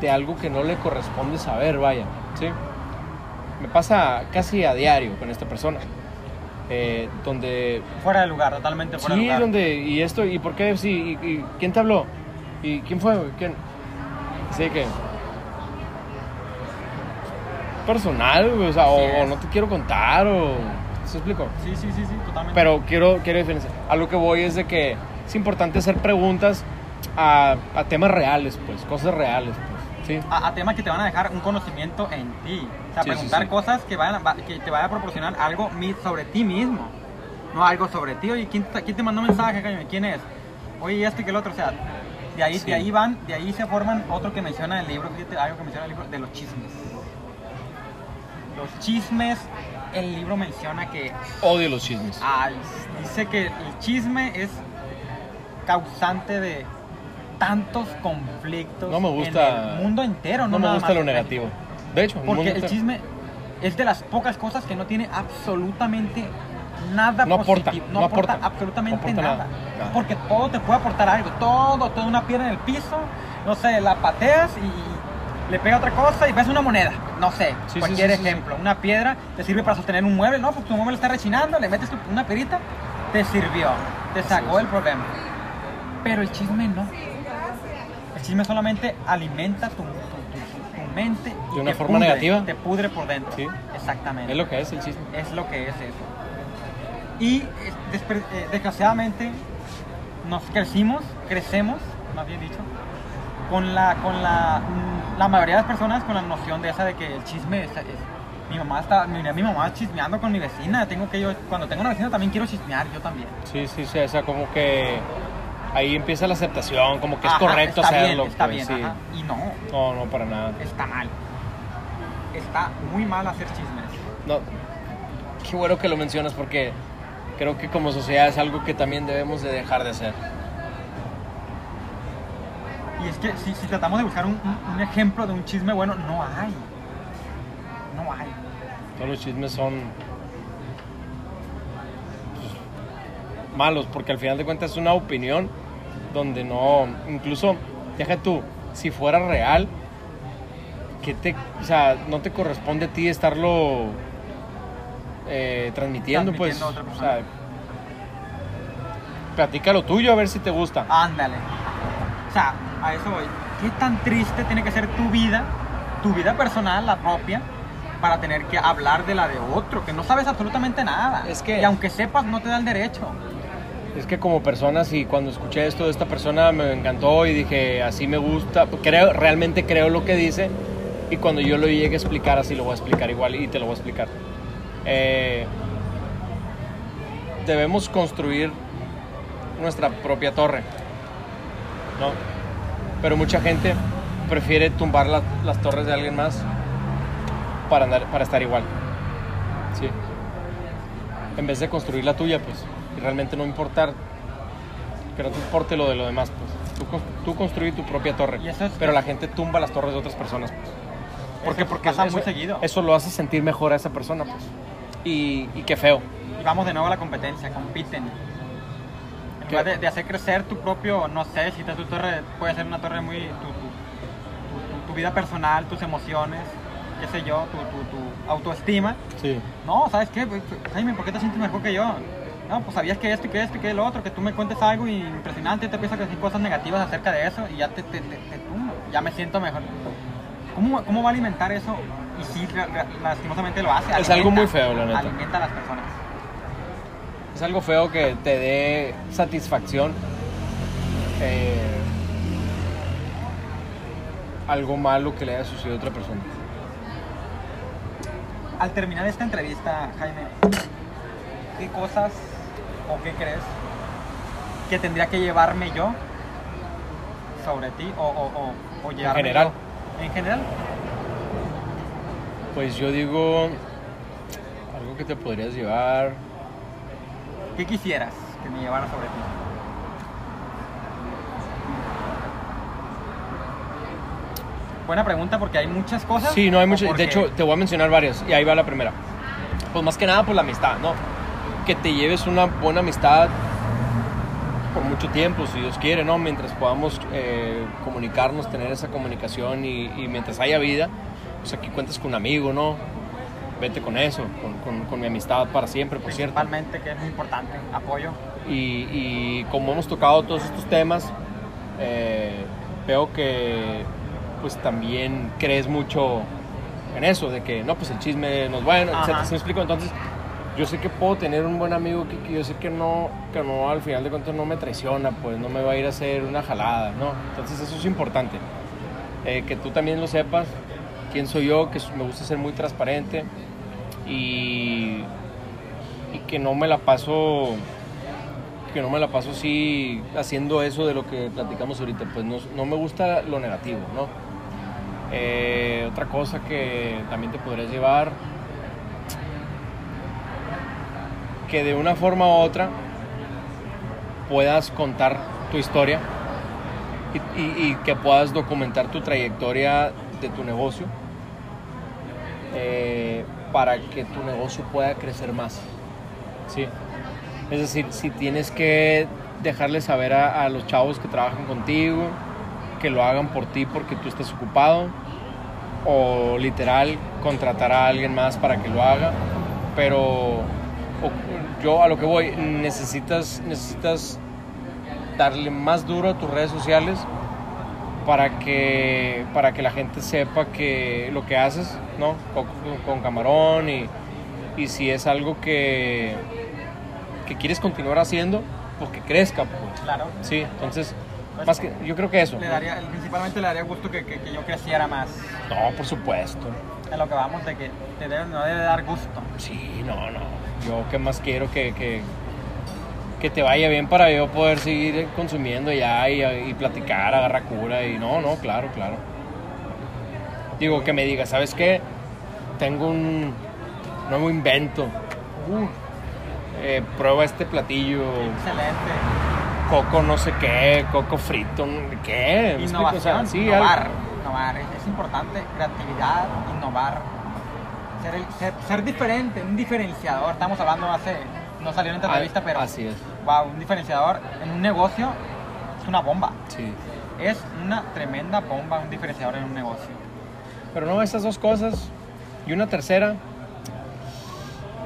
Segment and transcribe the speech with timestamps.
[0.00, 2.04] de algo que no le corresponde saber, vaya,
[2.38, 2.46] ¿sí?
[3.62, 5.78] Me pasa casi a diario con esta persona,
[6.68, 9.40] eh, donde Fuera de lugar, totalmente fuera de Sí, lugar.
[9.40, 12.04] donde, y esto, y por qué, sí, y, y quién te habló,
[12.62, 13.54] y quién fue, quién.
[14.56, 14.84] Sí, que.
[17.86, 20.54] Personal, o sea, o, Sí o no te quiero contar, o.
[21.04, 21.46] ¿Se explico?
[21.62, 22.52] Sí, sí, sí, sí, totalmente.
[22.60, 23.72] Pero quiero, quiero diferenciar.
[23.88, 26.64] A lo que voy es de que es importante hacer preguntas
[27.16, 29.75] a, a temas reales, pues, cosas reales, pues,
[30.06, 30.20] sí.
[30.30, 32.66] a, a temas que te van a dejar un conocimiento en ti.
[32.90, 33.48] O sea, Sí, preguntar sí.
[33.48, 35.70] cosas que, vayan a- va- que te vaya a proporcionar algo
[36.02, 36.86] sobre ti mismo.
[37.54, 38.30] No algo sobre ti.
[38.30, 39.62] Oye, ¿quién te, quién te mandó mensaje?
[39.62, 39.78] coño?
[39.88, 40.20] ¿Quién es?
[40.80, 41.52] Oye, este que el otro.
[41.52, 41.72] O sea,
[42.36, 45.38] de ahí, de ahí van, de ahí se forman otro que menciona el libro, fíjate,
[45.38, 46.70] algo que menciona el libro, de los chismes.
[48.58, 49.38] Los chismes,
[49.94, 52.20] el libro menciona que Odio los chismes.
[52.22, 52.54] Ay,
[53.02, 54.50] dice que el chisme es
[55.66, 56.66] causante de
[57.38, 60.46] tantos conflictos No me gusta- en el mundo entero.
[60.48, 61.44] No, no me gusta lo negativo.
[61.44, 61.94] México.
[61.94, 63.00] De hecho, el Porque el chisme
[63.62, 66.24] es de las pocas cosas que no tiene absolutamente
[66.94, 67.86] nada No aporta, positivo.
[67.92, 69.36] no aporta, absolutamente aporta nada.
[69.36, 69.92] nada, nada.
[69.92, 71.30] Porque todo te puede aportar algo.
[71.38, 72.98] Todo, toda una piedra en el piso.
[73.46, 76.92] No sé, la pateas y le pega otra cosa y ves una moneda.
[77.20, 78.28] No sé, Sí, cualquier sí, sí, sí.
[78.28, 78.56] ejemplo.
[78.60, 80.38] Una piedra te sirve para sostener un mueble.
[80.38, 82.58] No, pues tu mueble está rechinando, le metes una perita,
[83.12, 83.68] te sirvió.
[84.12, 85.04] Te sacó el problema.
[86.04, 86.86] Pero el chisme no.
[88.26, 91.32] Chisme solamente alimenta tu, tu- tu- tu mente.
[91.52, 92.42] y ¿De una te forma pudre, negativa?
[92.44, 93.32] Te pudre por dentro.
[93.36, 93.46] Sí.
[93.74, 94.32] Exactamente.
[94.32, 95.02] Es lo que es el chisme.
[95.14, 96.04] Es lo que es eso.
[97.20, 97.44] Y eh,
[97.92, 99.30] eh, desgraciadamente
[100.28, 101.76] nos crecimos, crecemos,
[102.14, 102.58] más bien dicho,
[103.48, 106.84] con la, con la, mm, la mayoría de las personas con la noción de esa
[106.84, 107.86] de que el chisme es, es-
[108.50, 111.80] mi mamá está, mi, mi mamá chismeando con mi vecina, tengo que yo, cuando tengo
[111.80, 113.28] una vecina también quiero chismear, yo también.
[113.44, 114.98] Sí, sí, sí, o sea, como que
[115.76, 118.22] ahí empieza la aceptación, como que es Ajá, correcto está hacerlo.
[118.24, 118.82] Bien, está pues, bien, sí.
[118.84, 118.94] ajá.
[119.14, 119.36] Y no,
[119.72, 120.52] No, no, para nada.
[120.60, 121.08] está mal.
[122.34, 123.84] Está muy mal hacer chismes.
[124.26, 124.38] No,
[125.48, 126.72] qué bueno que lo mencionas porque
[127.38, 130.14] creo que como sociedad es algo que también debemos de dejar de hacer.
[133.04, 135.72] Y es que si, si tratamos de buscar un, un- un ejemplo de un chisme
[135.74, 136.52] bueno, no hay.
[137.96, 138.26] No hay.
[138.96, 139.74] Todos los chismes son
[142.34, 145.48] pues, malos porque al final de cuentas es una opinión
[146.16, 147.54] donde no, incluso,
[147.98, 148.42] deja tú,
[148.72, 149.68] si fuera real,
[151.02, 153.86] que te, o sea, no te corresponde a ti estarlo
[155.28, 157.08] eh, transmitiendo, pues, a otra o persona.
[157.12, 157.20] sea,
[159.36, 160.86] platica lo tuyo a ver si te gusta.
[160.88, 161.34] Ándale.
[162.28, 163.24] O sea, a eso voy.
[163.60, 165.44] ¿Qué tan triste tiene que ser tu vida,
[166.02, 167.40] tu vida personal, la propia,
[168.00, 171.24] para tener que hablar de la de otro, que no sabes absolutamente nada?
[171.28, 173.02] Es que- Y aunque sepas, no te da el derecho.
[173.96, 177.82] Es que como persona, sí, cuando escuché esto de esta persona me encantó y dije,
[177.82, 180.50] así me gusta, creo, realmente creo lo que dice
[181.10, 183.58] y cuando yo lo llegue a explicar, así lo voy a explicar igual y te
[183.58, 184.08] lo voy a explicar.
[184.84, 185.46] Eh,
[187.46, 188.50] debemos construir
[189.60, 190.62] nuestra propia torre,
[192.00, 192.10] ¿no?
[193.00, 193.74] Pero mucha gente
[194.28, 196.42] prefiere tumbar la- las torres de alguien más
[197.70, 198.62] para, andar, para estar igual.
[199.78, 199.88] Sí.
[201.36, 202.64] En vez de construir la tuya, pues,
[202.96, 203.92] y realmente no importar,
[205.16, 206.78] que no te importe lo de lo demás, pues.
[206.78, 206.84] Tú,
[207.24, 209.98] tú construye tu propia torre, Y eso es- pero la gente tumba las torres de
[209.98, 210.70] otras personas, pues.
[211.44, 211.64] ¿Por qué?
[211.64, 212.58] Porque pasa eso, muy seguido.
[212.60, 214.42] eso lo hace sentir mejor a esa persona, pues.
[215.04, 216.00] Y, y qué feo.
[216.40, 218.02] Y vamos de nuevo a la competencia, compiten.
[219.42, 222.66] En lugar de, de hacer crecer tu propio, no sé, si tu torre puede ser
[222.66, 223.18] una torre muy.
[223.18, 226.40] tu, tu- tu- tu vida personal, tus emociones,
[227.00, 228.96] qué sé yo, tu, autoestima.
[229.22, 229.38] Sí.
[229.64, 230.26] No, ¿sabes qué?
[230.26, 230.42] Pues,
[230.74, 231.94] Jaime, ¿por qué te sientes mejor que yo?
[232.48, 234.32] No, pues sabías que esto y que esto y que lo otro, que tú me
[234.32, 237.68] cuentes algo impresionante y te empiezas a decir cosas negativas acerca de eso y ya
[237.68, 239.62] te, te, te, te tumba, ya me siento mejor.
[240.54, 241.76] ¿Cómo, ¿Cómo va a alimentar eso?
[242.20, 242.46] Y sí,
[243.02, 244.00] lastimosamente lo hace.
[244.00, 244.98] Es algo muy feo, la neta.
[245.00, 245.84] Alimenta a las personas.
[247.34, 249.92] Es algo feo que te dé satisfacción.
[251.20, 251.72] eh,
[254.48, 256.20] algo malo que le haya sucedido a otra persona.
[258.60, 260.22] Al terminar esta entrevista, Jaime,
[261.58, 262.12] ¿qué cosas
[262.90, 263.40] o qué crees
[264.70, 265.90] que tendría que llevarme yo
[267.44, 268.26] sobre ti o, o,
[268.84, 269.50] o, o llevarme general.
[269.98, 270.04] yo?
[270.04, 270.40] En general.
[272.54, 273.48] Pues yo digo
[274.78, 276.12] algo que te podrías llevar.
[277.56, 278.12] ¿Qué quisieras
[278.42, 279.12] que me llevara sobre ti?
[284.86, 286.32] Buena pregunta porque hay muchas cosas.
[286.32, 288.64] Sí, no hay porque- De hecho, te voy a mencionar varias y ahí va la
[288.64, 288.92] primera.
[289.72, 290.92] Pues más que nada por la amistad, ¿no?
[291.66, 293.28] Que te lleves una buena amistad
[294.72, 296.16] por mucho tiempo, si Dios quiere, ¿no?
[296.18, 300.88] Mientras podamos eh, comunicarnos, tener esa comunicación y, y mientras haya vida,
[301.40, 302.76] pues aquí cuentas con un amigo, ¿no?
[303.60, 306.34] Vete con eso, con, con- con mi amistad para siempre, por cierto.
[306.34, 308.10] principalmente, que es muy importante, apoyo.
[308.48, 311.10] Y, y como hemos tocado todos estos temas,
[311.80, 312.44] eh,
[312.86, 313.82] veo que
[314.42, 316.20] pues también crees mucho
[316.96, 319.24] en eso, de que no, pues el chisme no es bueno, etcétera.
[319.24, 319.62] ¿Sí me explico?
[319.62, 319.90] Entonces,
[320.56, 323.42] yo sé que puedo tener un buen amigo que, que yo sé que no, que
[323.42, 325.90] no, al final de cuentas no me traiciona, pues no me va a ir a
[325.90, 327.12] hacer una jalada, ¿no?
[327.30, 328.38] Entonces eso es importante.
[329.24, 330.46] Eh, que tú también lo sepas,
[331.12, 333.24] quién soy yo, que me gusta ser muy transparente
[334.06, 335.02] y,
[336.12, 337.54] y que no me la paso
[338.72, 342.36] que no me la paso así haciendo eso de lo que platicamos ahorita, pues no,
[342.54, 344.06] no me gusta lo negativo, ¿no?
[345.12, 348.12] Eh, otra cosa que también te podrías llevar,
[351.56, 352.68] que de una forma u otra
[354.28, 355.16] puedas contar
[355.50, 356.00] tu historia
[357.34, 359.90] y, que puedas documentar tu trayectoria
[360.20, 360.84] de tu negocio
[362.54, 365.62] eh, para que tu negocio pueda crecer más.
[366.46, 366.66] Sí.
[367.50, 369.06] Es decir, si tienes que
[369.42, 372.08] dejarle saber a, los chavos que trabajan contigo,
[372.82, 374.88] que lo hagan por ti porque tú estás ocupado,
[375.86, 379.12] o literal contratar a alguien más para que lo haga,
[379.74, 380.42] pero
[381.66, 384.20] yo a lo que voy, necesitas, necesitas
[385.18, 386.96] darle más duro a tus redes sociales
[388.06, 392.14] para que, para que la gente sepa que lo que haces, ¿no?
[392.34, 392.46] Con,
[392.86, 393.88] con camarón y,
[394.56, 396.14] y si es algo que,
[397.26, 398.42] que quieres continuar haciendo,
[398.78, 399.80] pues que crezca, pues.
[399.82, 400.04] Claro.
[400.20, 400.94] Sí, entonces,
[401.44, 402.38] más que, yo creo que eso.
[402.38, 405.08] Le daría, principalmente le daría gusto que, que- que yo creciera más.
[405.50, 406.46] No, por supuesto.
[406.92, 409.20] En lo que vamos de que te debe, no debe dar gusto.
[409.38, 410.35] Sí, no, no.
[410.64, 412.02] Yo qué más quiero que, que,
[413.20, 417.84] que te vaya bien para yo poder seguir consumiendo ya y, y platicar, agarrar cura
[417.84, 418.96] y no, no, claro, claro.
[420.58, 421.80] Digo, que me diga, ¿sabes qué?
[422.58, 423.34] Tengo un
[424.08, 424.84] nuevo invento.
[424.84, 425.68] Uh,
[426.62, 428.02] eh, prueba este platillo.
[428.02, 428.92] Excelente.
[429.68, 431.66] Coco no sé qué, coco frito,
[432.04, 432.56] ¿qué?
[432.60, 433.82] Innovación, sí, innovar.
[433.82, 433.94] algo.
[434.20, 434.56] innovar.
[434.56, 435.42] Es importante.
[435.56, 436.26] Creatividad,
[436.56, 437.15] innovar.
[438.02, 440.32] Ser, el- ser, ser diferente, un diferenciador.
[440.32, 441.16] Estamos hablando hace.
[441.60, 442.60] No salió en esta Ah, entrevista, pero.
[442.60, 442.94] así es.
[443.24, 445.08] Wow, un diferenciador en un negocio
[445.82, 446.30] es una bomba.
[446.48, 446.72] Sí.
[447.20, 449.90] Es una tremenda bomba, un diferenciador en un negocio.
[450.74, 451.90] Pero no, esas dos cosas.
[452.46, 453.16] Y una tercera.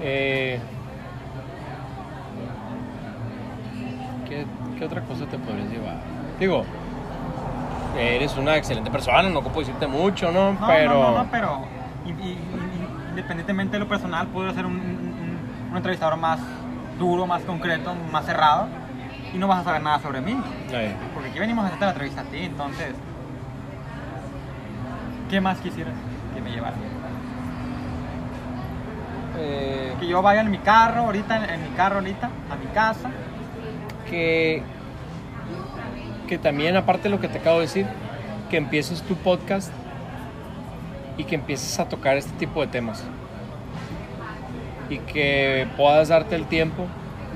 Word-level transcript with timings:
eh, 0.02 0.58
¿qué, 4.28 4.46
qué 4.78 4.84
otra 4.84 5.02
cosa 5.02 5.26
te 5.26 5.38
podrías 5.38 5.68
llevar? 5.68 5.96
Digo, 6.38 6.64
eres 7.98 8.36
una 8.36 8.56
excelente 8.56 8.90
persona, 8.90 9.28
no 9.28 9.42
puedo 9.42 9.60
decirte 9.60 9.86
mucho, 9.86 10.30
¿no? 10.32 10.52
No, 10.54 10.66
pero. 10.66 10.94
no, 10.94 11.10
no, 11.10 11.18
no, 11.24 11.30
pero 11.30 11.58
y- 12.06 12.10
y- 12.10 12.14
y- 12.14 12.69
independientemente 13.20 13.74
de 13.74 13.80
lo 13.80 13.88
personal, 13.88 14.26
puedo 14.28 14.52
ser 14.54 14.64
un, 14.66 14.72
un- 14.72 14.80
un- 14.80 15.38
un 15.70 15.76
entrevistador 15.76 16.16
más 16.18 16.40
duro, 16.98 17.26
más 17.26 17.42
concreto, 17.42 17.94
más 18.10 18.24
cerrado. 18.26 18.66
y 19.32 19.38
no 19.38 19.46
vas 19.46 19.60
a 19.60 19.64
saber 19.64 19.80
nada 19.82 20.00
sobre 20.00 20.20
mí. 20.20 20.36
Porque 21.14 21.28
aquí 21.30 21.38
venimos 21.38 21.62
a 21.62 21.68
hacerte 21.68 21.84
la 21.84 21.90
entrevista 21.92 22.22
a 22.22 22.24
ti, 22.24 22.38
entonces. 22.38 22.94
¿Qué 25.30 25.40
más 25.40 25.58
quisieras 25.58 25.94
que 26.34 26.40
me 26.40 26.50
llevara? 26.50 26.74
eh, 29.38 29.94
Que 30.00 30.06
yo 30.08 30.20
vaya 30.22 30.40
en 30.40 30.50
mi 30.50 30.58
carro, 30.58 31.02
ahorita, 31.02 31.36
en, 31.44 31.50
en 31.50 31.62
mi 31.62 31.76
carro, 31.76 31.96
ahorita, 31.96 32.26
a 32.50 32.56
mi 32.56 32.66
casa. 32.74 33.10
que, 34.08 34.62
que 36.26 36.36
también, 36.38 36.76
aparte 36.76 37.04
de 37.04 37.10
lo 37.10 37.20
que 37.20 37.28
te 37.28 37.38
acabo 37.38 37.56
de 37.60 37.66
decir, 37.66 37.86
que 38.50 38.56
empieces 38.56 39.02
tu 39.02 39.14
podcast 39.14 39.70
y 41.20 41.24
que 41.24 41.34
empieces 41.34 41.78
a 41.78 41.88
tocar 41.88 42.16
este 42.16 42.32
tipo 42.38 42.60
de 42.60 42.66
temas. 42.68 43.04
Y 44.88 44.98
que 44.98 45.68
puedas 45.76 46.08
darte 46.08 46.34
el 46.34 46.46
tiempo 46.46 46.86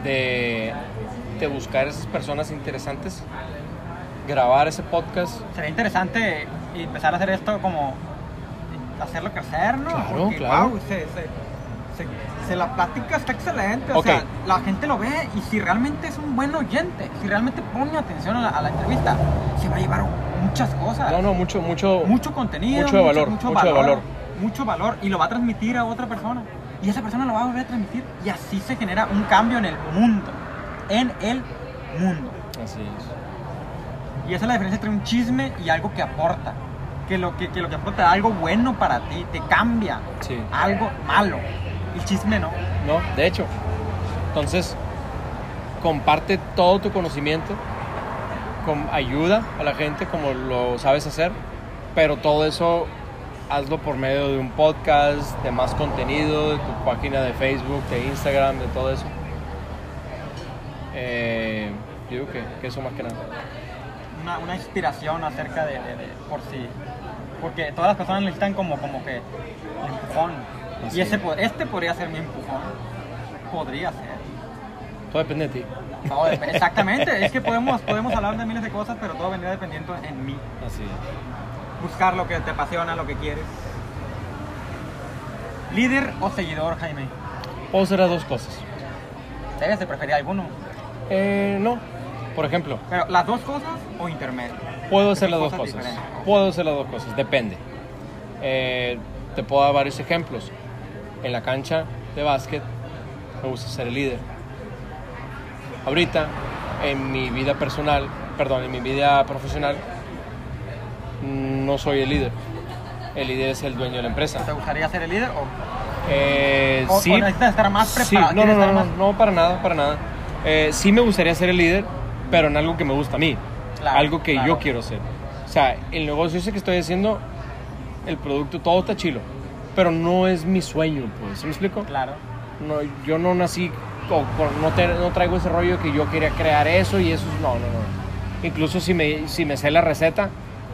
de, 0.03 0.73
de 1.39 1.47
buscar 1.47 1.87
esas 1.87 2.07
personas 2.07 2.51
interesantes, 2.51 3.23
grabar 4.27 4.67
ese 4.69 4.83
podcast. 4.83 5.41
Sería 5.55 5.71
interesante 5.71 6.47
empezar 6.75 7.13
a 7.15 7.17
hacer 7.19 7.31
esto 7.31 7.61
como. 7.61 7.95
hacerlo 9.01 9.31
crecer, 9.33 9.79
¿no? 9.79 9.91
Claro, 9.91 10.17
Porque, 10.19 10.37
claro. 10.37 10.69
guau, 10.71 10.81
se, 10.89 11.01
se, 11.01 11.07
se- 11.97 12.07
se 12.47 12.57
la 12.57 12.75
plática 12.75 13.17
está 13.17 13.33
excelente. 13.33 13.93
O 13.93 13.99
Ok. 13.99 14.05
sea, 14.07 14.23
la 14.47 14.61
gente 14.61 14.87
lo 14.87 14.99
ve 14.99 15.29
y 15.37 15.41
si 15.43 15.61
realmente 15.61 16.09
es 16.09 16.19
un 16.19 16.35
buen 16.37 16.55
oyente, 16.55 17.11
si 17.21 17.29
realmente 17.29 17.63
pone 17.73 17.97
atención 17.97 18.37
a 18.37 18.41
la, 18.43 18.49
a 18.51 18.63
la 18.63 18.69
entrevista, 18.71 19.17
se 19.61 19.69
va 19.69 19.77
a 19.77 19.81
llevar 19.81 20.05
muchas 20.43 20.71
cosas. 20.75 21.11
No, 21.11 21.23
no, 21.23 21.35
mucho, 21.35 21.61
mucho, 21.61 22.03
mucho 22.07 22.33
contenido, 22.33 22.83
Mucho 22.85 22.97
de 22.99 23.05
valor, 23.05 23.31
mucho 23.31 23.49
de 23.49 23.55
valor. 23.73 23.99
mucho 24.41 24.65
valor 24.65 24.97
y 25.03 25.09
lo 25.09 25.19
va 25.19 25.27
a 25.27 25.29
transmitir 25.29 25.77
a 25.77 25.85
otra 25.85 26.07
persona 26.07 26.43
y 26.83 26.89
esa 26.91 27.01
persona 27.03 27.25
lo 27.25 27.33
va 27.35 27.43
a 27.43 27.47
volver 27.47 27.63
a 27.65 27.67
transmitir 27.69 28.05
y 28.25 28.29
así 28.29 28.61
se 28.61 28.77
genera 28.77 29.07
un 29.11 29.23
cambio 29.25 29.59
en 29.59 29.65
el 29.67 29.77
mundo, 29.95 30.31
en 30.89 31.13
el 31.23 31.43
mundo. 31.99 32.31
Así 32.63 32.81
es. 32.83 34.31
Y 34.31 34.35
esa 34.35 34.45
es 34.45 34.49
la 34.49 34.55
diferencia 34.55 34.77
entre 34.77 34.91
un 34.91 35.03
chisme 35.03 35.53
y 35.65 35.69
algo 35.69 35.93
que 35.93 36.03
aporta, 36.03 36.53
que 37.09 37.19
lo 37.19 37.37
que, 37.37 37.49
que 37.51 37.61
lo 37.61 37.69
que 37.69 37.75
aporta 37.77 38.11
algo 38.11 38.31
bueno 38.31 38.75
para 38.75 39.01
ti, 39.09 39.25
te 39.33 39.41
cambia 39.41 40.01
Sí. 40.21 40.39
algo 40.53 40.91
malo. 41.07 41.39
El 41.95 42.05
chisme 42.05 42.39
no. 42.41 42.51
¿no? 42.87 43.01
De 43.17 43.27
hecho. 43.27 43.45
Entonces, 44.29 44.77
comparte 45.83 46.39
todo 46.57 46.79
tu 46.81 46.91
conocimiento, 46.93 47.55
con 48.67 48.89
ayuda 48.93 49.43
a 49.61 49.63
la 49.63 49.75
gente 49.75 50.07
como 50.07 50.33
lo 50.33 50.79
sabes 50.79 51.07
hacer, 51.07 51.31
pero 51.95 52.17
todo 52.17 52.47
eso 52.47 52.87
hazlo 53.51 53.79
por 53.79 53.97
medio 53.97 54.29
de 54.29 54.39
un 54.39 54.51
podcast, 54.53 55.39
de 55.43 55.51
más 55.53 55.75
contenido, 55.75 56.53
de 56.53 56.57
tu 56.57 56.85
página 56.85 57.21
de 57.21 57.33
Facebook, 57.35 57.83
de 57.91 58.07
Instagram, 58.07 58.59
de 58.59 58.67
todo 58.69 58.91
eso. 58.91 59.05
Eh, 60.95 61.71
yo 62.11 62.19
digo 62.21 62.33
que, 62.33 62.43
que 62.61 62.67
eso 62.69 62.81
más 62.81 62.93
que 62.95 63.03
nada. 63.03 63.15
Una, 64.23 64.39
una 64.39 64.55
inspiración 64.57 65.23
acerca 65.25 65.67
de, 65.67 65.73
de- 65.75 65.97
de- 65.97 66.09
por 66.29 66.41
si 66.43 66.67
porque 67.41 67.73
todas 67.73 67.89
las 67.89 67.97
personas 67.97 68.23
necesitan 68.23 68.55
como 68.55 68.77
como 68.79 69.05
que 69.05 69.17
empujón 69.17 70.33
Así 70.87 70.99
y 70.99 71.01
ese 71.03 71.21
este 71.39 71.67
podría 71.67 71.95
ser 71.95 72.09
mi 72.09 72.19
empujón 72.19 72.61
podría 73.53 73.91
ser 73.93 74.15
Todo 75.13 75.23
depende 75.23 75.49
de 75.49 75.55
ti. 75.61 75.65
Todo 76.09 76.27
dep- 76.27 76.43
exactamente 76.55 77.25
es 77.25 77.33
que 77.33 77.41
podemos 77.41 77.81
podemos 77.83 78.13
hablar 78.15 78.37
de 78.37 78.45
miles 78.47 78.63
de 78.63 78.71
cosas 78.71 78.97
pero 79.01 79.15
todo 79.15 79.31
vendría 79.31 79.51
dependiendo 79.51 79.95
en 80.03 80.25
mí 80.27 80.37
Así 80.67 80.83
es. 80.83 81.83
buscar 81.83 82.15
lo 82.15 82.27
que 82.29 82.39
te 82.41 82.51
apasiona 82.51 82.95
lo 82.97 83.07
que 83.07 83.15
quieres 83.17 83.45
líder 85.75 86.13
o 86.21 86.31
seguidor 86.31 86.77
Jaime 86.79 87.07
Puedo 87.71 87.85
hacer 87.85 87.99
las 87.99 88.09
dos 88.11 88.25
cosas. 88.25 88.59
debes 89.61 89.79
de 89.79 89.87
preferir 89.87 90.15
alguno 90.15 90.45
Eh, 91.11 91.59
no. 91.61 91.79
Por 92.37 92.45
ejemplo, 92.45 92.79
pero 92.91 93.07
las 93.09 93.27
dos 93.27 93.41
cosas 93.43 93.71
o 93.99 94.09
intermedio 94.09 94.55
Puedo 94.91 95.13
hacer 95.13 95.31
las 95.31 95.41
dos 95.41 95.53
Cosas 95.53 95.73
cosas. 95.73 95.77
diferentes. 95.85 96.25
Puedo 96.25 96.49
hacer 96.49 96.65
las 96.65 96.75
dos 96.75 96.87
cosas, 96.89 97.17
depende. 97.17 97.57
Eh, 98.43 98.99
te 99.35 99.43
puedo 99.43 99.63
dar 99.65 99.73
varios 99.73 99.99
ejemplos. 99.99 100.51
En 101.25 101.33
la 101.33 101.43
cancha 101.43 101.85
de 102.15 102.23
básquet 102.23 102.63
me 103.43 103.49
gusta 103.49 103.69
ser 103.69 103.89
el 103.89 103.95
líder. 103.95 104.19
Ahorita, 105.87 106.27
en 106.85 107.11
mi 107.13 107.31
vida 107.31 107.55
personal, 107.55 108.07
perdón, 108.39 108.65
en 108.65 108.71
mi 108.71 108.81
vida 108.81 109.25
profesional, 109.25 109.77
no 111.23 111.79
soy 111.79 112.01
el 112.01 112.09
líder. 112.11 112.31
El 113.15 113.29
líder 113.29 113.51
es 113.51 113.63
el 113.63 113.75
dueño 113.77 113.97
de 113.97 114.03
la 114.03 114.09
empresa. 114.09 114.45
¿Te 114.45 114.53
gustaría 114.53 114.89
ser 114.89 115.03
el 115.03 115.11
líder 115.11 115.31
o 115.31 115.45
Eh, 116.11 116.85
O- 116.87 117.01
sí. 117.01 117.11
o 117.13 117.17
necesitas 117.19 117.49
estar 117.51 117.71
más 117.71 117.95
preparado, 117.95 118.35
no, 118.35 118.43
no, 118.43 118.43
¿quieres 118.43 118.57
no, 118.59 118.67
no, 118.67 118.73
más- 118.75 118.87
no, 118.99 119.13
para 119.17 119.33
nada, 119.33 119.63
para 119.63 119.75
nada. 119.75 119.97
Eh, 120.45 120.69
sí 120.73 120.93
me 120.93 121.01
gustaría 121.01 121.35
ser 121.35 121.49
el 121.49 121.57
líder, 121.57 121.83
pero 122.31 122.49
en 122.49 122.59
algo 122.59 122.77
que 122.77 122.85
me 122.85 122.93
gusta 122.93 123.17
a 123.17 123.19
mí. 123.19 123.39
Claro, 123.81 123.99
algo 123.99 124.23
que 124.23 124.33
claro. 124.35 124.49
yo 124.49 124.59
quiero 124.59 124.81
hacer. 124.81 124.99
O 125.47 125.49
sea, 125.49 125.77
el 125.93 126.05
negocio 126.05 126.39
ese 126.39 126.53
que 126.53 126.59
estoy 126.59 126.77
haciendo, 126.77 127.19
el 128.07 128.19
producto, 128.19 128.61
todo 128.61 128.81
está 128.81 128.95
chilo. 128.95 129.21
Pero 129.77 129.91
no 129.91 130.29
es 130.29 130.45
mi 130.45 130.63
sueño, 130.63 131.05
pues. 131.21 131.39
¿Sí 131.41 131.47
me 131.47 131.51
explico? 131.51 131.83
claro 131.85 132.13
No, 132.67 132.77
yo 133.07 133.19
no 133.19 133.35
nací, 133.35 133.71
o 134.11 134.23
no, 134.63 134.71
te- 134.75 134.87
no 134.87 135.11
traigo 135.11 135.37
ese 135.37 135.49
rollo 135.49 135.81
que 135.81 135.93
yo 135.93 136.09
quería 136.11 136.31
crear 136.31 136.67
eso 136.69 137.01
y 137.01 137.11
eso. 137.13 137.25
No, 137.43 137.55
no, 137.55 137.61
no. 137.61 138.47
Incluso 138.47 138.79
si 138.81 138.95
me, 138.95 139.27
si 139.29 139.45
me 139.45 139.57
sé 139.57 139.71
la 139.71 139.81
receta, 139.81 140.29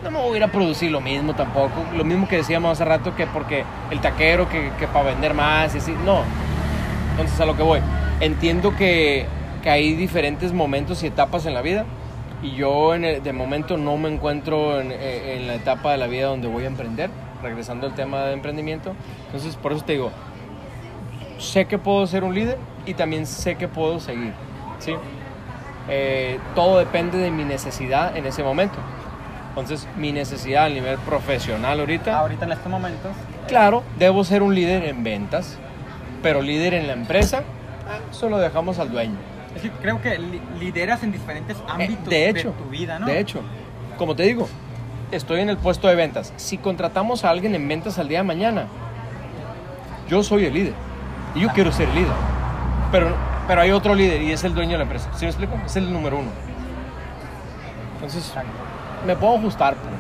no 0.05 0.11
me 0.11 0.19
voy 0.19 0.35
a 0.35 0.37
ir 0.39 0.45
a 0.45 0.49
producir 0.49 0.91
lo 0.91 1.01
mismo 1.01 1.35
tampoco. 1.35 1.73
Lo 1.97 2.05
mismo 2.05 2.27
que 2.29 2.37
decíamos 2.37 2.73
hace 2.73 2.85
rato, 2.85 3.15
que 3.17 3.27
porque 3.27 3.65
el 3.91 4.01
taquero, 4.01 4.49
que, 4.49 4.71
que 4.79 4.87
para 4.87 5.07
vender 5.07 5.33
más 5.35 5.75
y 5.75 5.79
así. 5.79 5.95
No. 6.05 6.23
Entonces, 7.13 7.41
a 7.41 7.47
lo 7.47 7.57
que 7.57 7.63
voy. 7.63 7.81
Entiendo 8.21 8.75
que, 8.77 9.27
que 9.63 9.71
hay 9.71 9.95
diferentes 9.95 10.53
momentos 10.53 11.03
y 11.03 11.07
etapas 11.07 11.47
en 11.47 11.55
la 11.55 11.63
vida. 11.63 11.85
Y 12.43 12.53
yo, 12.53 12.95
en 12.95 13.05
el- 13.05 13.23
de 13.23 13.33
momento, 13.33 13.77
no 13.77 13.97
me 13.97 14.09
encuentro 14.13 14.81
en, 14.81 14.91
en 14.93 15.47
la 15.47 15.55
etapa 15.55 15.93
de 15.93 15.99
la 15.99 16.07
vida 16.07 16.27
donde 16.27 16.49
voy 16.49 16.65
a 16.65 16.67
emprender. 16.69 17.11
Regresando 17.43 17.87
al 17.87 17.95
tema 17.95 18.23
de 18.25 18.33
emprendimiento. 18.35 18.95
Entonces, 19.27 19.57
por 19.57 19.73
eso 19.73 19.85
te 19.85 19.93
digo, 19.93 20.11
sé 21.39 21.65
que 21.67 21.79
puedo 21.79 22.07
ser 22.07 22.25
un 22.25 22.35
líder 22.35 22.59
y 22.87 22.95
también 22.95 23.27
sé 23.27 23.57
que 23.57 23.69
puedo 23.69 24.01
seguir. 24.01 24.33
¿sí? 24.79 24.95
Eh, 25.89 26.39
todo 26.55 26.79
depende 26.79 27.19
de 27.19 27.31
mi 27.31 27.45
necesidad 27.45 28.17
en 28.17 28.27
ese 28.27 28.43
momento. 28.43 28.79
Entonces, 29.51 29.89
mi 29.97 30.13
necesidad 30.13 30.67
a 30.67 30.69
nivel 30.69 30.97
profesional 30.99 31.81
ahorita, 31.81 32.19
ahorita 32.19 32.45
en 32.45 32.53
estos 32.53 32.71
momentos 32.71 33.11
claro, 33.49 33.83
debo 33.99 34.23
ser 34.23 34.43
un 34.45 34.55
líder 34.55 34.85
en 34.85 35.03
ventas, 35.03 35.59
pero 36.23 36.41
líder 36.41 36.73
en 36.75 36.87
la 36.87 36.93
empresa, 36.93 37.43
eso 38.13 38.29
lo 38.29 38.39
dejamos 38.39 38.79
al 38.79 38.93
dueño. 38.93 39.17
Es 39.57 39.63
que 39.63 39.71
creo 39.71 40.01
que 40.01 40.17
li- 40.19 40.41
lideras 40.61 41.03
en 41.03 41.11
diferentes 41.11 41.57
Eh, 41.57 41.63
ámbitos 41.67 42.09
de 42.09 42.29
hecho, 42.29 42.53
tu 42.53 42.71
vida, 42.71 43.01
¿no? 43.01 43.07
de 43.07 43.19
hecho, 43.19 43.41
como 43.99 44.15
te 44.15 44.23
digo, 44.23 44.49
estoy 45.11 45.41
en 45.41 45.51
el 45.51 45.57
puesto 45.57 45.89
de 45.89 45.95
ventas. 45.95 46.33
Si 46.37 46.59
contratamos 46.59 47.25
a 47.25 47.31
alguien 47.31 47.55
en 47.55 47.67
ventas 47.67 47.99
al 47.99 48.09
día 48.09 48.19
de 48.19 48.25
mañana, 48.25 48.67
yo 50.09 50.23
soy 50.23 50.47
el 50.47 50.55
líder 50.55 50.75
y 51.35 51.41
yo 51.41 51.49
quiero 51.51 51.73
ser 51.73 51.89
el 51.89 51.95
líder. 51.95 52.13
Pero, 52.91 53.15
pero 53.47 53.61
hay 53.61 53.71
otro 53.71 53.95
líder 53.95 54.23
y 54.23 54.33
es 54.33 54.45
el 54.45 54.55
dueño 54.55 54.73
de 54.73 54.79
la 54.79 54.85
empresa. 54.85 55.11
¿Sí 55.15 55.25
me 55.25 55.31
explico? 55.31 55.55
Es 55.65 55.77
el 55.77 55.93
número 55.93 56.19
uno. 56.19 56.31
Entonces, 57.95 58.33
me 59.07 59.17
puedo 59.17 59.37
ajustar, 59.37 59.75
pues. 59.75 59.95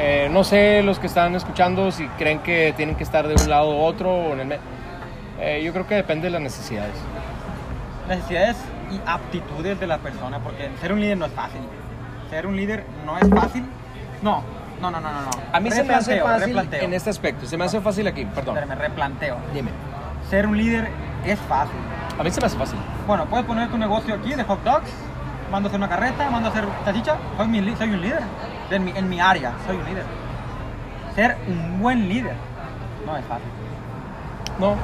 Eh, 0.00 0.28
no 0.30 0.44
sé 0.44 0.82
los 0.84 0.98
que 1.00 1.08
están 1.08 1.34
escuchando 1.34 1.90
si 1.90 2.06
creen 2.06 2.38
que 2.38 2.72
tienen 2.76 2.94
que 2.94 3.02
estar 3.02 3.26
de 3.26 3.34
un 3.34 3.50
lado 3.50 3.76
u 3.76 3.80
otro. 3.80 4.34
Eh, 5.40 5.62
yo 5.64 5.72
creo 5.72 5.86
que 5.86 5.96
depende 5.96 6.26
de 6.26 6.30
las 6.30 6.40
necesidades. 6.40 6.94
Necesidades 8.06 8.56
y 8.92 9.00
aptitudes 9.06 9.78
de 9.80 9.86
la 9.86 9.98
persona, 9.98 10.38
porque 10.38 10.70
ser 10.80 10.92
un 10.92 11.00
líder 11.00 11.18
no 11.18 11.26
es 11.26 11.32
fácil. 11.32 11.60
Ser 12.30 12.46
un 12.46 12.56
líder 12.56 12.84
no 13.04 13.18
es 13.18 13.28
fácil. 13.28 13.64
No, 14.22 14.42
no, 14.80 14.90
no, 14.90 15.00
no, 15.00 15.10
no. 15.10 15.30
A 15.52 15.60
mí 15.60 15.70
se 15.70 15.84
me 15.84 15.94
hace 15.94 16.20
fácil 16.20 16.46
replanteo. 16.48 16.82
en 16.82 16.94
este 16.94 17.10
aspecto. 17.10 17.46
Se 17.46 17.56
me 17.56 17.64
hace 17.64 17.80
fácil 17.80 18.06
aquí, 18.06 18.24
perdón. 18.24 18.56
Espérame, 18.58 18.78
replanteo. 18.78 19.36
Dime. 19.52 19.70
Ser 20.28 20.46
un 20.46 20.56
líder 20.56 20.88
es 21.24 21.38
fácil. 21.40 21.76
A 22.18 22.22
mí 22.22 22.30
se 22.30 22.40
me 22.40 22.46
hace 22.46 22.58
fácil. 22.58 22.78
Bueno, 23.06 23.26
puedes 23.26 23.46
poner 23.46 23.68
tu 23.68 23.78
negocio 23.78 24.14
aquí 24.14 24.34
de 24.34 24.44
hot 24.44 24.62
dogs, 24.64 24.90
mando 25.50 25.66
a 25.66 25.70
hacer 25.70 25.80
una 25.80 25.88
carreta, 25.88 26.30
mando 26.30 26.48
a 26.48 26.52
hacer 26.52 26.64
salchicha, 26.84 27.16
soy, 27.36 27.48
mi 27.48 27.76
soy 27.76 27.90
un 27.90 28.00
líder. 28.00 28.22
En 28.70 28.84
mi, 28.84 28.90
en 28.90 29.08
mi 29.08 29.20
área, 29.20 29.52
soy 29.66 29.76
un 29.76 29.84
líder. 29.84 30.04
Ser 31.14 31.36
un 31.46 31.80
buen 31.80 32.08
líder 32.08 32.34
no 33.06 33.16
es 33.16 33.24
fácil. 33.24 33.48
No, 34.58 34.76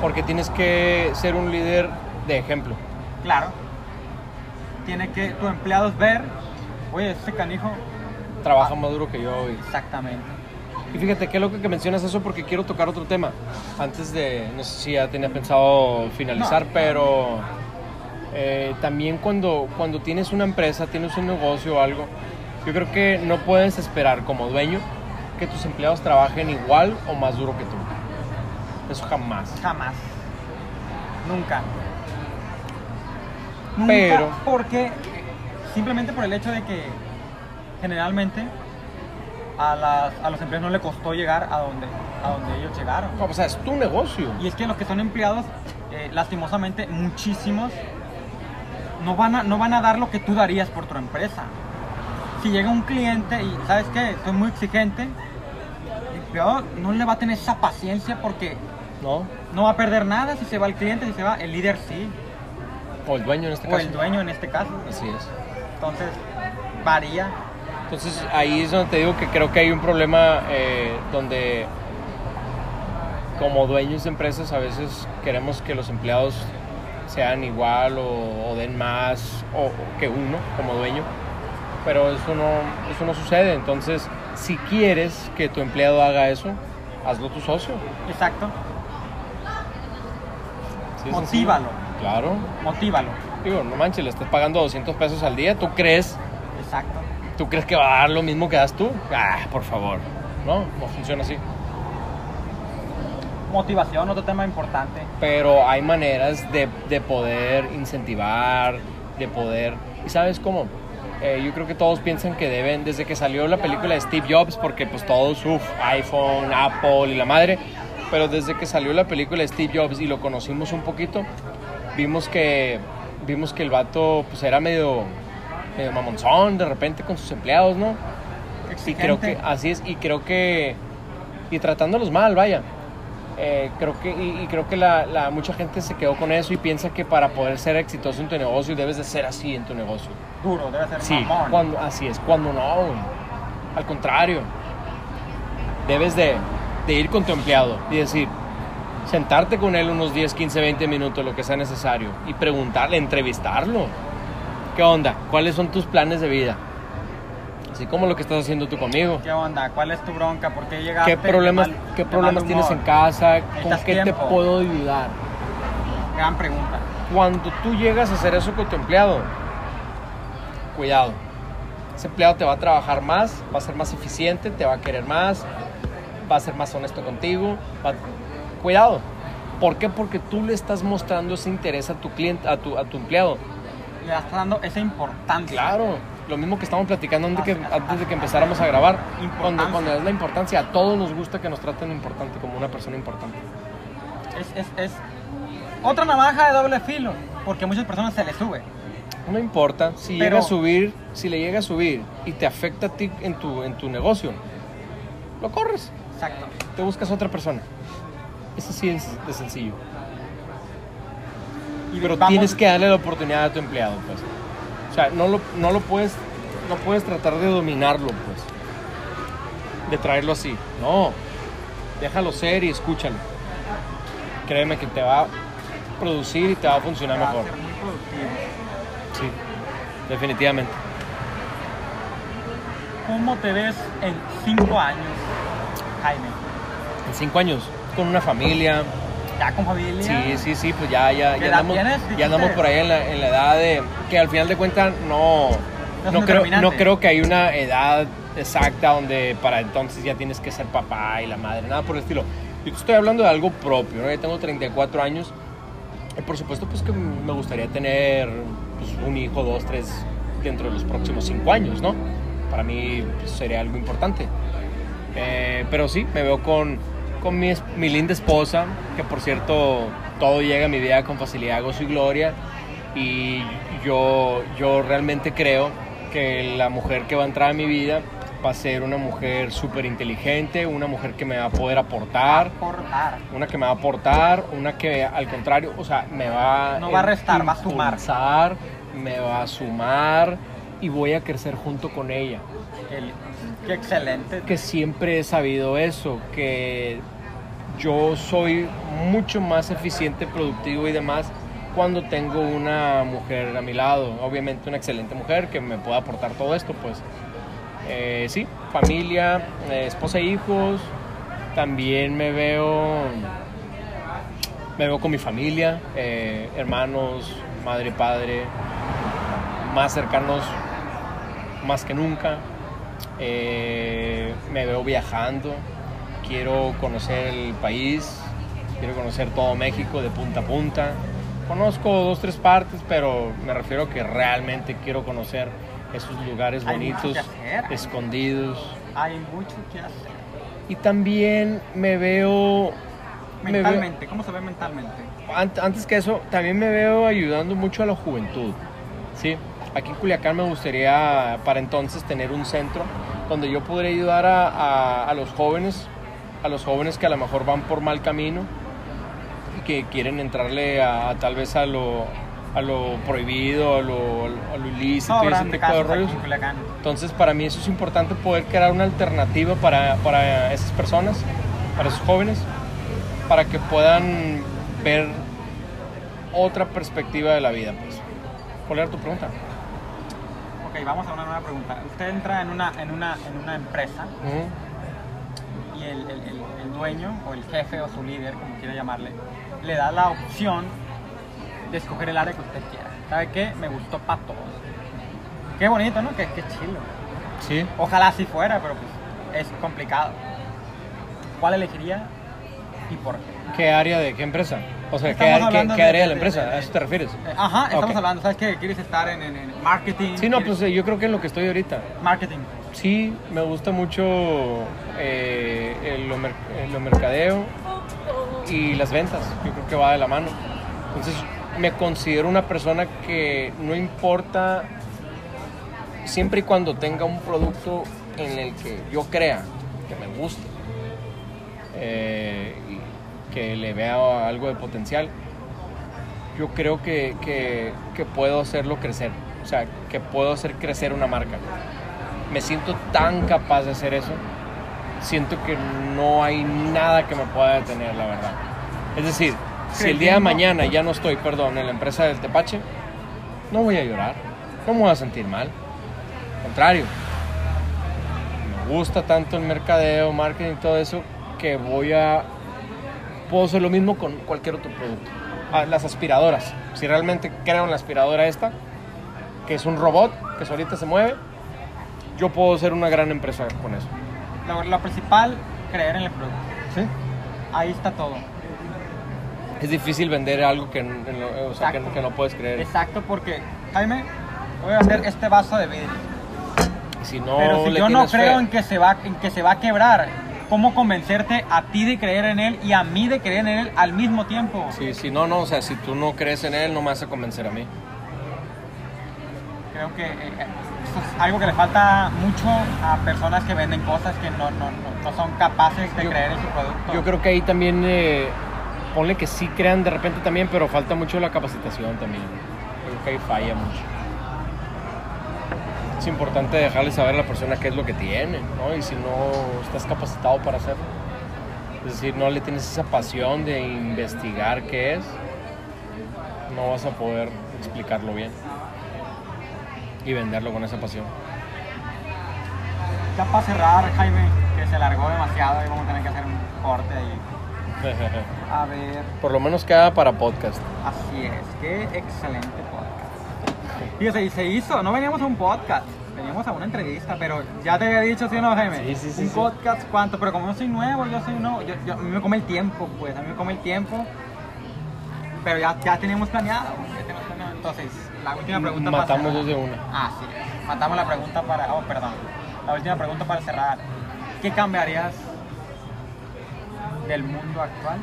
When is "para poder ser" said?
137.04-137.76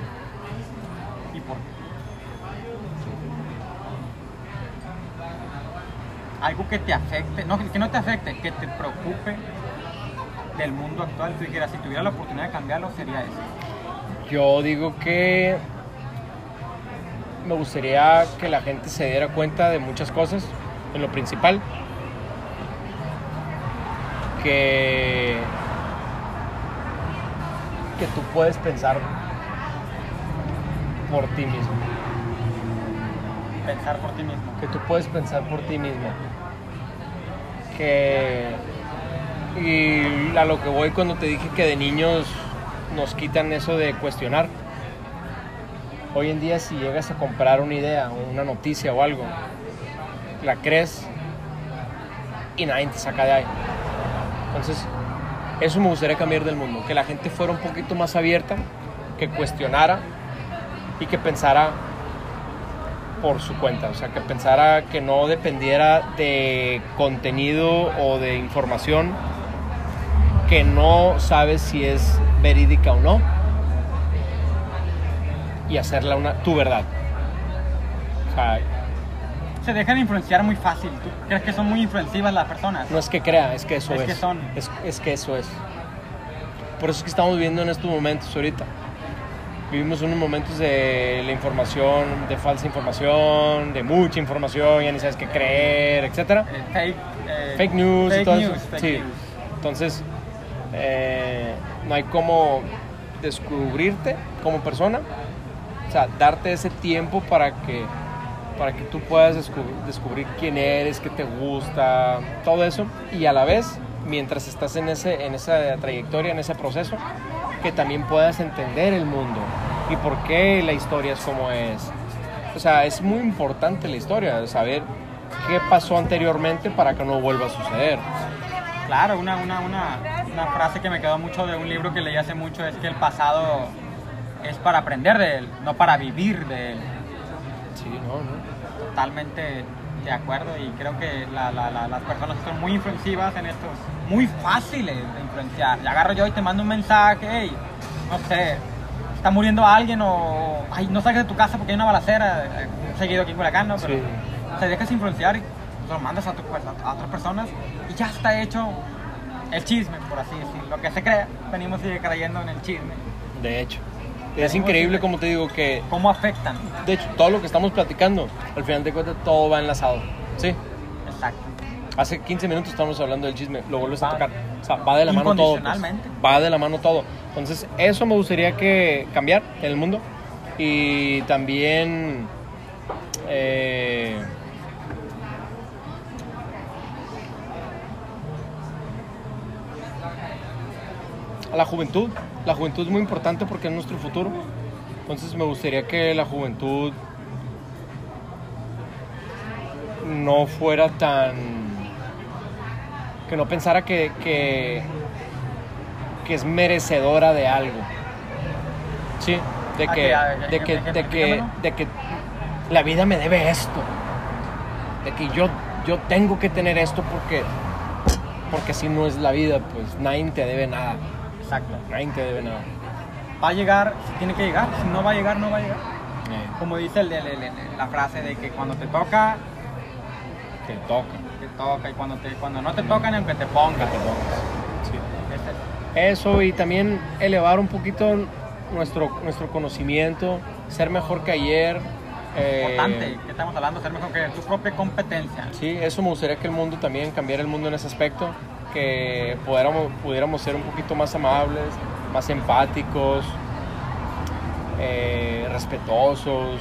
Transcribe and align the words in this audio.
Algo 6.41 6.67
que 6.67 6.79
te 6.79 6.93
afecte, 6.93 7.45
no, 7.45 7.57
que 7.57 7.79
no 7.79 7.89
te 7.89 7.97
afecte, 7.97 8.37
que 8.39 8.51
te 8.51 8.67
preocupe 8.67 9.35
del 10.57 10.71
mundo 10.71 11.03
actual. 11.03 11.33
Tú 11.33 11.45
dijeras, 11.45 11.71
si 11.71 11.77
tuviera 11.77 12.03
la 12.03 12.09
oportunidad 12.09 12.45
de 12.47 12.51
cambiarlo, 12.51 12.91
sería 12.95 13.21
eso. 13.21 14.29
Yo 14.29 14.61
digo 14.61 14.95
que 14.99 15.57
me 17.45 17.55
gustaría 17.55 18.25
que 18.39 18.49
la 18.49 18.61
gente 18.61 18.89
se 18.89 19.05
diera 19.05 19.29
cuenta 19.29 19.69
de 19.69 19.79
muchas 19.79 20.11
cosas, 20.11 20.45
en 20.93 21.01
lo 21.01 21.11
principal, 21.11 21.61
que 24.43 25.37
que 27.97 28.05
tú 28.07 28.21
puedes 28.33 28.57
pensar 28.57 28.97
por 31.09 31.25
ti 31.29 31.45
mismo, 31.45 31.71
Pensar 33.67 33.97
por 33.97 34.11
ti 34.11 34.23
mismo. 34.23 34.41
que 34.61 34.67
tú 34.67 34.79
puedes 34.87 35.07
pensar 35.07 35.43
por 35.49 35.59
ti 35.61 35.77
mismo, 35.77 36.07
que 37.77 38.55
y 39.61 40.37
a 40.37 40.45
lo 40.45 40.61
que 40.61 40.69
voy 40.69 40.91
cuando 40.91 41.15
te 41.15 41.25
dije 41.25 41.49
que 41.53 41.65
de 41.65 41.75
niños 41.75 42.25
nos 42.95 43.13
quitan 43.13 43.51
eso 43.51 43.77
de 43.77 43.93
cuestionar. 43.95 44.47
Hoy 46.15 46.31
en 46.31 46.39
día 46.39 46.59
si 46.59 46.75
llegas 46.75 47.11
a 47.11 47.15
comprar 47.15 47.59
una 47.59 47.73
idea 47.73 48.09
una 48.31 48.45
noticia 48.45 48.93
o 48.93 49.01
algo, 49.01 49.23
la 50.43 50.55
crees 50.55 51.05
y 52.55 52.65
nadie 52.65 52.87
te 52.87 52.97
saca 52.97 53.25
de 53.25 53.31
ahí. 53.33 53.45
Entonces, 54.47 54.85
eso 55.59 55.81
me 55.81 55.89
gustaría 55.89 56.15
cambiar 56.15 56.45
del 56.45 56.55
mundo, 56.55 56.85
que 56.87 56.93
la 56.93 57.03
gente 57.03 57.29
fuera 57.29 57.51
un 57.51 57.59
poquito 57.59 57.95
más 57.95 58.15
abierta, 58.15 58.55
que 59.19 59.29
cuestionara 59.29 59.99
y 61.01 61.05
que 61.05 61.17
pensara 61.17 61.71
por 63.21 63.41
su 63.41 63.53
cuenta, 63.55 63.89
o 63.89 63.93
sea, 63.93 64.09
que 64.09 64.21
pensara 64.21 64.83
que 64.83 65.01
no 65.01 65.27
dependiera 65.27 66.01
de 66.17 66.81
contenido 66.97 67.91
o 67.99 68.19
de 68.19 68.35
información 68.37 69.11
que 70.49 70.63
no 70.63 71.19
sabes 71.19 71.61
si 71.61 71.83
es 71.83 72.19
verídica 72.41 72.93
o 72.93 72.99
no 73.01 73.19
y 75.69 75.77
hacerla 75.77 76.15
una 76.15 76.33
tu 76.43 76.55
verdad. 76.55 76.83
O 78.31 78.35
sea, 78.35 78.59
Se 79.65 79.73
dejan 79.73 79.97
influenciar 79.97 80.43
muy 80.43 80.55
fácil. 80.55 80.89
¿Tú 81.03 81.09
crees 81.27 81.43
que 81.43 81.51
son 81.53 81.65
muy 81.65 81.81
influencivas 81.81 82.33
las 82.33 82.45
personas? 82.45 82.89
no 82.89 82.97
es 82.99 83.09
que 83.09 83.21
crea, 83.21 83.53
es 83.53 83.65
que 83.65 83.75
eso 83.77 83.93
Es 83.93 84.01
es. 84.01 84.07
que 84.07 84.15
son. 84.15 84.39
Es, 84.55 84.71
es 84.85 84.99
que 85.01 85.13
eso 85.13 85.35
es. 85.35 85.47
Por 86.79 86.89
eso 86.91 86.99
es 86.99 87.03
que 87.03 87.09
estamos 87.09 87.33
viviendo 87.33 87.61
en 87.63 87.69
estos 87.69 87.89
momentos 87.89 88.33
ahorita. 88.35 88.63
Vivimos 89.71 90.01
unos 90.01 90.17
momentos 90.17 90.57
de 90.59 91.23
la 91.25 91.31
información, 91.33 92.05
de 92.29 92.37
falsa 92.37 92.65
información, 92.65 93.73
de 93.73 93.83
mucha 93.83 94.17
información, 94.19 94.81
ya 94.83 94.91
ni 94.93 94.99
sabes 94.99 95.17
qué 95.17 95.27
creer, 95.27 96.05
etcétera. 96.05 96.45
Eh, 96.49 96.63
fake, 96.71 96.95
eh, 97.27 97.53
fake 97.57 97.73
news 97.73 98.07
y 98.13 98.15
fake 98.15 98.25
todo 98.25 98.35
news, 98.37 98.55
eso. 98.55 98.67
fake 98.69 98.79
Sí. 98.81 98.91
news. 98.99 99.11
Entonces, 99.55 100.03
eh, 100.73 101.53
no 101.85 101.95
hay 101.95 102.03
como 102.03 102.61
descubrirte 103.21 104.15
como 104.41 104.59
persona, 104.61 105.01
o 105.87 105.91
sea, 105.91 106.07
darte 106.17 106.53
ese 106.53 106.69
tiempo 106.69 107.19
para 107.21 107.51
que, 107.63 107.83
para 108.57 108.71
que 108.71 108.83
tú 108.83 109.01
puedas 109.01 109.35
descubrir, 109.35 109.75
descubrir 109.85 110.27
quién 110.39 110.57
eres, 110.57 111.01
qué 111.01 111.09
te 111.09 111.23
gusta, 111.23 112.19
todo 112.45 112.63
eso, 112.63 112.85
y 113.11 113.25
a 113.25 113.33
la 113.33 113.43
vez, 113.43 113.77
mientras 114.05 114.47
estás 114.47 114.77
en, 114.77 114.87
ese, 114.87 115.25
en 115.25 115.33
esa 115.35 115.75
trayectoria, 115.81 116.31
en 116.31 116.39
ese 116.39 116.55
proceso, 116.55 116.95
que 117.57 117.71
también 117.71 118.03
puedas 118.03 118.39
entender 118.39 118.93
el 118.93 119.05
mundo 119.05 119.39
y 119.89 119.95
por 119.97 120.17
qué 120.23 120.61
la 120.63 120.73
historia 120.73 121.13
es 121.13 121.19
como 121.19 121.51
es. 121.51 121.91
O 122.55 122.59
sea, 122.59 122.85
es 122.85 123.01
muy 123.01 123.19
importante 123.19 123.87
la 123.87 123.95
historia, 123.95 124.45
saber 124.47 124.81
qué 125.47 125.59
pasó 125.69 125.97
anteriormente 125.97 126.69
para 126.71 126.93
que 126.93 127.05
no 127.05 127.19
vuelva 127.19 127.47
a 127.47 127.49
suceder. 127.49 127.99
Claro, 128.87 129.19
una, 129.19 129.37
una, 129.37 129.59
una, 129.59 129.97
una 130.31 130.47
frase 130.47 130.79
que 130.79 130.89
me 130.89 131.01
quedó 131.01 131.17
mucho 131.17 131.45
de 131.45 131.57
un 131.57 131.67
libro 131.67 131.93
que 131.93 132.01
leí 132.01 132.15
hace 132.15 132.33
mucho 132.33 132.65
es 132.65 132.75
que 132.77 132.87
el 132.87 132.95
pasado 132.95 133.67
es 134.43 134.55
para 134.57 134.79
aprender 134.79 135.17
de 135.17 135.37
él, 135.39 135.49
no 135.63 135.75
para 135.75 135.97
vivir 135.97 136.45
de 136.47 136.73
él. 136.73 136.79
Sí, 137.75 137.89
no, 137.89 138.21
no. 138.21 138.87
Totalmente 138.89 139.65
de 140.07 140.13
acuerdo 140.13 140.57
y 140.57 140.69
creo 140.79 140.97
que 140.97 141.27
la- 141.33 141.51
la- 141.51 141.69
la- 141.69 141.87
las 141.89 142.01
personas 142.03 142.37
son 142.45 142.59
muy 142.61 142.73
influencivas 142.73 143.35
en 143.35 143.45
esto, 143.47 143.67
muy 144.09 144.25
fáciles 144.41 144.95
de 144.95 145.19
influenciar. 145.21 145.79
Y 145.83 145.87
agarro 145.87 146.13
yo 146.13 146.25
y 146.25 146.31
te 146.31 146.41
mando 146.41 146.63
un 146.63 146.69
mensaje, 146.69 147.27
hey, 147.29 147.51
no 148.09 148.17
sé, 148.29 148.57
está 149.15 149.29
muriendo 149.31 149.65
alguien 149.65 149.99
o 150.01 150.61
ay, 150.71 150.87
no 150.87 151.01
salgas 151.01 151.23
de 151.25 151.29
tu 151.29 151.35
casa 151.35 151.57
porque 151.57 151.73
hay 151.73 151.75
una 151.75 151.85
balacera, 151.85 152.45
eh, 152.45 152.67
seguido 152.97 153.23
aquí 153.23 153.31
en 153.31 153.37
Culiacán, 153.37 153.67
¿no? 153.67 153.75
Pero 153.75 153.95
Sí. 153.95 154.01
te 154.61 154.67
dejas 154.69 154.89
influenciar 154.91 155.35
y 155.35 155.43
lo 155.89 155.99
mandas 155.99 156.25
a, 156.27 156.31
tu- 156.31 156.41
a 156.85 156.93
otras 156.93 157.09
personas 157.09 157.49
y 157.89 157.93
ya 157.93 158.05
está 158.07 158.39
hecho 158.39 158.69
el 159.51 159.63
chisme, 159.65 159.97
por 160.09 160.19
así 160.19 160.35
decirlo. 160.39 160.69
Lo 160.77 160.81
que 160.81 160.89
se 160.91 161.03
crea, 161.03 161.27
venimos 161.51 161.81
sigue 161.81 161.99
creyendo 161.99 162.41
en 162.41 162.49
el 162.49 162.61
chisme. 162.61 162.93
De 163.41 163.59
hecho. 163.61 163.79
Es 164.37 164.55
increíble, 164.55 164.99
como 164.99 165.17
te 165.17 165.25
digo, 165.27 165.47
que 165.47 165.81
¿Cómo 165.89 166.09
afectan? 166.09 166.57
de 166.85 166.93
hecho 166.93 167.05
todo 167.17 167.29
lo 167.31 167.39
que 167.41 167.47
estamos 167.47 167.71
platicando, 167.71 168.27
al 168.55 168.63
final 168.63 168.83
de 168.83 168.93
cuentas 168.93 169.15
todo 169.25 169.49
va 169.49 169.59
enlazado. 169.59 169.99
Sí. 170.37 170.53
Exacto. 171.09 171.39
Hace 171.97 172.19
15 172.21 172.47
minutos 172.47 172.69
estamos 172.71 172.99
hablando 172.99 173.25
del 173.25 173.35
chisme, 173.35 173.63
lo 173.69 173.79
vuelves 173.79 174.03
a 174.03 174.09
tocar. 174.11 174.29
O 174.61 174.63
sea, 174.63 174.75
va 174.75 174.97
de 174.99 175.05
la 175.05 175.13
mano 175.13 175.35
todo. 175.35 175.59
pues. 175.59 175.81
Va 176.23 176.39
de 176.39 176.49
la 176.51 176.57
mano 176.59 176.77
todo. 176.77 177.03
Entonces, 177.29 177.65
eso 177.79 178.05
me 178.05 178.13
gustaría 178.13 178.55
que 178.55 179.07
cambiar 179.15 179.41
en 179.59 179.65
el 179.65 179.75
mundo. 179.77 179.99
Y 180.59 181.21
también. 181.23 182.27
eh, 183.27 183.96
la 191.57 191.65
juventud. 191.65 192.09
La 192.45 192.55
juventud 192.55 192.83
es 192.83 192.89
muy 192.89 193.01
importante 193.01 193.45
porque 193.45 193.67
es 193.67 193.73
nuestro 193.73 193.97
futuro. 193.97 194.31
Entonces 195.01 195.35
me 195.35 195.43
gustaría 195.43 195.87
que 195.87 196.13
la 196.13 196.25
juventud 196.25 196.93
no 200.05 200.47
fuera 200.47 200.89
tan... 200.89 201.35
que 203.29 203.35
no 203.35 203.47
pensara 203.47 203.83
que, 203.83 204.11
que, 204.23 204.83
que 206.25 206.33
es 206.33 206.45
merecedora 206.45 207.33
de 207.33 207.47
algo. 207.47 207.79
Sí, 209.19 209.37
de 209.77 209.87
Ah, 209.87 209.93
que, 209.93 210.15
de 210.49 210.63
que, 210.63 210.81
de 210.81 211.07
que, 211.07 211.43
de 211.61 211.71
que 211.73 211.87
la 212.69 212.83
vida 212.83 213.05
me 213.05 213.17
debe 213.17 213.49
esto. 213.49 213.81
De 215.03 215.13
que 215.13 215.29
yo, 215.29 215.47
yo 215.85 215.97
tengo 216.07 216.39
que 216.39 216.49
tener 216.49 216.77
esto 216.77 217.03
porque, 217.03 217.43
porque 218.51 218.73
si 218.73 218.89
no 218.89 219.07
es 219.07 219.17
la 219.17 219.31
vida, 219.31 219.59
pues 219.59 219.97
nadie 219.99 220.29
te 220.31 220.45
debe 220.45 220.67
nada. 220.67 220.95
Exacto. 221.47 221.77
Nadie 221.89 222.07
te 222.07 222.21
debe 222.21 222.41
nada. 222.43 222.59
Va 223.41 223.49
a 223.49 223.53
llegar, 223.53 223.93
tiene 224.17 224.33
que 224.33 224.45
llegar. 224.45 224.67
Si 224.81 224.87
no 224.89 225.01
va 225.01 225.11
a 225.11 225.13
llegar, 225.13 225.37
no 225.37 225.49
va 225.49 225.57
a 225.57 225.61
llegar. 225.61 225.77
Eh, 226.29 226.45
Como 226.59 226.75
dice 226.77 226.99
el- 226.99 227.11
el- 227.13 227.25
el- 227.43 227.51
la 227.77 227.87
frase 227.87 228.21
de 228.21 228.35
que 228.35 228.49
cuando 228.49 228.75
te 228.75 228.85
toca, 228.87 229.37
te 230.65 230.73
toca. 230.87 231.07
te 231.39 231.47
toca. 231.57 231.89
Y 231.89 231.93
cuando, 231.93 232.15
te, 232.17 232.29
cuando 232.31 232.61
no 232.61 232.73
te 232.73 232.83
toca, 232.83 233.09
ni 233.11 233.17
aunque 233.17 233.35
te 233.35 233.45
ponga. 233.45 233.77
Que 233.77 233.85
te 233.85 233.97
pongas. 233.99 234.41
Sí. 234.91 235.99
Eso 235.99 236.41
y 236.41 236.51
también 236.51 236.99
elevar 237.19 237.59
un 237.59 237.67
poquito 237.67 238.17
nuestro, 238.73 239.19
nuestro 239.23 239.47
conocimiento, 239.51 240.39
ser 240.67 240.89
mejor 240.89 241.23
que 241.23 241.31
ayer. 241.31 241.79
eh, 242.39 242.67
importante. 242.69 243.17
¿Qué 243.25 243.31
estamos 243.31 243.55
hablando? 243.55 243.81
Ser 243.81 243.91
mejor 243.93 244.11
que 244.11 244.27
tu 244.29 244.41
propia 244.41 244.71
competencia. 244.71 245.47
Sí, 245.53 245.75
eso 245.81 246.01
me 246.03 246.09
gustaría 246.09 246.35
que 246.35 246.45
el 246.47 246.53
mundo 246.53 246.77
también 246.77 247.09
cambiara 247.11 247.41
el 247.41 247.47
mundo 247.47 247.67
en 247.69 247.73
ese 247.73 247.87
aspecto, 247.87 248.29
que 248.73 249.37
pudiéramos, 249.45 249.91
pudiéramos 250.03 250.41
ser 250.41 250.55
un 250.55 250.61
poquito 250.63 250.95
más 250.95 251.13
amables, 251.15 251.63
más 252.13 252.29
empáticos, 252.29 253.25
eh, 254.79 255.47
respetuosos. 255.51 256.59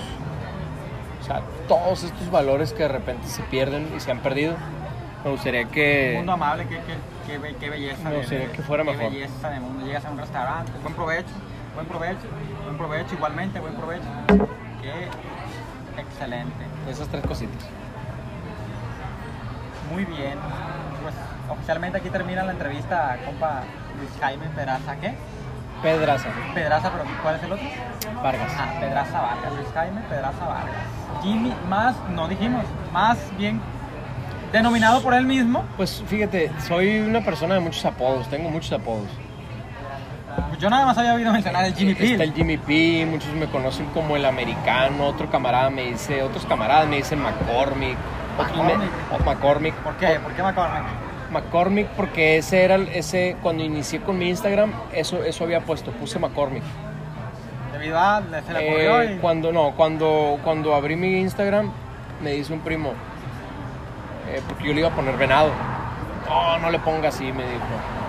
O 1.21 1.25
sea, 1.25 1.43
todos 1.69 2.05
estos 2.05 2.31
valores 2.31 2.73
que 2.73 2.85
de 2.85 2.89
repente 2.89 3.27
se 3.27 3.43
pierden 3.45 3.89
y 3.97 4.01
se 4.01 4.11
han 4.11 4.21
perdido. 4.21 4.55
Me 5.25 5.31
gustaría 5.33 5.63
Un 5.63 5.69
que... 5.69 6.15
mundo 6.19 6.33
amable, 6.33 6.67
qué, 6.69 6.77
qué, 6.77 6.95
qué, 7.33 7.39
be- 7.39 7.57
qué 7.57 7.69
belleza. 7.71 8.09
Me 8.09 8.17
gustaría 8.19 8.47
de- 8.47 8.53
que 8.53 8.63
fuera 8.63 8.85
qué 8.85 8.91
mejor. 8.93 9.11
belleza 9.13 9.51
de 9.51 9.61
mundo. 9.61 9.85
Llegas 9.85 10.05
a 10.05 10.11
un 10.11 10.19
restaurante, 10.19 10.73
buen 10.83 10.95
provecho, 10.95 11.29
buen 11.75 11.87
provecho, 11.87 12.21
buen 12.65 12.77
provecho, 12.79 13.15
igualmente, 13.15 13.59
buen 13.59 13.75
provecho. 13.75 14.05
Qué 14.81 16.01
excelente. 16.01 16.65
Esas 16.89 17.09
tres 17.09 17.27
cositas. 17.27 17.67
Muy 19.93 20.05
bien. 20.05 20.39
Oficialmente 21.51 21.99
aquí 21.99 22.11
termina 22.11 22.43
la 22.45 22.53
entrevista 22.53 23.13
a 23.13 23.17
compa 23.19 23.63
Luis 23.99 24.11
Jaime 24.21 24.47
Pedraza. 24.55 24.97
¿Qué? 25.01 25.15
Pedraza, 25.83 26.29
Pedraza, 26.55 26.91
pero 26.91 27.05
¿cuál 27.23 27.37
es 27.37 27.43
el 27.43 27.53
otro? 27.53 27.67
Vargas. 28.23 28.53
Ah, 28.59 28.73
Pedraza 28.81 29.21
Vargas. 29.21 29.53
Luis 29.53 29.69
Jaime 29.75 30.01
Pedraza 30.09 30.45
Vargas. 30.47 31.23
Jimmy, 31.23 31.53
más, 31.69 31.95
no 32.11 32.29
dijimos, 32.29 32.65
más 32.93 33.19
bien 33.37 33.61
denominado 34.53 35.03
por 35.03 35.15
él 35.15 35.27
mismo. 35.27 35.65
Pues 35.77 36.03
fíjate, 36.09 36.51
soy 36.67 37.01
una 37.01 37.21
persona 37.21 37.55
de 37.55 37.61
muchos 37.61 37.85
apodos, 37.85 38.29
tengo 38.29 38.49
muchos 38.51 38.73
apodos. 38.73 39.07
Pues 40.49 40.59
yo 40.61 40.69
nada 40.71 40.85
más 40.87 40.97
había 40.99 41.15
oído 41.15 41.33
mencionar 41.33 41.65
el 41.65 41.75
Jimmy 41.75 41.93
Está 41.99 42.25
el. 42.25 42.33
Jimmy 42.35 42.57
P, 42.59 43.07
muchos 43.11 43.33
me 43.35 43.47
conocen 43.47 43.87
como 43.87 44.17
el 44.17 44.25
americano, 44.27 45.07
otro 45.07 45.31
camarada 45.31 45.71
me 45.71 45.83
dice, 45.85 46.23
otros 46.23 46.45
camaradas 46.47 46.87
me 46.89 46.97
dicen 46.97 47.21
McCormick, 47.23 47.97
otros 48.39 48.57
me- 48.59 48.63
McCormick. 48.77 48.91
o 49.13 49.19
McCormick. 49.25 49.75
¿Por 49.77 49.97
qué? 49.97 50.21
¿Por 50.21 50.33
qué 50.33 50.43
McCormick? 50.43 50.83
McCormick 51.41 51.87
porque 51.89 52.39
ese 52.39 52.65
era 52.65 52.75
el- 52.77 52.89
ese 52.89 53.37
cuando 53.43 53.63
inicié 53.63 54.01
con 54.01 54.19
mi 54.19 54.29
Instagram, 54.29 54.73
eso 54.93 55.23
eso 55.23 55.45
había 55.45 55.61
puesto, 55.61 55.91
puse 55.93 56.19
McCormick. 56.19 56.63
Debido 57.73 57.99
a, 57.99 58.23
se 58.47 58.53
le 58.53 58.69
ocurrió 58.71 59.03
Eh, 59.03 59.15
y... 59.15 59.19
cuando 59.19 59.53
no, 59.53 59.73
cuando 59.77 60.39
cuando 60.43 60.75
abrí 60.75 60.97
mi 60.97 61.21
Instagram 61.21 61.71
me 62.23 62.31
dice 62.33 62.53
un 62.53 62.61
primo 62.61 62.93
eh, 64.31 64.41
porque 64.49 64.65
yo 64.65 64.73
le 64.73 64.81
iba 64.81 64.89
a 64.89 64.93
poner 64.95 65.17
venado. 65.17 65.51
No, 66.29 66.59
no 66.59 66.71
le 66.71 66.79
ponga 66.81 67.09
así, 67.11 67.25
me 67.25 67.45
dijo. 67.45 67.65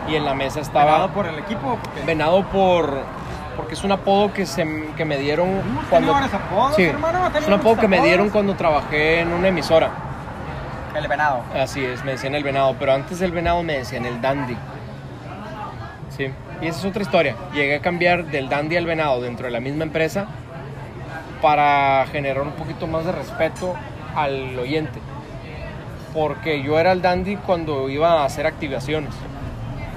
Y 0.10 0.16
en 0.16 0.26
la 0.26 0.34
mesa 0.34 0.62
estaba 0.62 0.86
¿Pagado 0.92 1.10
por 1.10 1.28
el 1.28 1.38
equipo? 1.40 1.78
Venado 2.06 2.44
por 2.46 3.02
porque 3.58 3.74
es 3.74 3.84
un 3.84 3.92
apodo 3.92 4.32
que 4.32 4.46
se 4.46 4.66
que 4.96 5.04
me 5.04 5.18
dieron 5.18 5.62
cuando 5.90 6.16
apodos, 6.16 6.76
sí, 6.76 6.84
hermano, 6.84 7.28
es 7.36 7.48
un 7.48 7.54
apodo 7.54 7.78
que 7.78 7.88
me 7.88 8.00
dieron 8.02 8.30
cuando 8.30 8.54
trabajé 8.56 9.20
en 9.22 9.34
una 9.34 9.48
emisora. 9.50 9.90
El 10.98 11.08
venado. 11.08 11.44
Así 11.56 11.84
es, 11.86 12.04
me 12.04 12.12
decían 12.14 12.34
el 12.36 12.44
venado, 12.44 12.76
pero 12.80 12.94
antes 12.94 13.20
del 13.20 13.32
venado 13.32 13.62
me 13.64 13.78
decían 13.78 14.06
el 14.06 14.20
dandy. 14.20 14.58
Sí, 16.10 16.28
y 16.62 16.68
esa 16.68 16.80
es 16.80 16.86
otra 16.86 17.04
historia. 17.04 17.36
Llegué 17.54 17.76
a 17.76 17.82
cambiar 17.82 18.26
del 18.26 18.50
dandy 18.50 18.78
al 18.78 18.86
venado 18.86 19.22
dentro 19.22 19.46
de 19.46 19.52
la 19.52 19.60
misma 19.60 19.84
empresa 19.84 20.26
para 21.42 22.06
generar 22.12 22.42
un 22.44 22.54
poquito 22.54 22.88
más 22.88 23.06
de 23.06 23.12
respeto 23.12 23.76
al 24.16 24.58
oyente. 24.58 25.00
Porque 26.14 26.64
yo 26.64 26.80
era 26.80 26.94
el 26.94 27.02
dandy 27.04 27.36
cuando 27.36 27.90
iba 27.90 28.22
a 28.22 28.26
hacer 28.26 28.48
activaciones. 28.48 29.14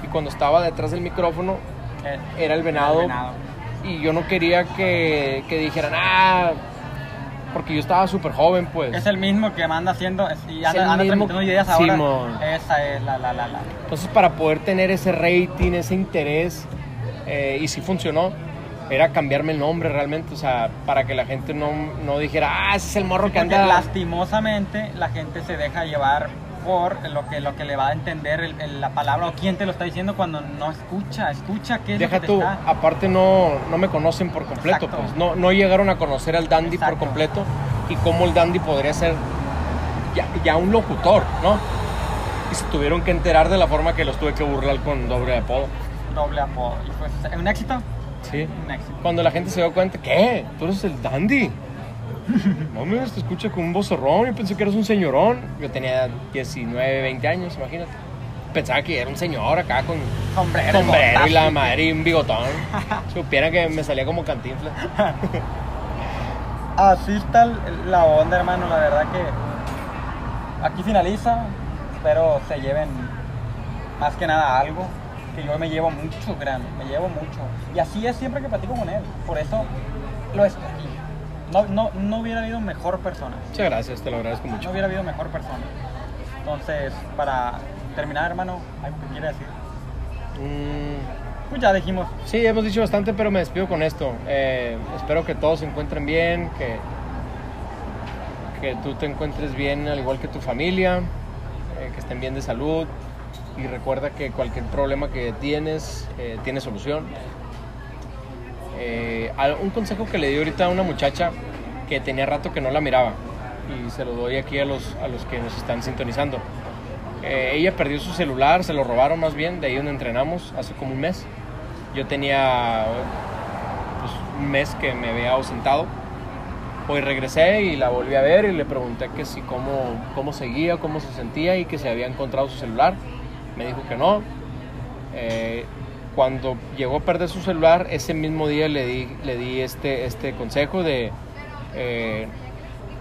Y 0.03 0.07
cuando 0.07 0.29
estaba 0.29 0.61
detrás 0.61 0.91
del 0.91 1.01
micrófono 1.01 1.57
El- 2.05 2.43
era 2.43 2.53
el 2.53 2.61
venado. 2.61 3.01
el 3.01 3.07
venado. 3.07 3.31
Y 3.83 3.99
yo 4.01 4.13
no 4.13 4.27
quería 4.27 4.65
que, 4.65 5.43
que 5.49 5.57
dijeran, 5.57 5.93
ah, 5.95 6.51
porque 7.53 7.73
yo 7.73 7.79
estaba 7.79 8.07
súper 8.07 8.31
joven, 8.31 8.67
pues. 8.67 8.93
Es 8.95 9.05
el 9.05 9.17
mismo 9.17 9.53
que 9.53 9.63
anda 9.63 9.91
haciendo 9.91 10.27
y 10.49 10.63
anda, 10.63 10.93
anda 10.93 11.05
transmitiendo 11.05 11.41
ideas 11.41 11.69
ahora. 11.69 11.93
Simón. 11.93 12.37
Esa 12.43 12.85
es 12.87 13.01
la, 13.03 13.17
la, 13.17 13.33
la, 13.33 13.47
la. 13.47 13.59
Entonces, 13.83 14.07
para 14.09 14.31
poder 14.31 14.59
tener 14.59 14.91
ese 14.91 15.11
rating, 15.11 15.73
ese 15.73 15.93
interés, 15.95 16.65
eh, 17.27 17.59
y 17.61 17.67
si 17.67 17.81
funcionó, 17.81 18.31
era 18.89 19.09
cambiarme 19.09 19.53
el 19.53 19.59
nombre 19.59 19.89
realmente, 19.89 20.33
o 20.33 20.37
sea, 20.37 20.69
para 20.85 21.05
que 21.05 21.13
la 21.15 21.25
gente 21.25 21.53
no, 21.53 21.71
no 22.05 22.19
dijera, 22.19 22.49
ah, 22.71 22.75
ese 22.75 22.87
es 22.89 22.95
el 22.97 23.05
morro 23.05 23.31
que 23.31 23.39
Porque 23.39 23.55
anda. 23.55 23.65
lastimosamente 23.65 24.91
la 24.97 25.09
gente 25.09 25.41
se 25.43 25.55
deja 25.55 25.85
llevar 25.85 26.27
por 26.65 27.09
lo 27.09 27.27
que, 27.27 27.39
lo 27.41 27.55
que 27.55 27.65
le 27.65 27.75
va 27.75 27.87
a 27.89 27.91
entender 27.93 28.39
el- 28.41 28.59
el- 28.61 28.81
la 28.81 28.89
palabra 28.91 29.27
o 29.27 29.33
quién 29.33 29.55
te 29.57 29.65
lo 29.65 29.71
está 29.71 29.83
diciendo 29.85 30.15
cuando 30.15 30.41
no 30.41 30.71
escucha, 30.71 31.31
escucha 31.31 31.79
qué 31.79 31.93
es 31.93 31.99
Deja 31.99 32.15
lo 32.15 32.21
que 32.21 32.27
te 32.27 32.33
tú, 32.33 32.39
está... 32.39 32.59
aparte 32.65 33.07
no, 33.09 33.49
no 33.69 33.77
me 33.77 33.87
conocen 33.89 34.29
por 34.29 34.45
completo, 34.45 34.85
Exacto. 34.85 34.97
pues 35.03 35.15
no, 35.15 35.35
no 35.35 35.51
llegaron 35.51 35.89
a 35.89 35.97
conocer 35.97 36.35
al 36.35 36.47
dandy 36.47 36.75
Exacto. 36.75 36.97
por 36.97 37.07
completo 37.07 37.43
y 37.89 37.95
cómo 37.97 38.25
el 38.25 38.33
dandy 38.33 38.59
podría 38.59 38.93
ser 38.93 39.13
ya, 40.15 40.25
ya 40.43 40.57
un 40.57 40.71
locutor, 40.71 41.23
¿no? 41.41 41.57
Y 42.51 42.55
se 42.55 42.65
tuvieron 42.65 43.01
que 43.01 43.11
enterar 43.11 43.49
de 43.49 43.57
la 43.57 43.67
forma 43.67 43.93
que 43.93 44.03
los 44.05 44.17
tuve 44.17 44.33
que 44.33 44.43
burlar 44.43 44.77
con 44.79 45.07
doble 45.07 45.37
apodo. 45.37 45.67
doble 46.13 46.41
apodo. 46.41 46.75
Y 46.85 46.91
pues, 46.91 47.33
¿un 47.39 47.47
éxito? 47.47 47.81
Sí. 48.29 48.45
Un 48.65 48.71
éxito. 48.71 48.93
Cuando 49.01 49.23
la 49.23 49.31
gente 49.31 49.49
se 49.49 49.61
dio 49.61 49.73
cuenta, 49.73 49.97
¿qué? 49.99 50.45
Tú 50.59 50.65
eres 50.65 50.83
el 50.83 51.01
dandy. 51.01 51.49
No 52.73 52.85
me 52.85 52.97
te 52.97 53.19
escucha 53.19 53.49
con 53.49 53.65
un 53.65 53.73
vocerrón. 53.73 54.27
Yo 54.27 54.35
pensé 54.35 54.55
que 54.55 54.63
eras 54.63 54.75
un 54.75 54.85
señorón. 54.85 55.41
Yo 55.59 55.69
tenía 55.69 56.09
19, 56.33 57.01
20 57.01 57.27
años, 57.27 57.55
imagínate. 57.57 57.91
Pensaba 58.53 58.81
que 58.81 58.99
era 58.99 59.09
un 59.09 59.15
señor 59.15 59.59
acá 59.59 59.83
con 59.83 59.97
Sombrero. 60.35 60.79
sombrero 60.79 61.27
y 61.27 61.29
la 61.29 61.51
madre 61.51 61.85
y 61.85 61.91
un 61.91 62.03
bigotón. 62.03 62.45
Supieran 63.13 63.51
que 63.51 63.69
me 63.69 63.83
salía 63.83 64.05
como 64.05 64.23
cantinflas. 64.23 64.73
Así 66.77 67.13
está 67.13 67.45
la 67.45 68.03
onda, 68.05 68.37
hermano. 68.37 68.67
La 68.67 68.77
verdad 68.77 69.05
que 69.11 70.65
aquí 70.65 70.83
finaliza. 70.83 71.45
Espero 71.95 72.41
se 72.47 72.59
lleven 72.59 72.89
más 73.99 74.15
que 74.15 74.25
nada 74.25 74.59
algo 74.59 74.87
que 75.35 75.43
yo 75.43 75.57
me 75.57 75.69
llevo 75.69 75.89
mucho, 75.91 76.35
grande, 76.39 76.67
me 76.77 76.85
llevo 76.85 77.07
mucho. 77.07 77.39
Y 77.73 77.79
así 77.79 78.05
es 78.05 78.15
siempre 78.15 78.41
que 78.41 78.49
platico 78.49 78.73
con 78.73 78.89
él. 78.89 79.01
Por 79.25 79.37
eso 79.37 79.63
lo 80.35 80.45
escogí. 80.45 80.90
No, 81.51 81.65
no, 81.67 81.91
no 81.93 82.17
hubiera 82.19 82.41
habido 82.41 82.59
mejor 82.61 82.99
persona. 82.99 83.35
Muchas 83.49 83.65
gracias, 83.69 84.01
te 84.01 84.09
lo 84.11 84.17
agradezco 84.17 84.47
No 84.47 84.53
mucho. 84.53 84.71
hubiera 84.71 84.87
habido 84.87 85.03
mejor 85.03 85.27
persona. 85.27 85.59
Entonces, 86.39 86.93
para 87.17 87.53
terminar, 87.95 88.31
hermano, 88.31 88.59
¿algo 88.83 88.97
que 89.01 89.07
quiere 89.07 89.27
decir? 89.27 89.47
Mm, 90.39 91.49
Pues 91.49 91.61
ya 91.61 91.73
dijimos, 91.73 92.07
sí, 92.25 92.45
hemos 92.45 92.63
dicho 92.63 92.79
bastante, 92.79 93.13
pero 93.13 93.29
me 93.29 93.39
despido 93.39 93.67
con 93.67 93.83
esto. 93.83 94.13
Eh, 94.27 94.77
espero 94.95 95.25
que 95.25 95.35
todos 95.35 95.59
se 95.59 95.65
encuentren 95.65 96.05
bien, 96.05 96.49
que, 96.57 96.77
que 98.61 98.75
tú 98.81 98.93
te 98.95 99.05
encuentres 99.05 99.53
bien 99.55 99.87
al 99.89 99.99
igual 99.99 100.17
que 100.19 100.29
tu 100.29 100.39
familia, 100.39 100.99
eh, 101.79 101.91
que 101.93 101.99
estén 101.99 102.21
bien 102.21 102.33
de 102.35 102.41
salud 102.41 102.87
y 103.57 103.67
recuerda 103.67 104.11
que 104.11 104.31
cualquier 104.31 104.63
problema 104.65 105.09
que 105.09 105.33
tienes 105.41 106.07
eh, 106.17 106.37
tiene 106.45 106.61
solución. 106.61 107.03
Eh, 108.83 109.31
un 109.61 109.69
consejo 109.69 110.07
que 110.07 110.17
le 110.17 110.29
di 110.29 110.37
ahorita 110.39 110.65
a 110.65 110.69
una 110.69 110.81
muchacha 110.81 111.31
que 111.87 111.99
tenía 111.99 112.25
rato 112.25 112.51
que 112.51 112.61
no 112.61 112.71
la 112.71 112.81
miraba 112.81 113.13
y 113.69 113.91
se 113.91 114.03
lo 114.03 114.13
doy 114.13 114.37
aquí 114.37 114.57
a 114.57 114.65
los, 114.65 114.95
a 115.03 115.07
los 115.07 115.23
que 115.25 115.39
nos 115.39 115.55
están 115.55 115.83
sintonizando. 115.83 116.39
Eh, 117.21 117.51
ella 117.53 117.75
perdió 117.75 117.99
su 117.99 118.11
celular, 118.13 118.63
se 118.63 118.73
lo 118.73 118.83
robaron 118.83 119.19
más 119.19 119.35
bien, 119.35 119.61
de 119.61 119.67
ahí 119.67 119.75
donde 119.75 119.91
entrenamos, 119.91 120.51
hace 120.57 120.73
como 120.73 120.93
un 120.93 120.99
mes. 120.99 121.25
Yo 121.95 122.07
tenía 122.07 122.85
pues, 123.99 124.11
un 124.39 124.49
mes 124.49 124.75
que 124.81 124.93
me 124.95 125.09
había 125.09 125.33
ausentado. 125.33 125.85
Hoy 126.87 127.01
regresé 127.01 127.61
y 127.61 127.75
la 127.75 127.89
volví 127.89 128.15
a 128.15 128.21
ver 128.21 128.45
y 128.45 128.51
le 128.53 128.65
pregunté 128.65 129.09
que 129.15 129.25
si 129.25 129.41
cómo, 129.41 130.01
cómo 130.15 130.33
seguía, 130.33 130.77
cómo 130.77 130.99
se 130.99 131.11
sentía 131.13 131.55
y 131.57 131.65
que 131.65 131.77
se 131.77 131.87
había 131.87 132.07
encontrado 132.07 132.49
su 132.49 132.57
celular. 132.57 132.95
Me 133.55 133.67
dijo 133.67 133.83
que 133.87 133.95
no. 133.95 134.23
Eh, 135.13 135.65
cuando 136.15 136.55
llegó 136.77 136.97
a 136.97 136.99
perder 137.01 137.29
su 137.29 137.41
celular, 137.41 137.87
ese 137.89 138.13
mismo 138.13 138.47
día 138.47 138.67
le 138.67 138.85
di, 138.85 139.07
le 139.23 139.37
di 139.37 139.61
este, 139.61 140.05
este 140.05 140.33
consejo 140.33 140.83
de 140.83 141.11
eh, 141.75 142.27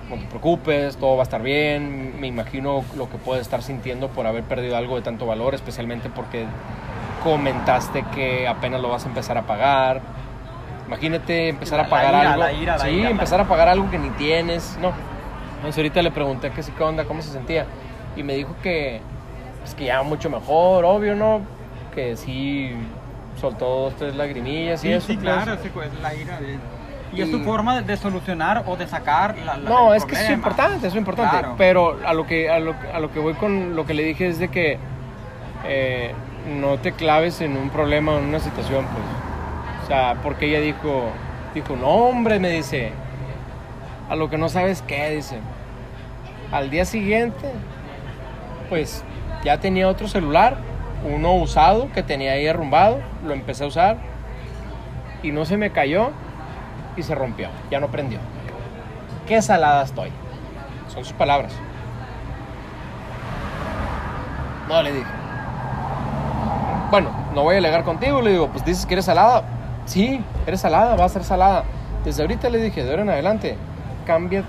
no 0.08 0.16
te 0.16 0.26
preocupes, 0.26 0.96
todo 0.96 1.16
va 1.16 1.22
a 1.22 1.24
estar 1.24 1.42
bien. 1.42 2.20
Me 2.20 2.26
imagino 2.26 2.84
lo 2.96 3.08
que 3.10 3.16
puedes 3.18 3.42
estar 3.42 3.62
sintiendo 3.62 4.08
por 4.08 4.26
haber 4.26 4.44
perdido 4.44 4.76
algo 4.76 4.96
de 4.96 5.02
tanto 5.02 5.26
valor, 5.26 5.54
especialmente 5.54 6.08
porque 6.08 6.44
comentaste 7.22 8.04
que 8.14 8.48
apenas 8.48 8.80
lo 8.80 8.88
vas 8.88 9.04
a 9.04 9.08
empezar 9.08 9.36
a 9.38 9.42
pagar. 9.42 10.00
Imagínate 10.86 11.48
empezar 11.48 11.78
La- 11.78 11.84
a 11.84 11.88
pagar 11.88 12.14
ira, 12.14 12.32
algo. 12.32 12.42
la 12.44 12.52
ira, 12.52 12.76
la 12.78 12.84
sí, 12.84 12.90
ira, 12.90 13.10
empezar 13.10 13.40
a 13.40 13.44
pagar 13.44 13.68
algo 13.68 13.90
que 13.90 13.98
ni 13.98 14.10
tienes. 14.10 14.76
No. 14.80 14.92
Entonces 15.56 15.76
ahorita 15.78 16.02
le 16.02 16.10
pregunté 16.10 16.50
que 16.50 16.62
sí, 16.62 16.72
qué 16.76 16.82
onda, 16.82 17.04
cómo 17.04 17.22
se 17.22 17.30
sentía. 17.30 17.66
Y 18.16 18.22
me 18.22 18.34
dijo 18.34 18.54
que, 18.62 19.00
pues, 19.60 19.74
que 19.74 19.84
ya 19.84 20.02
mucho 20.02 20.30
mejor, 20.30 20.84
obvio, 20.84 21.14
¿no? 21.14 21.42
Que 21.94 22.16
sí 22.16 22.72
soltó 23.40 23.66
dos, 23.66 23.96
tres 23.96 24.14
lagrimillas 24.14 24.84
y 24.84 24.88
sí, 24.88 24.92
eso. 24.92 25.06
sí, 25.06 25.14
pues. 25.14 25.24
claro, 25.24 25.56
sí, 25.62 25.70
pues, 25.72 25.88
la 26.02 26.14
ira 26.14 26.38
de... 26.40 26.58
Y, 27.12 27.22
es 27.22 27.30
tu 27.30 27.40
forma 27.40 27.80
de- 27.82 27.96
solucionar 27.96 28.62
o 28.68 28.76
de 28.76 28.86
sacar 28.86 29.36
la, 29.38 29.56
la- 29.56 29.68
No, 29.68 29.92
es 29.94 30.04
que 30.04 30.14
es 30.14 30.30
importante, 30.30 30.86
es 30.86 30.94
importante. 30.94 31.38
Claro. 31.38 31.54
Pero 31.58 31.98
a 32.06 32.14
lo, 32.14 32.24
que, 32.24 32.48
a, 32.48 32.60
lo, 32.60 32.74
a 32.94 33.00
lo 33.00 33.10
que 33.12 33.18
voy 33.18 33.34
con 33.34 33.74
lo 33.74 33.84
que 33.84 33.94
le 33.94 34.04
dije 34.04 34.28
es 34.28 34.38
de 34.38 34.48
que 34.48 34.78
eh, 35.64 36.14
no 36.60 36.78
te 36.78 36.92
claves 36.92 37.40
en 37.40 37.56
un 37.56 37.70
problema 37.70 38.12
o 38.12 38.18
en 38.18 38.26
una 38.26 38.38
situación, 38.38 38.84
pues. 38.92 39.04
O 39.82 39.86
sea, 39.88 40.18
porque 40.22 40.46
ella 40.46 40.60
dijo, 40.60 41.10
dijo, 41.52 41.74
no 41.74 41.88
hombre, 41.88 42.38
me 42.38 42.50
dice, 42.50 42.92
a 44.08 44.14
lo 44.14 44.30
que 44.30 44.38
no 44.38 44.48
sabes 44.48 44.82
qué, 44.82 45.10
dice. 45.10 45.38
Al 46.52 46.70
día 46.70 46.84
siguiente, 46.84 47.50
pues 48.68 49.02
ya 49.42 49.58
tenía 49.58 49.88
otro 49.88 50.06
celular, 50.06 50.58
uno 51.04 51.34
usado 51.34 51.90
que 51.92 52.02
tenía 52.02 52.32
ahí 52.32 52.46
arrumbado, 52.46 52.98
lo 53.24 53.32
empecé 53.32 53.64
a 53.64 53.68
usar 53.68 53.96
y 55.22 55.32
no 55.32 55.44
se 55.44 55.56
me 55.56 55.70
cayó 55.70 56.10
y 56.96 57.02
se 57.02 57.14
rompió, 57.14 57.48
ya 57.70 57.80
no 57.80 57.88
prendió. 57.88 58.18
Qué 59.26 59.40
salada 59.42 59.82
estoy. 59.84 60.10
Son 60.88 61.04
sus 61.04 61.12
palabras. 61.12 61.52
No, 64.68 64.82
le 64.82 64.92
dije. 64.92 65.10
Bueno, 66.90 67.10
no 67.34 67.42
voy 67.42 67.54
a 67.54 67.58
alegar 67.58 67.84
contigo, 67.84 68.20
le 68.20 68.32
digo, 68.32 68.48
pues 68.48 68.64
dices 68.64 68.86
que 68.86 68.94
eres 68.94 69.04
salada. 69.04 69.44
Sí, 69.84 70.22
eres 70.46 70.60
salada, 70.60 70.96
va 70.96 71.04
a 71.04 71.08
ser 71.08 71.24
salada. 71.24 71.64
Desde 72.04 72.22
ahorita 72.22 72.50
le 72.50 72.58
dije, 72.58 72.82
de 72.82 72.90
ahora 72.90 73.02
en 73.02 73.10
adelante, 73.10 73.56
cambia 74.06 74.44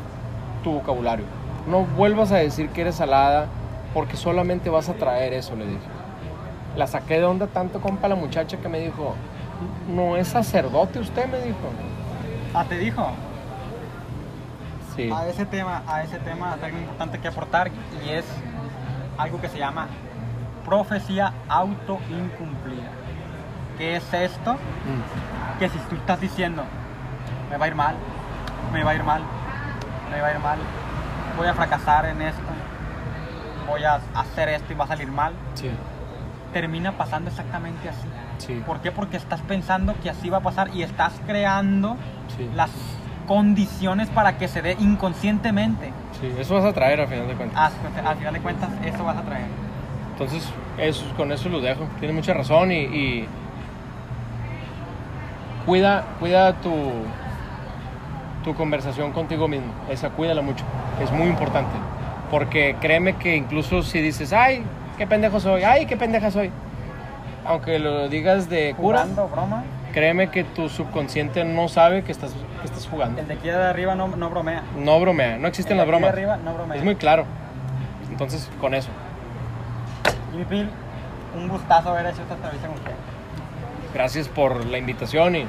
tu 0.64 0.73
vocabulario. 0.73 1.26
No 1.68 1.86
vuelvas 1.86 2.32
a 2.32 2.38
decir 2.38 2.69
que 2.69 2.82
eres 2.82 2.95
salada 2.95 3.48
porque 3.94 4.15
solamente 4.18 4.69
vas 4.69 4.90
a 4.90 4.94
traer 4.94 5.34
eso, 5.34 5.56
le 5.56 5.65
dije. 5.65 6.01
La 6.76 6.88
saqué 6.88 7.19
de 7.19 7.26
onda 7.26 7.48
tanto, 7.48 7.81
compa, 7.81 8.07
la 8.07 8.15
muchacha 8.15 8.57
que 8.57 8.69
me 8.69 8.80
dijo, 8.80 9.15
no 9.88 10.15
es 10.15 10.30
sacerdote 10.30 10.99
usted, 10.99 11.27
me 11.27 11.39
dijo. 11.39 11.57
Ah, 12.53 12.65
te 12.68 12.77
dijo. 12.77 13.11
Sí. 14.95 15.10
A 15.14 15.27
ese 15.27 15.45
tema, 15.45 15.84
a 15.88 16.03
ese 16.03 16.18
tema 16.19 16.53
hay 16.53 16.64
algo 16.65 16.77
importante 16.80 17.19
que 17.19 17.27
aportar 17.27 17.72
y 18.06 18.10
es 18.10 18.26
algo 19.18 19.39
que 19.39 19.49
se 19.49 19.57
llama 19.57 19.88
profecía 20.65 21.34
autoincumplida. 21.48 22.91
¿Qué 23.77 23.95
es 23.95 24.14
esto? 24.14 24.53
Mm. 24.53 25.60
Que 25.60 25.69
si 25.69 25.77
tú 25.80 25.95
estás 25.95 26.19
diciendo, 26.19 26.64
me 27.49 27.57
va 27.57 27.65
a 27.65 27.68
ir 27.68 27.76
mal, 27.76 27.95
me 28.72 28.84
va 28.84 28.91
a 28.91 28.95
ir 28.95 29.03
mal, 29.03 29.22
me 30.11 30.22
va 30.22 30.27
a 30.27 30.31
ir 30.34 30.39
mal, 30.39 30.60
voy 31.38 31.48
a 31.48 31.53
fracasar 31.53 32.06
en 32.06 32.22
esto, 32.22 32.41
voy 33.68 33.84
a 33.84 33.99
hacer 34.15 34.49
esto 34.49 34.73
y 34.73 34.76
va 34.76 34.85
a 34.85 34.88
salir 34.88 35.10
mal, 35.10 35.34
Sí, 35.56 35.69
termina 36.53 36.94
pasando 36.94 37.30
exactamente 37.30 37.90
así. 37.90 38.07
sí, 38.38 38.64
¿Por 38.65 38.80
qué? 38.82 38.91
Porque 38.91 39.18
estás 39.18 39.41
pensando 39.41 39.95
que 40.02 40.10
así 40.10 40.30
va 40.30 40.38
a 40.38 40.41
pasar 40.41 40.69
y 40.73 40.84
estás 40.84 41.14
creando 41.26 41.98
sí. 42.38 42.49
las 42.56 42.69
condiciones 43.28 44.10
para 44.10 44.38
que 44.38 44.48
se 44.48 44.61
dé 44.61 44.76
inconscientemente. 44.80 45.91
Sí, 46.19 46.32
eso 46.38 46.56
vas 46.56 46.65
a 46.65 46.73
traer 46.73 47.02
al 47.02 47.07
final 47.07 47.28
de 47.28 47.34
cuentas. 47.36 47.73
Al, 47.98 48.06
al 48.07 48.18
final 48.18 48.34
de 48.34 48.40
cuentas, 48.41 48.69
eso 48.86 49.03
vas 49.03 49.18
a 49.18 49.22
traer. 49.22 49.45
Entonces, 50.11 50.48
eso, 50.78 51.06
con 51.15 51.32
eso 51.32 51.49
lo 51.49 51.61
dejo. 51.61 51.88
Tienes 51.99 52.15
mucha 52.15 52.34
razón 52.34 52.72
y, 52.72 52.76
y 52.82 53.28
cuida, 55.65 56.06
cuida 56.19 56.53
tu, 56.53 56.73
tu 58.44 58.53
conversación 58.56 59.11
contigo 59.11 59.48
mismo. 59.48 59.72
Esa, 59.90 60.10
cuídala 60.10 60.41
mucho. 60.41 60.64
Es 61.02 61.11
muy 61.11 61.28
importante. 61.28 61.72
Porque 62.30 62.76
créeme 62.80 63.15
que 63.18 63.36
incluso 63.36 63.82
si 63.84 63.99
dices, 64.02 64.34
ay, 64.34 64.64
qué 65.02 65.07
pendejo 65.07 65.40
soy, 65.40 65.64
ay, 65.64 65.88
qué 65.88 65.98
pendeja 65.98 66.30
soy. 66.30 66.52
Aunque 67.44 67.80
lo 67.80 68.07
digas 68.07 68.52
de 68.52 68.76
cura, 68.76 68.99
Jugando, 68.99 69.28
broma. 69.30 69.64
créeme 69.94 70.30
que 70.30 70.44
tu 70.44 70.69
subconsciente 70.69 71.44
no 71.44 71.69
sabe 71.69 72.03
que 72.03 72.11
estás, 72.11 72.34
que 72.60 72.65
estás 72.68 72.88
jugando. 72.88 73.19
El 73.19 73.28
de 73.28 73.34
aquí 73.34 73.48
de 73.48 73.56
arriba 73.56 73.95
no, 73.95 74.10
no 74.10 74.30
bromea. 74.30 74.61
No 74.78 74.99
bromea, 74.99 75.40
no 75.40 75.48
existen 75.48 75.76
las 75.78 75.88
El 75.88 75.91
de 75.91 75.98
aquí 75.98 76.03
bromas. 76.03 76.15
de 76.15 76.22
arriba 76.22 76.38
no 76.45 76.53
bromea. 76.53 76.78
Es 76.78 76.84
muy 76.84 76.95
claro. 76.98 77.26
Entonces, 78.11 78.48
con 78.61 78.76
eso. 78.76 78.90
Jimmy 80.34 80.45
Phil, 80.45 80.69
un 81.36 81.48
gustazo 81.48 81.90
haber 81.90 82.06
hecho 82.06 82.22
esta 82.22 82.36
entrevista 82.36 82.68
con 82.68 82.78
usted. 82.78 82.91
Gracias 83.95 84.28
por 84.28 84.64
la 84.68 84.78
invitación 84.78 85.36
y 85.36 85.48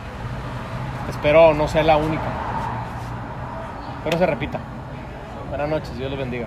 espero 1.10 1.52
no 1.52 1.68
sea 1.68 1.82
la 1.82 1.98
única. 1.98 2.22
Espero 3.98 4.16
se 4.16 4.24
repita. 4.24 4.60
Buenas 5.50 5.68
noches, 5.68 5.94
Dios 5.98 6.08
los 6.10 6.18
bendiga. 6.18 6.46